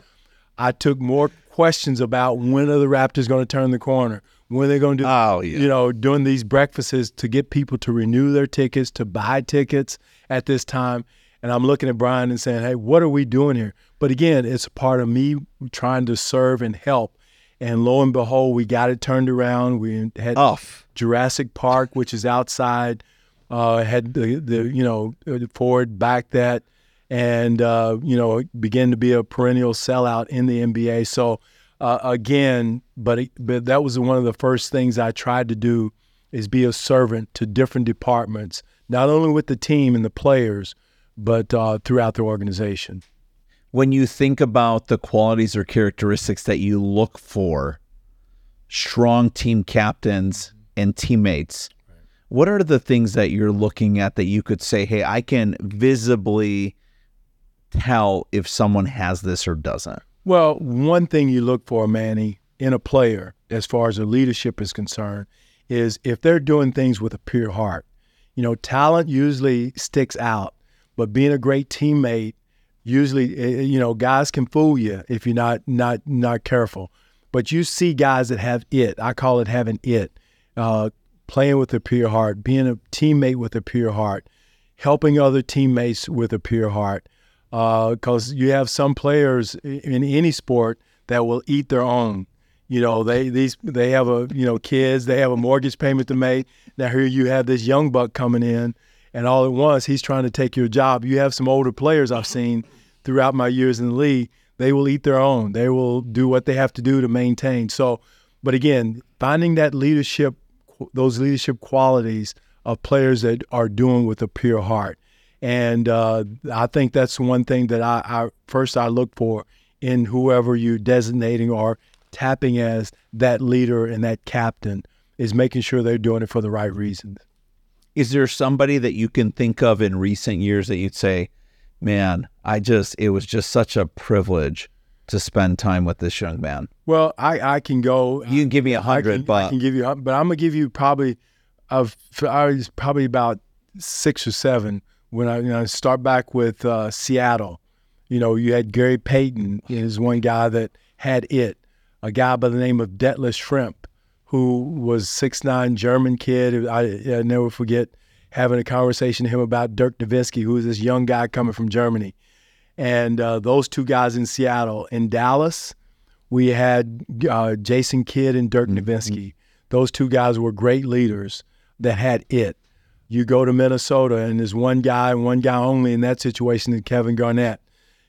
I 0.57 0.71
took 0.71 0.99
more 0.99 1.29
questions 1.51 2.01
about 2.01 2.39
when 2.39 2.69
are 2.69 2.79
the 2.79 2.87
Raptors 2.87 3.27
going 3.27 3.45
to 3.45 3.45
turn 3.45 3.71
the 3.71 3.79
corner? 3.79 4.21
When 4.49 4.67
they're 4.67 4.79
going 4.79 4.97
to 4.97 5.03
do, 5.03 5.07
Oh, 5.09 5.41
yeah. 5.41 5.59
you 5.59 5.67
know, 5.67 5.91
doing 5.91 6.23
these 6.23 6.43
breakfasts 6.43 7.11
to 7.11 7.27
get 7.27 7.49
people 7.51 7.77
to 7.79 7.91
renew 7.91 8.31
their 8.33 8.47
tickets, 8.47 8.91
to 8.91 9.05
buy 9.05 9.41
tickets 9.41 9.97
at 10.29 10.45
this 10.47 10.65
time. 10.65 11.05
And 11.41 11.51
I'm 11.51 11.65
looking 11.65 11.87
at 11.87 11.97
Brian 11.97 12.31
and 12.31 12.41
saying, 12.41 12.61
hey, 12.63 12.75
what 12.75 13.01
are 13.01 13.07
we 13.09 13.23
doing 13.25 13.55
here? 13.55 13.73
But 13.99 14.11
again, 14.11 14.45
it's 14.45 14.65
a 14.67 14.71
part 14.71 14.99
of 15.01 15.07
me 15.07 15.35
trying 15.71 16.05
to 16.07 16.17
serve 16.17 16.61
and 16.61 16.75
help. 16.75 17.15
And 17.61 17.85
lo 17.85 18.01
and 18.01 18.11
behold, 18.11 18.55
we 18.55 18.65
got 18.65 18.89
it 18.89 19.01
turned 19.01 19.29
around. 19.29 19.79
We 19.79 20.11
had 20.15 20.37
Off. 20.37 20.85
Jurassic 20.95 21.53
Park, 21.53 21.91
which 21.93 22.13
is 22.13 22.25
outside, 22.25 23.03
uh, 23.49 23.83
had 23.83 24.13
the, 24.13 24.35
the 24.35 24.63
you 24.63 24.83
know 24.83 25.15
Ford 25.53 25.99
back 25.99 26.29
that, 26.29 26.63
and 27.09 27.61
uh, 27.61 27.97
you 28.01 28.15
know 28.15 28.37
it 28.37 28.61
began 28.61 28.91
to 28.91 28.97
be 28.97 29.11
a 29.11 29.23
perennial 29.25 29.73
sellout 29.73 30.27
in 30.29 30.45
the 30.45 30.61
NBA. 30.61 31.07
So 31.07 31.41
uh, 31.79 31.99
again, 32.03 32.81
but 32.97 33.19
but 33.39 33.65
that 33.65 33.83
was 33.83 33.97
one 33.97 34.17
of 34.17 34.23
the 34.23 34.33
first 34.33 34.71
things 34.71 34.97
I 34.99 35.11
tried 35.11 35.49
to 35.49 35.55
do 35.55 35.91
is 36.31 36.47
be 36.47 36.63
a 36.63 36.73
servant 36.73 37.33
to 37.35 37.45
different 37.45 37.85
departments, 37.85 38.61
not 38.87 39.09
only 39.09 39.31
with 39.31 39.47
the 39.47 39.55
team 39.55 39.95
and 39.95 40.05
the 40.05 40.09
players, 40.09 40.75
but 41.17 41.53
uh, 41.53 41.79
throughout 41.83 42.13
the 42.15 42.21
organization. 42.21 43.01
when 43.71 43.91
you 43.91 44.07
think 44.07 44.41
about 44.41 44.87
the 44.87 44.97
qualities 44.97 45.55
or 45.55 45.63
characteristics 45.63 46.43
that 46.43 46.57
you 46.57 46.81
look 46.81 47.19
for, 47.19 47.79
strong 48.67 49.29
team 49.29 49.63
captains 49.63 50.53
and 50.75 50.95
teammates, 50.95 51.69
what 52.29 52.49
are 52.49 52.63
the 52.63 52.79
things 52.79 53.13
that 53.13 53.31
you're 53.31 53.51
looking 53.51 53.99
at 53.99 54.15
that 54.15 54.25
you 54.25 54.41
could 54.43 54.61
say, 54.61 54.85
hey, 54.85 55.03
I 55.03 55.21
can 55.21 55.55
visibly 55.61 56.75
tell 57.71 58.27
if 58.31 58.47
someone 58.47 58.85
has 58.85 59.21
this 59.21 59.47
or 59.47 59.55
doesn't? 59.55 60.01
Well, 60.29 60.59
one 60.59 61.07
thing 61.07 61.29
you 61.29 61.41
look 61.41 61.65
for, 61.65 61.87
Manny, 61.87 62.37
in 62.59 62.71
a 62.71 62.77
player, 62.77 63.33
as 63.49 63.65
far 63.65 63.89
as 63.89 63.95
their 63.95 64.05
leadership 64.05 64.61
is 64.61 64.71
concerned, 64.71 65.25
is 65.69 65.99
if 66.03 66.21
they're 66.21 66.39
doing 66.39 66.71
things 66.71 67.01
with 67.01 67.15
a 67.15 67.17
pure 67.17 67.49
heart. 67.49 67.87
You 68.35 68.43
know, 68.43 68.53
talent 68.53 69.09
usually 69.09 69.73
sticks 69.75 70.15
out, 70.17 70.53
but 70.95 71.11
being 71.11 71.31
a 71.31 71.39
great 71.39 71.67
teammate, 71.71 72.35
usually, 72.83 73.35
eh, 73.39 73.61
you 73.61 73.79
know, 73.79 73.95
guys 73.95 74.29
can 74.29 74.45
fool 74.45 74.77
you 74.77 75.01
if 75.09 75.25
you're 75.25 75.33
not 75.33 75.61
not 75.65 76.01
not 76.05 76.43
careful. 76.43 76.91
But 77.31 77.51
you 77.51 77.63
see 77.63 77.95
guys 77.95 78.29
that 78.29 78.37
have 78.37 78.67
it. 78.69 78.99
I 78.99 79.13
call 79.13 79.39
it 79.39 79.47
having 79.47 79.79
it. 79.81 80.11
Uh, 80.55 80.91
playing 81.25 81.57
with 81.57 81.73
a 81.73 81.79
pure 81.79 82.09
heart, 82.09 82.43
being 82.43 82.67
a 82.67 82.75
teammate 82.91 83.37
with 83.37 83.55
a 83.55 83.63
pure 83.63 83.93
heart, 83.93 84.29
helping 84.75 85.19
other 85.19 85.41
teammates 85.41 86.07
with 86.07 86.31
a 86.33 86.39
pure 86.39 86.69
heart 86.69 87.09
Uh, 87.51 87.91
because 87.91 88.31
you 88.33 88.51
have 88.51 88.69
some 88.69 88.93
players 88.93 89.55
in 89.63 90.03
any 90.03 90.31
sport 90.31 90.79
that 91.07 91.25
will 91.25 91.41
eat 91.47 91.69
their 91.69 91.81
own. 91.81 92.27
You 92.67 92.81
know, 92.81 93.03
they 93.03 93.29
these 93.29 93.57
they 93.63 93.89
have 93.89 94.07
a 94.07 94.27
you 94.31 94.45
know 94.45 94.59
kids, 94.59 95.05
they 95.05 95.19
have 95.19 95.31
a 95.31 95.37
mortgage 95.37 95.79
payment 95.79 96.07
to 96.09 96.15
make. 96.15 96.45
Now 96.77 96.89
here 96.89 97.01
you 97.01 97.25
have 97.25 97.47
this 97.47 97.65
young 97.65 97.89
buck 97.89 98.13
coming 98.13 98.43
in, 98.43 98.75
and 99.11 99.25
all 99.25 99.43
at 99.45 99.51
once 99.51 99.85
he's 99.85 100.03
trying 100.03 100.23
to 100.23 100.29
take 100.29 100.55
your 100.55 100.67
job. 100.67 101.03
You 101.03 101.17
have 101.17 101.33
some 101.33 101.47
older 101.47 101.71
players 101.71 102.11
I've 102.11 102.27
seen 102.27 102.63
throughout 103.03 103.33
my 103.33 103.47
years 103.47 103.79
in 103.79 103.87
the 103.87 103.95
league. 103.95 104.29
They 104.57 104.71
will 104.71 104.87
eat 104.87 105.01
their 105.01 105.17
own. 105.17 105.53
They 105.53 105.69
will 105.69 106.01
do 106.01 106.27
what 106.27 106.45
they 106.45 106.53
have 106.53 106.73
to 106.73 106.81
do 106.81 107.01
to 107.01 107.07
maintain. 107.07 107.69
So, 107.69 108.01
but 108.43 108.53
again, 108.53 109.01
finding 109.19 109.55
that 109.55 109.73
leadership, 109.73 110.35
those 110.93 111.17
leadership 111.17 111.61
qualities 111.61 112.35
of 112.65 112.83
players 112.83 113.23
that 113.23 113.41
are 113.51 113.69
doing 113.69 114.05
with 114.05 114.21
a 114.21 114.27
pure 114.27 114.61
heart. 114.61 114.98
And 115.41 115.87
uh, 115.87 116.25
I 116.51 116.67
think 116.67 116.93
that's 116.93 117.19
one 117.19 117.45
thing 117.45 117.67
that 117.67 117.81
I, 117.81 118.01
I 118.03 118.29
first 118.47 118.75
I 118.75 118.87
look 118.87 119.15
for 119.15 119.45
in 119.81 120.05
whoever 120.05 120.55
you're 120.55 120.77
designating 120.77 121.49
or 121.49 121.79
tapping 122.11 122.57
as 122.57 122.91
that 123.13 123.41
leader 123.41 123.85
and 123.85 124.03
that 124.03 124.25
captain 124.25 124.83
is 125.17 125.33
making 125.33 125.61
sure 125.61 125.81
they're 125.81 125.97
doing 125.97 126.23
it 126.23 126.29
for 126.29 126.41
the 126.41 126.51
right 126.51 126.73
reasons. 126.73 127.17
Is 127.95 128.11
there 128.11 128.27
somebody 128.27 128.77
that 128.77 128.93
you 128.93 129.09
can 129.09 129.31
think 129.31 129.61
of 129.61 129.81
in 129.81 129.97
recent 129.97 130.39
years 130.39 130.67
that 130.67 130.77
you'd 130.77 130.95
say, 130.95 131.29
man, 131.81 132.27
I 132.43 132.59
just, 132.59 132.95
it 132.97 133.09
was 133.09 133.25
just 133.25 133.49
such 133.49 133.77
a 133.77 133.85
privilege 133.85 134.69
to 135.07 135.19
spend 135.19 135.59
time 135.59 135.85
with 135.85 135.97
this 135.97 136.19
young 136.21 136.39
man? 136.39 136.67
Well, 136.85 137.13
I, 137.17 137.55
I 137.55 137.59
can 137.59 137.81
go. 137.81 138.23
You 138.25 138.41
can 138.41 138.49
give 138.49 138.63
me 138.63 138.73
a 138.73 138.81
hundred, 138.81 139.25
can, 139.25 139.35
I 139.35 139.49
can 139.49 139.59
give 139.59 139.75
you, 139.75 139.83
but 139.95 140.13
I'm 140.13 140.27
gonna 140.27 140.35
give 140.35 140.55
you 140.55 140.69
probably, 140.69 141.17
of 141.69 141.97
I 142.27 142.45
was 142.45 142.69
probably 142.69 143.05
about 143.05 143.39
six 143.77 144.25
or 144.27 144.31
seven 144.31 144.81
when 145.09 145.27
I, 145.27 145.37
you 145.37 145.49
know, 145.49 145.65
start 145.65 146.03
back 146.03 146.33
with 146.33 146.65
uh, 146.65 146.91
Seattle. 146.91 147.61
You 148.07 148.19
know, 148.19 148.35
you 148.35 148.53
had 148.53 148.73
Gary 148.73 148.97
Payton 148.97 149.61
is 149.69 149.99
one 149.99 150.19
guy 150.19 150.49
that 150.49 150.71
had 150.97 151.27
it. 151.29 151.57
A 152.01 152.11
guy 152.11 152.35
by 152.37 152.49
the 152.49 152.57
name 152.57 152.79
of 152.79 152.91
Detlef 152.91 153.35
Schrempf, 153.35 153.75
who 154.25 154.61
was 154.63 155.09
six 155.09 155.43
nine 155.43 155.75
German 155.75 156.17
kid. 156.17 156.65
I, 156.65 157.17
I 157.17 157.21
never 157.23 157.49
forget 157.49 157.89
having 158.31 158.59
a 158.59 158.63
conversation 158.63 159.25
to 159.25 159.29
him 159.29 159.39
about 159.39 159.75
Dirk 159.75 159.97
Nowitzki, 159.97 160.43
who 160.43 160.53
was 160.53 160.65
this 160.65 160.79
young 160.79 161.05
guy 161.05 161.27
coming 161.27 161.53
from 161.53 161.69
Germany, 161.69 162.15
and 162.77 163.19
uh, 163.19 163.39
those 163.39 163.67
two 163.67 163.83
guys 163.83 164.15
in 164.15 164.25
Seattle. 164.25 164.85
In 164.91 165.09
Dallas, 165.09 165.75
we 166.29 166.47
had 166.47 167.05
uh, 167.29 167.55
Jason 167.55 168.05
Kidd 168.05 168.35
and 168.35 168.49
Dirk 168.49 168.69
Nowitzki. 168.69 169.33
Those 169.69 169.91
two 169.91 170.07
guys 170.07 170.39
were 170.39 170.51
great 170.51 170.85
leaders 170.85 171.43
that 171.79 171.95
had 171.95 172.25
it. 172.29 172.57
You 173.11 173.25
go 173.25 173.43
to 173.43 173.51
Minnesota, 173.51 174.17
and 174.17 174.39
there's 174.39 174.53
one 174.53 174.81
guy 174.81 175.09
and 175.09 175.25
one 175.25 175.39
guy 175.39 175.57
only 175.57 175.93
in 175.93 176.01
that 176.01 176.21
situation, 176.21 176.73
is 176.73 176.81
Kevin 176.85 177.15
Garnett. 177.15 177.59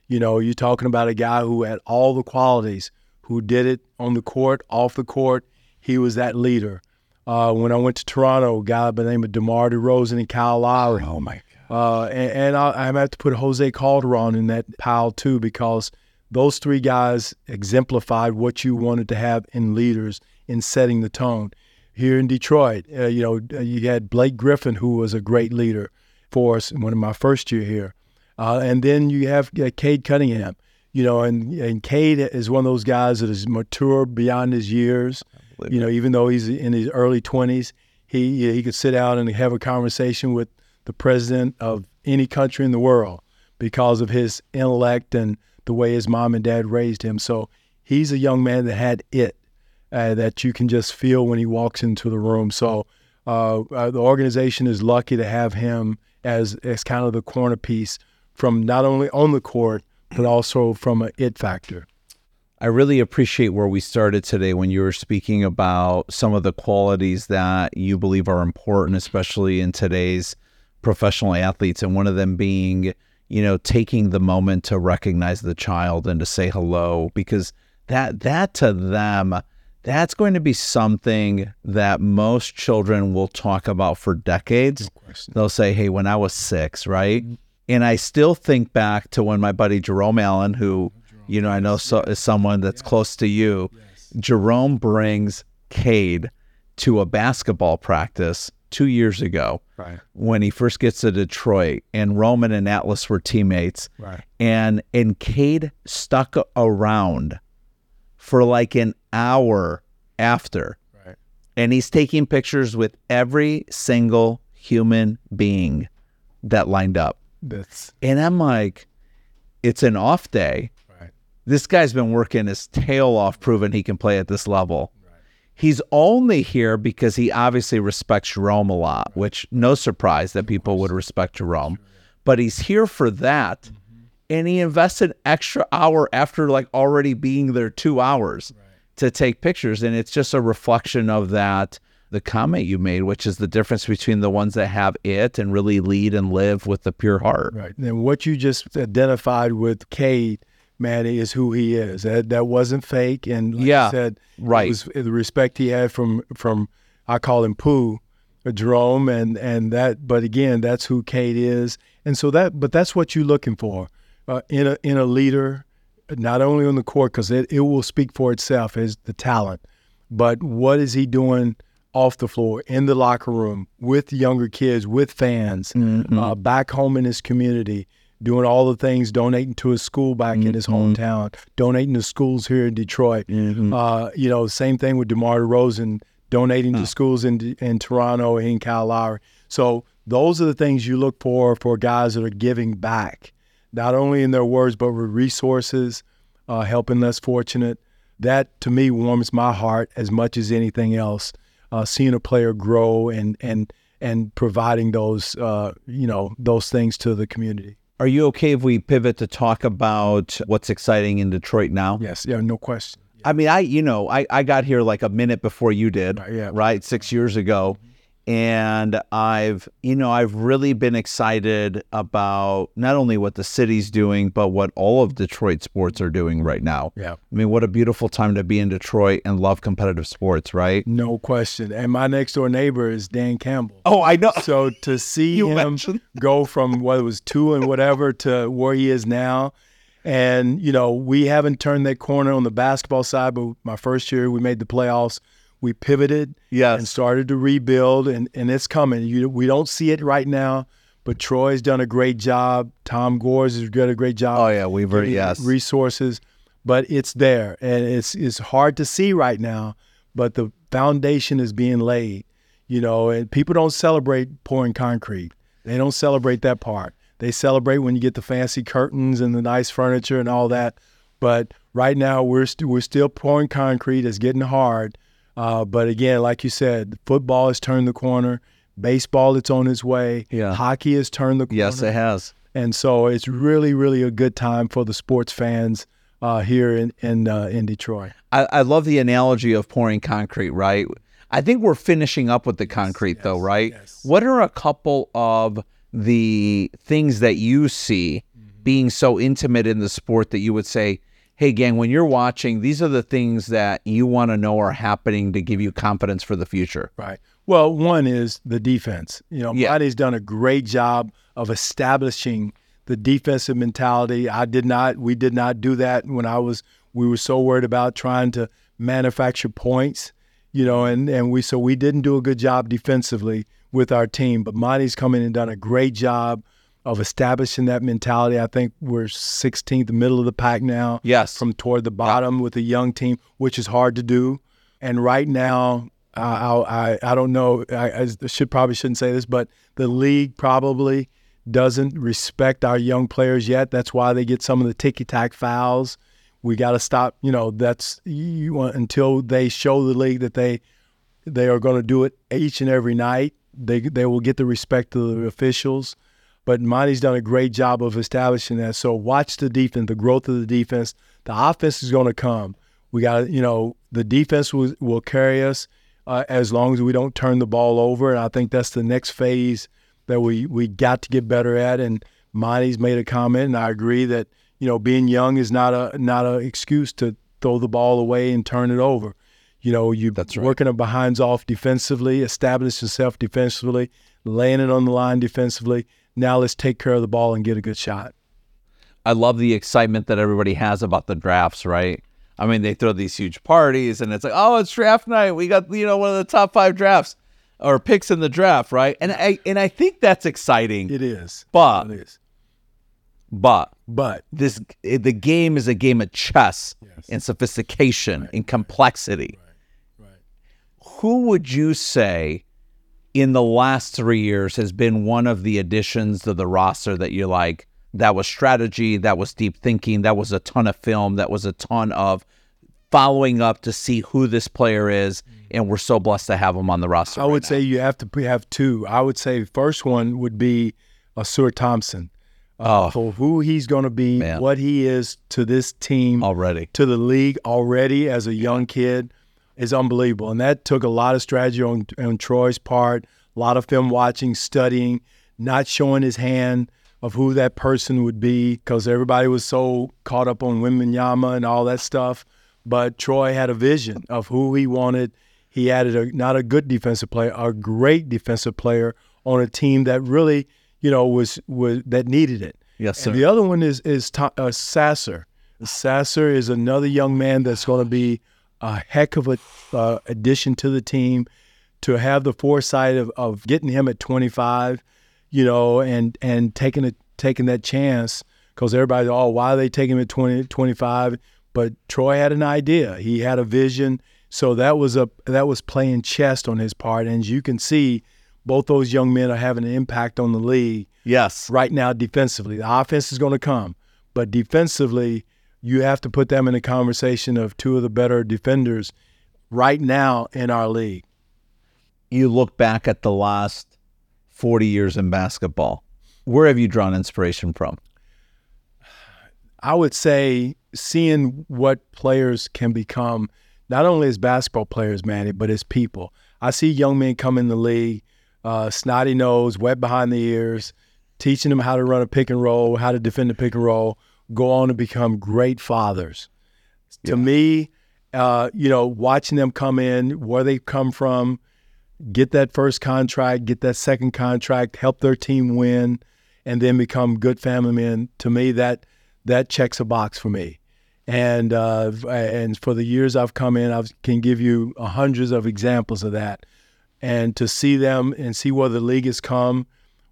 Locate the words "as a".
438.11-438.35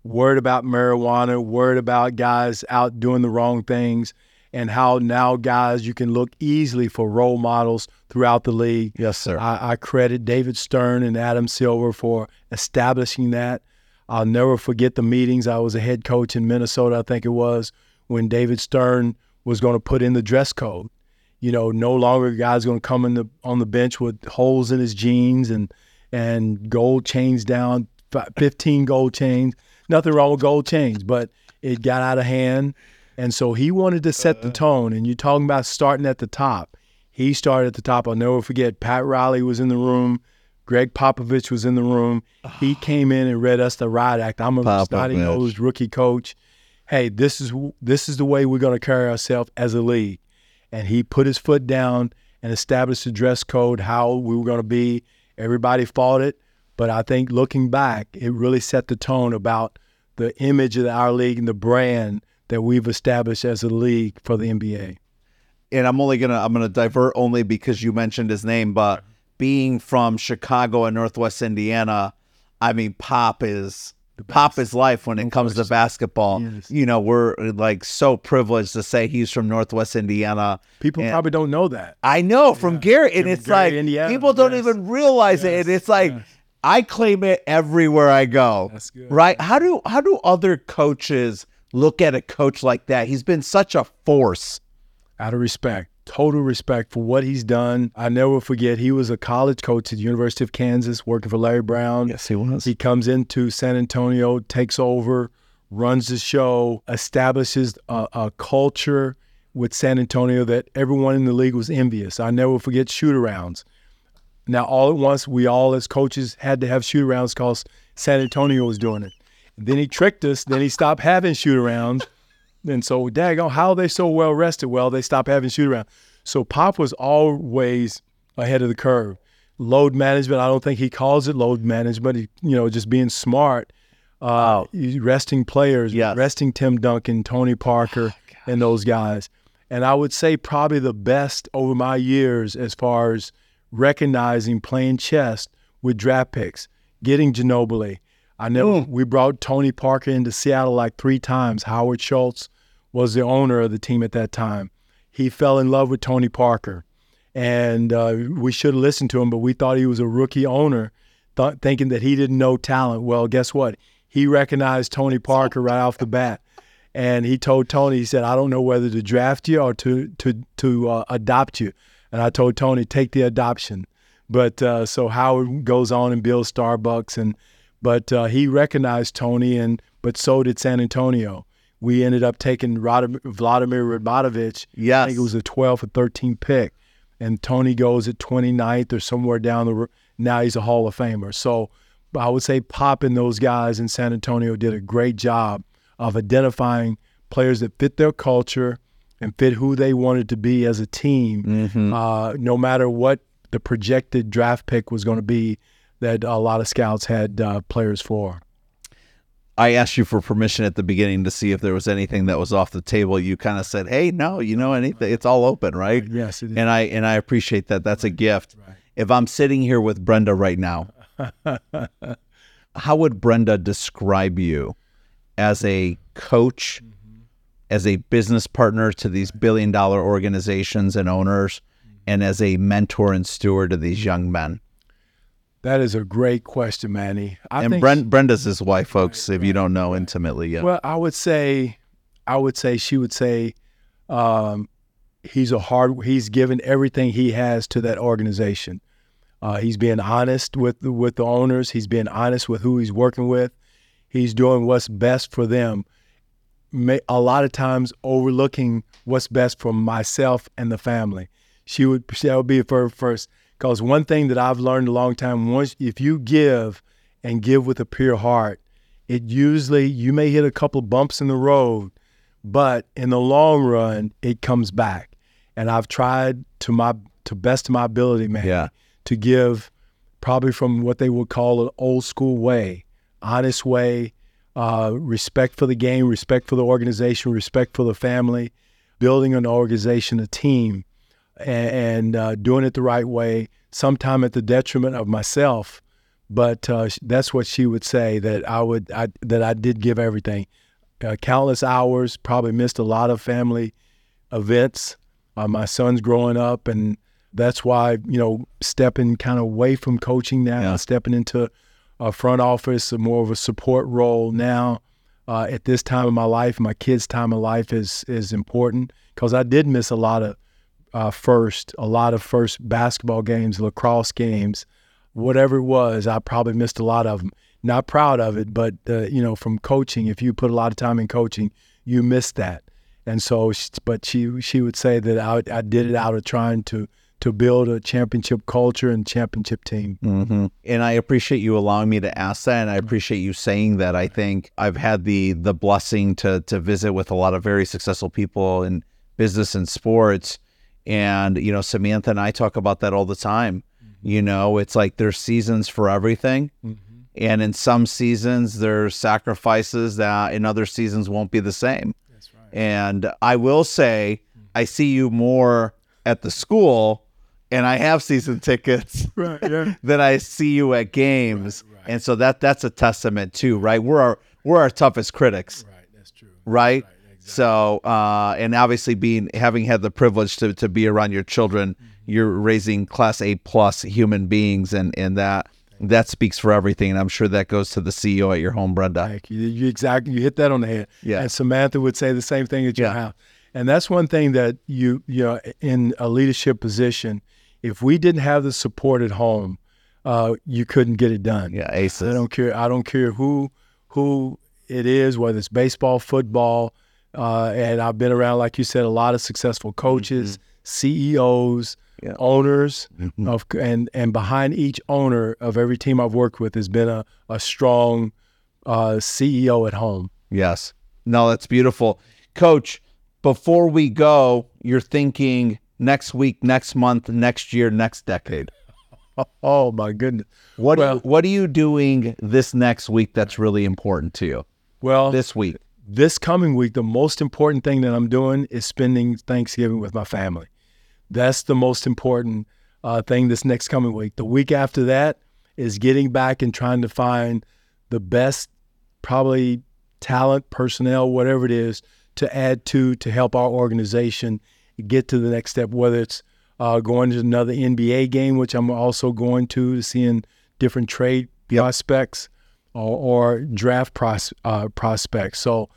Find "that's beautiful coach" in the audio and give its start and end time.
421.28-422.80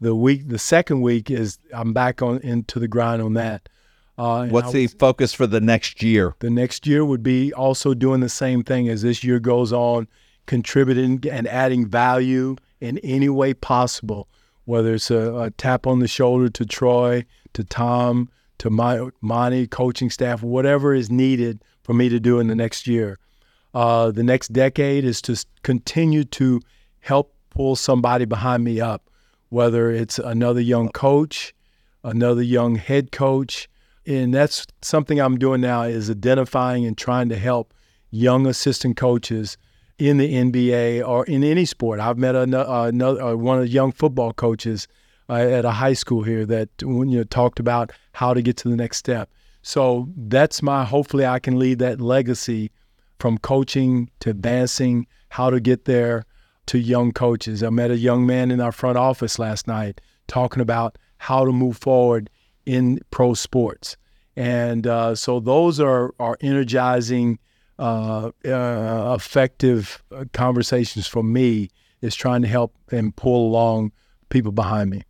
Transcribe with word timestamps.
the 0.00 0.14
week, 0.14 0.48
the 0.48 0.58
second 0.58 1.02
week 1.02 1.30
is 1.30 1.58
I'm 1.72 1.92
back 1.92 2.22
on 2.22 2.38
into 2.38 2.78
the 2.78 2.88
grind 2.88 3.22
on 3.22 3.34
that. 3.34 3.68
Uh, 4.16 4.46
What's 4.46 4.68
I 4.68 4.72
the 4.72 4.86
focus 4.86 5.32
for 5.32 5.46
the 5.46 5.60
next 5.60 6.02
year? 6.02 6.34
the 6.38 6.50
next 6.50 6.86
year 6.86 7.04
would 7.04 7.22
be 7.22 7.52
also 7.52 7.94
doing 7.94 8.20
the 8.20 8.28
same 8.28 8.62
thing 8.62 8.88
as 8.88 9.02
this 9.02 9.24
year 9.24 9.40
goes 9.40 9.72
on, 9.72 10.06
contributing 10.46 11.22
and 11.30 11.48
adding 11.48 11.86
value 11.86 12.56
in 12.80 12.98
any 12.98 13.28
way 13.28 13.54
possible, 13.54 14.28
whether 14.66 14.94
it's 14.94 15.10
a, 15.10 15.34
a 15.34 15.50
tap 15.50 15.86
on 15.86 15.98
the 15.98 16.06
shoulder 16.06 16.48
to 16.48 16.64
Troy, 16.64 17.24
to 17.54 17.64
Tom, 17.64 18.28
to 18.58 18.70
my 18.70 19.08
Monty, 19.20 19.66
coaching 19.66 20.10
staff, 20.10 20.42
whatever 20.42 20.94
is 20.94 21.10
needed 21.10 21.62
for 21.82 21.94
me 21.94 22.08
to 22.08 22.20
do 22.20 22.38
in 22.38 22.46
the 22.46 22.54
next 22.54 22.86
year. 22.86 23.18
Uh, 23.72 24.10
the 24.10 24.22
next 24.22 24.52
decade 24.52 25.04
is 25.04 25.20
to 25.22 25.44
continue 25.62 26.24
to 26.24 26.60
help 27.00 27.34
pull 27.50 27.74
somebody 27.76 28.24
behind 28.24 28.62
me 28.62 28.80
up, 28.80 29.10
whether 29.48 29.90
it's 29.90 30.18
another 30.18 30.60
young 30.60 30.88
coach, 30.90 31.54
another 32.04 32.42
young 32.42 32.76
head 32.76 33.10
coach, 33.10 33.68
and 34.06 34.34
that's 34.34 34.66
something 34.82 35.18
I'm 35.18 35.38
doing 35.38 35.60
now 35.60 35.82
is 35.82 36.10
identifying 36.10 36.84
and 36.84 36.96
trying 36.96 37.28
to 37.30 37.36
help 37.36 37.72
young 38.10 38.46
assistant 38.46 38.96
coaches 38.96 39.56
in 39.98 40.18
the 40.18 40.34
NBA 40.34 41.06
or 41.06 41.24
in 41.24 41.42
any 41.42 41.64
sport. 41.64 42.00
I've 42.00 42.18
met 42.18 42.34
another, 42.34 42.88
another 42.88 43.22
uh, 43.22 43.34
one 43.34 43.58
of 43.58 43.64
the 43.64 43.70
young 43.70 43.92
football 43.92 44.32
coaches 44.32 44.86
uh, 45.28 45.34
at 45.34 45.64
a 45.64 45.70
high 45.70 45.92
school 45.92 46.22
here 46.22 46.44
that 46.46 46.68
when 46.82 47.08
you 47.08 47.24
talked 47.24 47.58
about 47.58 47.92
how 48.12 48.34
to 48.34 48.42
get 48.42 48.56
to 48.58 48.68
the 48.68 48.76
next 48.76 48.98
step. 48.98 49.30
So 49.62 50.08
that's 50.16 50.62
my 50.62 50.84
hopefully 50.84 51.26
I 51.26 51.38
can 51.38 51.58
leave 51.58 51.78
that 51.78 52.00
legacy 52.00 52.70
from 53.18 53.38
coaching 53.38 54.10
to 54.20 54.30
advancing, 54.30 55.06
how 55.30 55.50
to 55.50 55.60
get 55.60 55.86
there 55.86 56.24
to 56.66 56.78
young 56.78 57.12
coaches. 57.12 57.62
I 57.62 57.70
met 57.70 57.90
a 57.90 57.96
young 57.96 58.26
man 58.26 58.50
in 58.50 58.60
our 58.60 58.72
front 58.72 58.98
office 58.98 59.38
last 59.38 59.66
night 59.66 60.00
talking 60.26 60.60
about 60.60 60.98
how 61.18 61.44
to 61.44 61.52
move 61.52 61.78
forward 61.78 62.28
in 62.66 63.00
pro 63.10 63.34
sports. 63.34 63.96
And 64.36 64.86
uh, 64.86 65.14
so 65.14 65.40
those 65.40 65.80
are, 65.80 66.14
are 66.18 66.36
energizing, 66.40 67.38
uh, 67.78 68.30
uh, 68.44 69.14
effective 69.16 70.02
uh, 70.14 70.24
conversations 70.32 71.06
for 71.06 71.22
me 71.22 71.70
is 72.00 72.14
trying 72.14 72.42
to 72.42 72.48
help 72.48 72.74
and 72.90 73.14
pull 73.16 73.48
along 73.48 73.92
people 74.28 74.52
behind 74.52 74.90
me. 74.90 75.02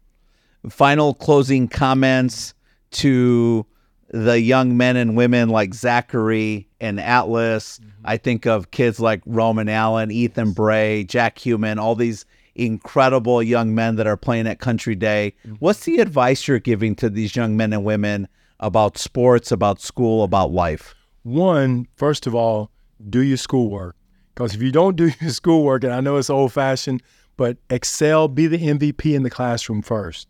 Final 0.68 1.14
closing 1.14 1.68
comments 1.68 2.54
to 2.92 3.66
the 4.14 4.40
young 4.40 4.76
men 4.76 4.96
and 4.96 5.16
women 5.16 5.48
like 5.48 5.74
Zachary 5.74 6.68
and 6.80 7.00
Atlas. 7.00 7.78
Mm-hmm. 7.78 7.90
I 8.04 8.16
think 8.16 8.46
of 8.46 8.70
kids 8.70 9.00
like 9.00 9.20
Roman 9.26 9.68
Allen, 9.68 10.10
Ethan 10.10 10.52
Bray, 10.52 11.04
Jack 11.04 11.38
Human, 11.38 11.78
all 11.78 11.96
these 11.96 12.24
incredible 12.54 13.42
young 13.42 13.74
men 13.74 13.96
that 13.96 14.06
are 14.06 14.16
playing 14.16 14.46
at 14.46 14.60
Country 14.60 14.94
Day. 14.94 15.34
Mm-hmm. 15.44 15.56
What's 15.56 15.84
the 15.84 15.98
advice 15.98 16.46
you're 16.46 16.60
giving 16.60 16.94
to 16.96 17.10
these 17.10 17.34
young 17.34 17.56
men 17.56 17.72
and 17.72 17.84
women 17.84 18.28
about 18.60 18.98
sports, 18.98 19.50
about 19.50 19.80
school, 19.80 20.22
about 20.22 20.52
life? 20.52 20.94
One, 21.24 21.88
first 21.96 22.26
of 22.26 22.34
all, 22.34 22.70
do 23.10 23.20
your 23.20 23.36
schoolwork. 23.36 23.96
Because 24.34 24.54
if 24.54 24.62
you 24.62 24.70
don't 24.70 24.96
do 24.96 25.10
your 25.20 25.30
schoolwork, 25.30 25.84
and 25.84 25.92
I 25.92 26.00
know 26.00 26.16
it's 26.16 26.30
old 26.30 26.52
fashioned, 26.52 27.02
but 27.36 27.56
excel, 27.70 28.28
be 28.28 28.46
the 28.46 28.58
MVP 28.58 29.14
in 29.14 29.24
the 29.24 29.30
classroom 29.30 29.82
first. 29.82 30.28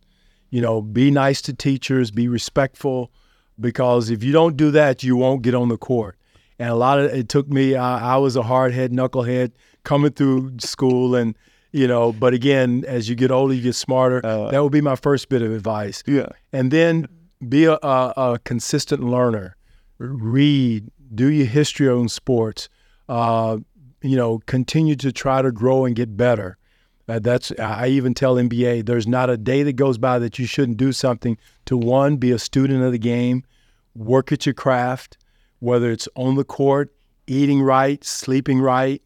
You 0.55 0.61
know, 0.61 0.81
be 0.81 1.11
nice 1.11 1.43
to 1.43 1.53
teachers, 1.53 2.13
be 2.13 2.29
respectful, 2.29 3.11
because 3.59 4.09
if 4.09 4.23
you 4.23 4.31
don't 4.31 4.57
do 4.57 4.71
that, 4.71 5.03
you 5.03 5.17
won't 5.17 5.43
get 5.43 5.53
on 5.53 5.69
the 5.69 5.77
court. 5.77 6.17
And 6.61 6.71
a 6.71 6.77
lot 6.77 7.01
of 7.01 7.13
it 7.13 7.29
took 7.29 7.49
me, 7.49 7.75
I, 7.75 8.15
I 8.15 8.17
was 8.19 8.37
a 8.37 8.43
hard 8.45 8.73
head, 8.73 8.93
knucklehead 8.93 9.51
coming 9.83 10.13
through 10.13 10.61
school. 10.61 11.17
And, 11.17 11.37
you 11.73 11.89
know, 11.89 12.13
but 12.13 12.35
again, 12.35 12.85
as 12.87 13.09
you 13.09 13.17
get 13.17 13.33
older, 13.33 13.53
you 13.53 13.63
get 13.63 13.75
smarter. 13.75 14.21
that 14.21 14.63
would 14.63 14.71
be 14.71 14.81
my 14.81 14.95
first 14.95 15.29
bit 15.29 15.43
of 15.43 15.51
advice. 15.51 16.05
Yeah. 16.07 16.29
And 16.53 16.71
then 16.71 17.09
be 17.49 17.65
a, 17.65 17.73
a, 17.83 18.13
a 18.17 18.41
consistent 18.45 19.03
learner. 19.03 19.57
Read, 19.99 20.89
do 21.13 21.33
your 21.33 21.49
history 21.49 21.89
on 21.89 22.09
sports. 22.09 22.69
Uh, 23.09 23.59
you 24.03 24.17
know, 24.17 24.39
continue 24.47 24.95
to 24.95 25.11
try 25.11 25.43
to 25.43 25.51
grow 25.51 25.85
and 25.85 25.97
get 25.97 26.17
better. 26.17 26.59
Uh, 27.09 27.19
that's 27.19 27.53
I 27.59 27.89
even 27.89 28.15
tell 28.15 28.37
NBA 28.37 28.87
there's 28.87 29.07
not 29.07 29.29
a 29.29 29.37
day 29.37 29.63
that 29.63 29.75
goes 29.75 29.99
by 29.99 30.19
that 30.21 30.39
you 30.39 30.47
shouldn't 30.47 30.79
do 30.79 30.93
something 30.93 31.37
to 31.67 31.77
one 31.77 32.17
be 32.17 32.31
a 32.31 32.39
student 32.39 32.83
of 32.83 32.93
the 32.93 32.99
game, 32.99 33.45
work 33.95 34.33
at 34.33 34.47
your 34.47 34.55
craft, 34.55 35.19
whether 35.61 35.91
it's 35.91 36.09
on 36.15 36.37
the 36.37 36.45
court, 36.45 36.95
eating 37.27 37.63
right, 37.63 38.03
sleeping 38.05 38.61
right, 38.61 39.03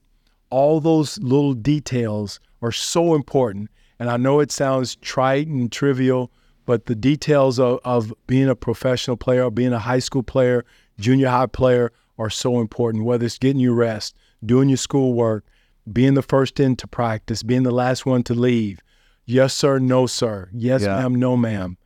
all 0.51 0.81
those 0.81 1.19
little 1.19 1.55
details 1.55 2.41
are 2.63 2.73
so 2.73 3.15
important. 3.15 3.71
And 3.99 4.09
I 4.09 4.17
know 4.17 4.41
it 4.41 4.53
sounds 4.53 4.97
trite 4.97 5.49
and 5.49 5.71
trivial, 5.71 6.31
but 6.67 6.87
the 6.87 6.95
details 6.95 7.59
of, 7.59 7.81
of 7.85 8.13
being 8.27 8.49
a 8.49 8.55
professional 8.55 9.17
player, 9.17 9.45
or 9.45 9.51
being 9.51 9.73
a 9.73 9.79
high 9.79 9.99
school 9.99 10.23
player, 10.23 10.65
junior 11.01 11.29
high 11.29 11.47
player 11.47 11.93
are 12.19 12.31
so 12.31 12.61
important, 12.61 13.05
whether 13.05 13.27
it's 13.27 13.39
getting 13.39 13.61
your 13.61 13.75
rest, 13.75 14.15
doing 14.45 14.69
your 14.69 14.79
schoolwork, 14.79 15.45
being 15.93 16.15
the 16.15 16.23
first 16.23 16.59
in 16.61 16.77
to 16.77 16.87
practice, 16.87 17.43
being 17.43 17.63
the 17.63 17.71
last 17.71 18.05
one 18.07 18.23
to 18.25 18.35
leave. 18.35 18.81
Yes, 19.25 19.53
sir, 19.55 19.79
no, 19.79 20.07
sir. 20.07 20.49
Yes, 20.53 20.83
Yeah. 20.83 20.99
ma'am, 21.01 21.15
no, 21.15 21.37
ma'am. 21.37 21.77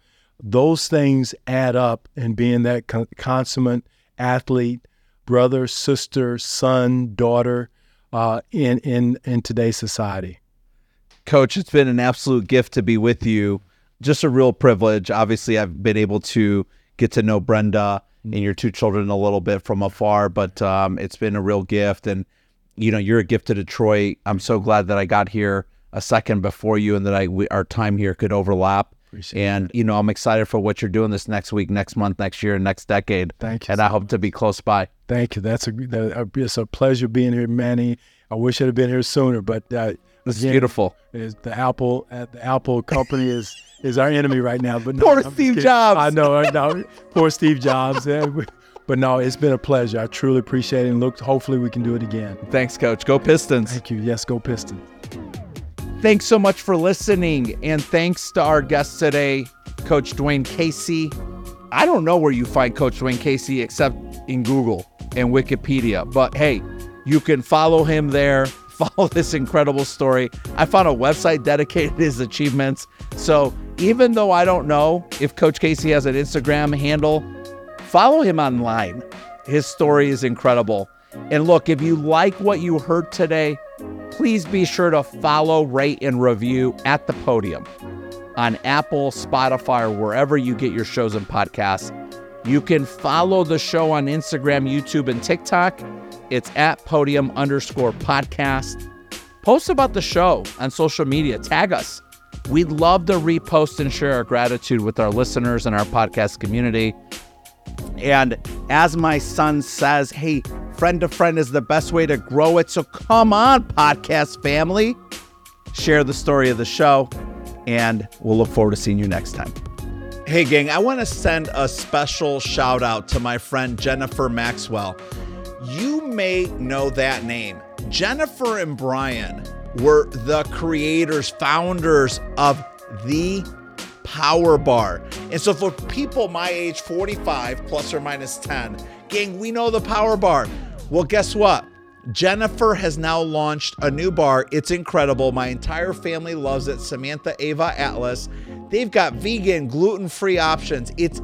Those 0.43 0.89
things 0.89 1.35
add 1.47 1.77
up 1.77 2.09
and 2.17 2.35
being 2.37 2.63
that 2.65 2.87
con- 2.87 3.07
consummate 3.17 3.85
athlete, 4.19 4.87
brother, 5.27 5.67
sister, 5.67 6.39
son, 6.39 7.15
daughter 7.15 7.71
uh, 8.13 8.41
in, 8.51 8.79
in, 8.79 9.19
in 9.25 9.43
today's 9.43 9.77
society. 9.77 10.39
Coach, 11.25 11.57
it's 11.57 11.71
been 11.71 11.89
an 11.89 12.01
absolute 12.01 12.49
gift 12.49 12.73
to 12.75 12.83
be 12.83 12.97
with 12.99 13.25
you. 13.25 13.61
Just 14.01 14.25
a 14.25 14.29
real 14.29 14.53
privilege. 14.53 15.11
Obviously, 15.11 15.59
I've 15.59 15.83
been 15.83 15.97
able 15.97 16.21
to 16.21 16.67
get 16.97 17.13
to 17.13 17.23
know 17.23 17.39
Brenda 17.41 18.03
and 18.25 18.35
your 18.35 18.55
two 18.55 18.71
children 18.73 19.09
a 19.09 19.17
little 19.17 19.41
bit 19.41 19.63
from 19.63 19.83
afar, 19.83 20.29
but 20.29 20.61
um, 20.61 20.99
it's 20.99 21.17
been 21.17 21.37
a 21.37 21.41
real 21.41 21.63
gift. 21.63 22.07
And, 22.09 22.27
you 22.77 22.91
know, 22.91 22.99
you're 22.99 23.19
a 23.19 23.25
gift 23.25 23.47
to 23.49 23.55
Detroit. 23.55 24.17
I'm 24.27 24.41
so 24.41 24.59
glad 24.61 24.87
that 24.89 24.99
I 24.99 25.05
got 25.05 25.29
here 25.29 25.67
a 25.93 26.01
second 26.01 26.41
before 26.41 26.79
you 26.79 26.97
and 26.97 27.05
that 27.07 27.15
I 27.15 27.29
we, 27.29 27.49
our 27.49 27.65
time 27.65 27.99
here 27.99 28.15
could 28.15 28.33
overlap. 28.33 28.95
Appreciate 29.09 29.43
and, 29.43 29.71
you 29.75 29.85
know, 29.85 29.99
I'm 29.99 30.09
excited 30.09 30.47
for 30.47 30.59
what 30.59 30.81
you're 30.81 30.89
doing 30.89 31.11
this 31.11 31.29
next 31.29 31.53
week, 31.53 31.69
next 31.69 31.97
month, 31.97 32.19
next 32.19 32.43
year, 32.43 32.55
and 32.55 32.65
next 32.65 32.87
decade. 32.89 33.35
Thank 33.39 33.69
you 33.69 33.73
And 33.73 33.79
so 33.79 33.85
I 33.85 33.89
hope 33.89 34.09
to 34.09 34.19
be 34.19 34.31
close 34.31 34.63
by. 34.63 34.89
Thank 35.07 35.37
you. 35.37 35.43
That's 35.43 35.69
a, 35.69 35.73
that, 35.73 36.31
it's 36.35 36.57
a 36.57 36.65
pleasure 36.65 37.09
being 37.09 37.35
here, 37.35 37.47
Manny. 37.47 37.99
I 38.31 38.37
wish 38.37 38.63
I'd 38.63 38.67
have 38.67 38.75
been 38.75 38.89
here 38.89 39.03
sooner, 39.03 39.43
but 39.43 39.65
uh, 39.71 39.93
This 40.25 40.37
is 40.39 40.43
beautiful. 40.51 40.97
is 41.13 41.35
the 41.43 41.55
Apple 41.57 42.07
uh, 42.11 42.25
the 42.33 42.43
Apple 42.43 42.81
company 42.83 43.29
is 43.29 43.55
is 43.83 43.99
our 43.99 44.09
enemy 44.09 44.39
right 44.39 44.63
now. 44.63 44.79
But 44.79 44.97
no, 44.97 45.05
Poor 45.05 45.19
I'm 45.23 45.33
Steve. 45.35 45.59
Jobs. 45.59 45.99
I 46.01 46.09
know, 46.09 46.35
I 46.37 46.49
know. 46.51 46.83
Poor 47.11 47.29
Steve 47.29 47.61
Jobs. 47.61 48.07
Yeah, 48.07 48.25
we- 48.25 48.47
But 48.93 48.99
no, 48.99 49.21
it's 49.21 49.37
been 49.37 49.53
a 49.53 49.57
pleasure. 49.57 49.99
I 50.01 50.07
truly 50.07 50.39
appreciate 50.39 50.85
it, 50.85 50.91
and 50.91 51.01
look, 51.01 51.19
hopefully 51.19 51.57
we 51.57 51.71
can 51.71 51.83
do 51.83 51.95
it 51.95 52.03
again. 52.03 52.37
Thanks, 52.51 52.77
Coach. 52.77 53.07
Go 53.07 53.19
Pistons. 53.19 53.73
Thank 53.73 53.91
you. 53.91 53.97
Yes, 53.97 54.23
go 54.23 54.39
Pistons. 54.39 54.83
Thanks 56.03 56.27
so 56.27 56.39
much 56.39 56.61
for 56.61 56.77
listening. 56.77 57.59
And 57.65 57.83
thanks 57.83 58.31
to 58.33 58.43
our 58.43 58.61
guest 58.61 58.99
today, 58.99 59.47
Coach 59.87 60.13
Dwane 60.13 60.45
Casey. 60.45 61.11
I 61.71 61.87
don't 61.87 62.05
know 62.05 62.19
where 62.19 62.33
you 62.33 62.45
find 62.45 62.77
Coach 62.77 63.01
Dwane 63.01 63.19
Casey 63.19 63.63
except 63.63 63.97
in 64.29 64.43
Google 64.43 64.85
and 65.17 65.31
Wikipedia. 65.31 66.13
But 66.13 66.37
hey, 66.37 66.61
you 67.07 67.19
can 67.19 67.41
follow 67.41 67.85
him 67.85 68.11
there, 68.11 68.45
follow 68.69 69.09
this 69.09 69.33
incredible 69.33 69.87
story. 69.87 70.29
I 70.57 70.67
found 70.67 70.87
a 70.87 70.93
website 70.93 71.45
dedicated 71.45 71.97
to 71.97 72.05
his 72.05 72.21
achievements. 72.21 72.87
So 73.17 73.55
even 73.79 74.13
though 74.13 74.33
I 74.33 74.45
don't 74.45 74.69
know 74.69 75.09
if 75.19 75.35
Coach 75.35 75.61
Casey 75.61 75.93
has 75.93 76.05
an 76.05 76.15
Instagram 76.15 76.79
handle, 76.79 77.25
follow 77.93 78.23
him 78.23 78.41
online. 78.41 79.03
His 79.45 79.67
story 79.67 80.09
is 80.09 80.25
incredible. 80.25 80.89
And 81.31 81.47
look, 81.47 81.69
if 81.69 81.83
you 81.83 81.95
like 81.95 82.33
what 82.41 82.61
you 82.61 82.79
heard 82.79 83.13
today, 83.13 83.59
please 84.11 84.47
be 84.47 84.65
sure 84.65 84.89
to 84.89 85.03
follow, 85.03 85.65
rate, 85.65 85.99
and 86.01 86.23
review 86.23 86.75
at 86.87 87.07
the 87.07 87.13
podium 87.13 87.67
on 88.37 88.57
Apple, 88.65 89.11
Spotify, 89.11 89.83
or 89.83 89.91
wherever 89.91 90.39
you 90.39 90.55
get 90.55 90.73
your 90.73 90.87
shows 90.87 91.15
and 91.15 91.29
podcasts. 91.29 91.93
You 92.47 92.63
can 92.63 92.87
follow 92.87 93.45
the 93.45 93.59
show 93.59 93.93
on 93.93 94.07
Instagram, 94.07 94.67
YouTube, 94.67 95.09
and 95.09 95.23
TikTok. 95.23 95.79
It's 96.31 96.51
at 96.57 96.83
podium 96.87 97.31
underscore 97.33 97.93
podcast. 97.93 98.89
Post 99.43 99.69
about 99.69 99.93
the 99.93 100.01
show 100.01 100.45
on 100.59 100.71
social 100.71 101.05
media. 101.05 101.39
Tag 101.39 101.75
us. 101.75 102.01
We'd 102.49 102.73
love 102.73 103.05
to 103.07 103.15
repost 103.15 103.81
and 103.81 103.93
share 103.93 104.15
our 104.15 104.25
gratitude 104.25 104.81
with 104.81 104.99
our 104.99 105.11
listeners 105.11 105.67
and 105.67 105.77
our 105.77 105.85
podcast 105.85 106.39
community. 106.41 106.95
And 108.03 108.37
as 108.69 108.97
my 108.97 109.19
son 109.19 109.63
says, 109.63 110.11
hey, 110.11 110.43
friend 110.77 111.01
to 111.01 111.09
friend 111.09 111.39
is 111.39 111.53
the 111.53 111.63
best 111.63 111.93
way 111.93 112.05
to 112.07 112.17
grow 112.17 112.59
it. 112.59 112.69
So 112.69 112.83
come 112.83 113.33
on, 113.33 113.65
podcast 113.65 114.43
family. 114.43 114.97
Share 115.73 116.05
the 116.05 116.13
story 116.13 116.51
of 116.51 116.59
the 116.59 116.65
show, 116.65 117.09
and 117.67 118.07
we'll 118.21 118.37
look 118.37 118.49
forward 118.49 118.73
to 118.73 118.77
seeing 118.77 118.99
you 118.99 119.09
next 119.09 119.33
time. 119.33 119.53
Hey, 120.27 120.45
gang, 120.45 120.71
I 120.71 120.79
want 120.79 121.01
to 121.01 121.07
send 121.07 121.49
a 121.55 121.69
special 121.69 122.41
shout 122.41 122.83
out 122.83 123.09
to 123.09 123.21
my 123.21 123.39
friend 123.39 123.79
Jennifer 123.79 124.29
Maxwell. 124.29 124.97
You 125.65 126.03
may 126.03 126.47
know 126.59 126.91
that 126.91 127.25
name. 127.25 127.61
Jennifer 127.89 128.59
and 128.59 128.77
Brian 128.77 129.45
were 129.77 130.07
the 130.07 130.43
creators, 130.51 131.31
founders 131.31 132.21
of 132.37 132.63
the 133.05 133.45
Power 134.13 134.59
Bar. 134.59 135.03
And 135.31 135.41
so 135.41 135.55
for 135.55 135.71
people 135.71 136.29
my 136.29 136.51
age, 136.51 136.83
45 136.83 137.67
plus 137.67 137.95
or 137.95 138.01
minus 138.01 138.37
10, 138.37 138.77
gang, 139.09 139.39
we 139.39 139.51
know 139.51 139.71
the 139.71 139.81
Power 139.81 140.19
Bar. 140.19 140.49
Well, 140.91 141.05
guess 141.05 141.35
what? 141.35 141.65
Jennifer 142.11 142.75
has 142.75 142.99
now 142.99 143.23
launched 143.23 143.75
a 143.81 143.91
new 143.91 144.11
bar. 144.11 144.47
It's 144.53 144.71
incredible. 144.71 145.33
My 145.33 145.47
entire 145.47 145.95
family 145.95 146.35
loves 146.35 146.69
it. 146.69 146.81
Samantha, 146.81 147.35
Ava, 147.39 147.73
Atlas. 147.79 148.29
They've 148.69 148.91
got 148.91 149.15
vegan, 149.15 149.67
gluten 149.67 150.11
free 150.11 150.37
options. 150.37 150.93
It's 150.99 151.23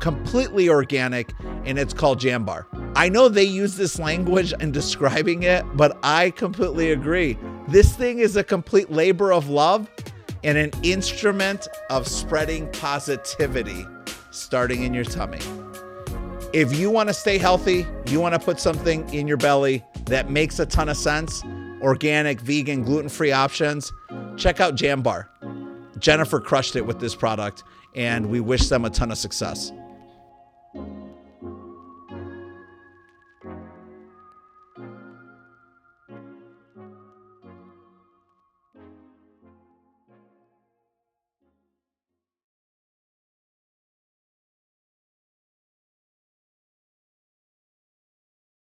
completely 0.00 0.70
organic 0.70 1.34
and 1.66 1.78
it's 1.78 1.92
called 1.92 2.20
Jam 2.20 2.46
Bar. 2.46 2.66
I 2.96 3.10
know 3.10 3.28
they 3.28 3.44
use 3.44 3.76
this 3.76 3.98
language 3.98 4.54
in 4.60 4.72
describing 4.72 5.42
it, 5.42 5.62
but 5.74 5.98
I 6.02 6.30
completely 6.30 6.92
agree. 6.92 7.36
This 7.68 7.94
thing 7.94 8.18
is 8.18 8.36
a 8.36 8.44
complete 8.44 8.90
labor 8.90 9.30
of 9.30 9.50
love 9.50 9.90
and 10.42 10.56
an 10.56 10.70
instrument 10.82 11.68
of 11.90 12.06
spreading 12.06 12.70
positivity 12.72 13.86
starting 14.30 14.84
in 14.84 14.94
your 14.94 15.04
tummy. 15.04 15.40
If 16.52 16.76
you 16.76 16.90
want 16.90 17.08
to 17.08 17.14
stay 17.14 17.38
healthy, 17.38 17.86
you 18.06 18.20
want 18.20 18.34
to 18.34 18.40
put 18.40 18.58
something 18.58 19.08
in 19.14 19.28
your 19.28 19.36
belly 19.36 19.84
that 20.06 20.30
makes 20.30 20.58
a 20.58 20.66
ton 20.66 20.88
of 20.88 20.96
sense, 20.96 21.44
organic, 21.80 22.40
vegan, 22.40 22.82
gluten 22.82 23.08
free 23.08 23.32
options, 23.32 23.92
check 24.36 24.60
out 24.60 24.74
Jambar. 24.74 25.28
Jennifer 25.98 26.40
crushed 26.40 26.76
it 26.76 26.86
with 26.86 26.98
this 26.98 27.14
product, 27.14 27.62
and 27.94 28.30
we 28.30 28.40
wish 28.40 28.68
them 28.68 28.84
a 28.84 28.90
ton 28.90 29.10
of 29.10 29.18
success. 29.18 29.70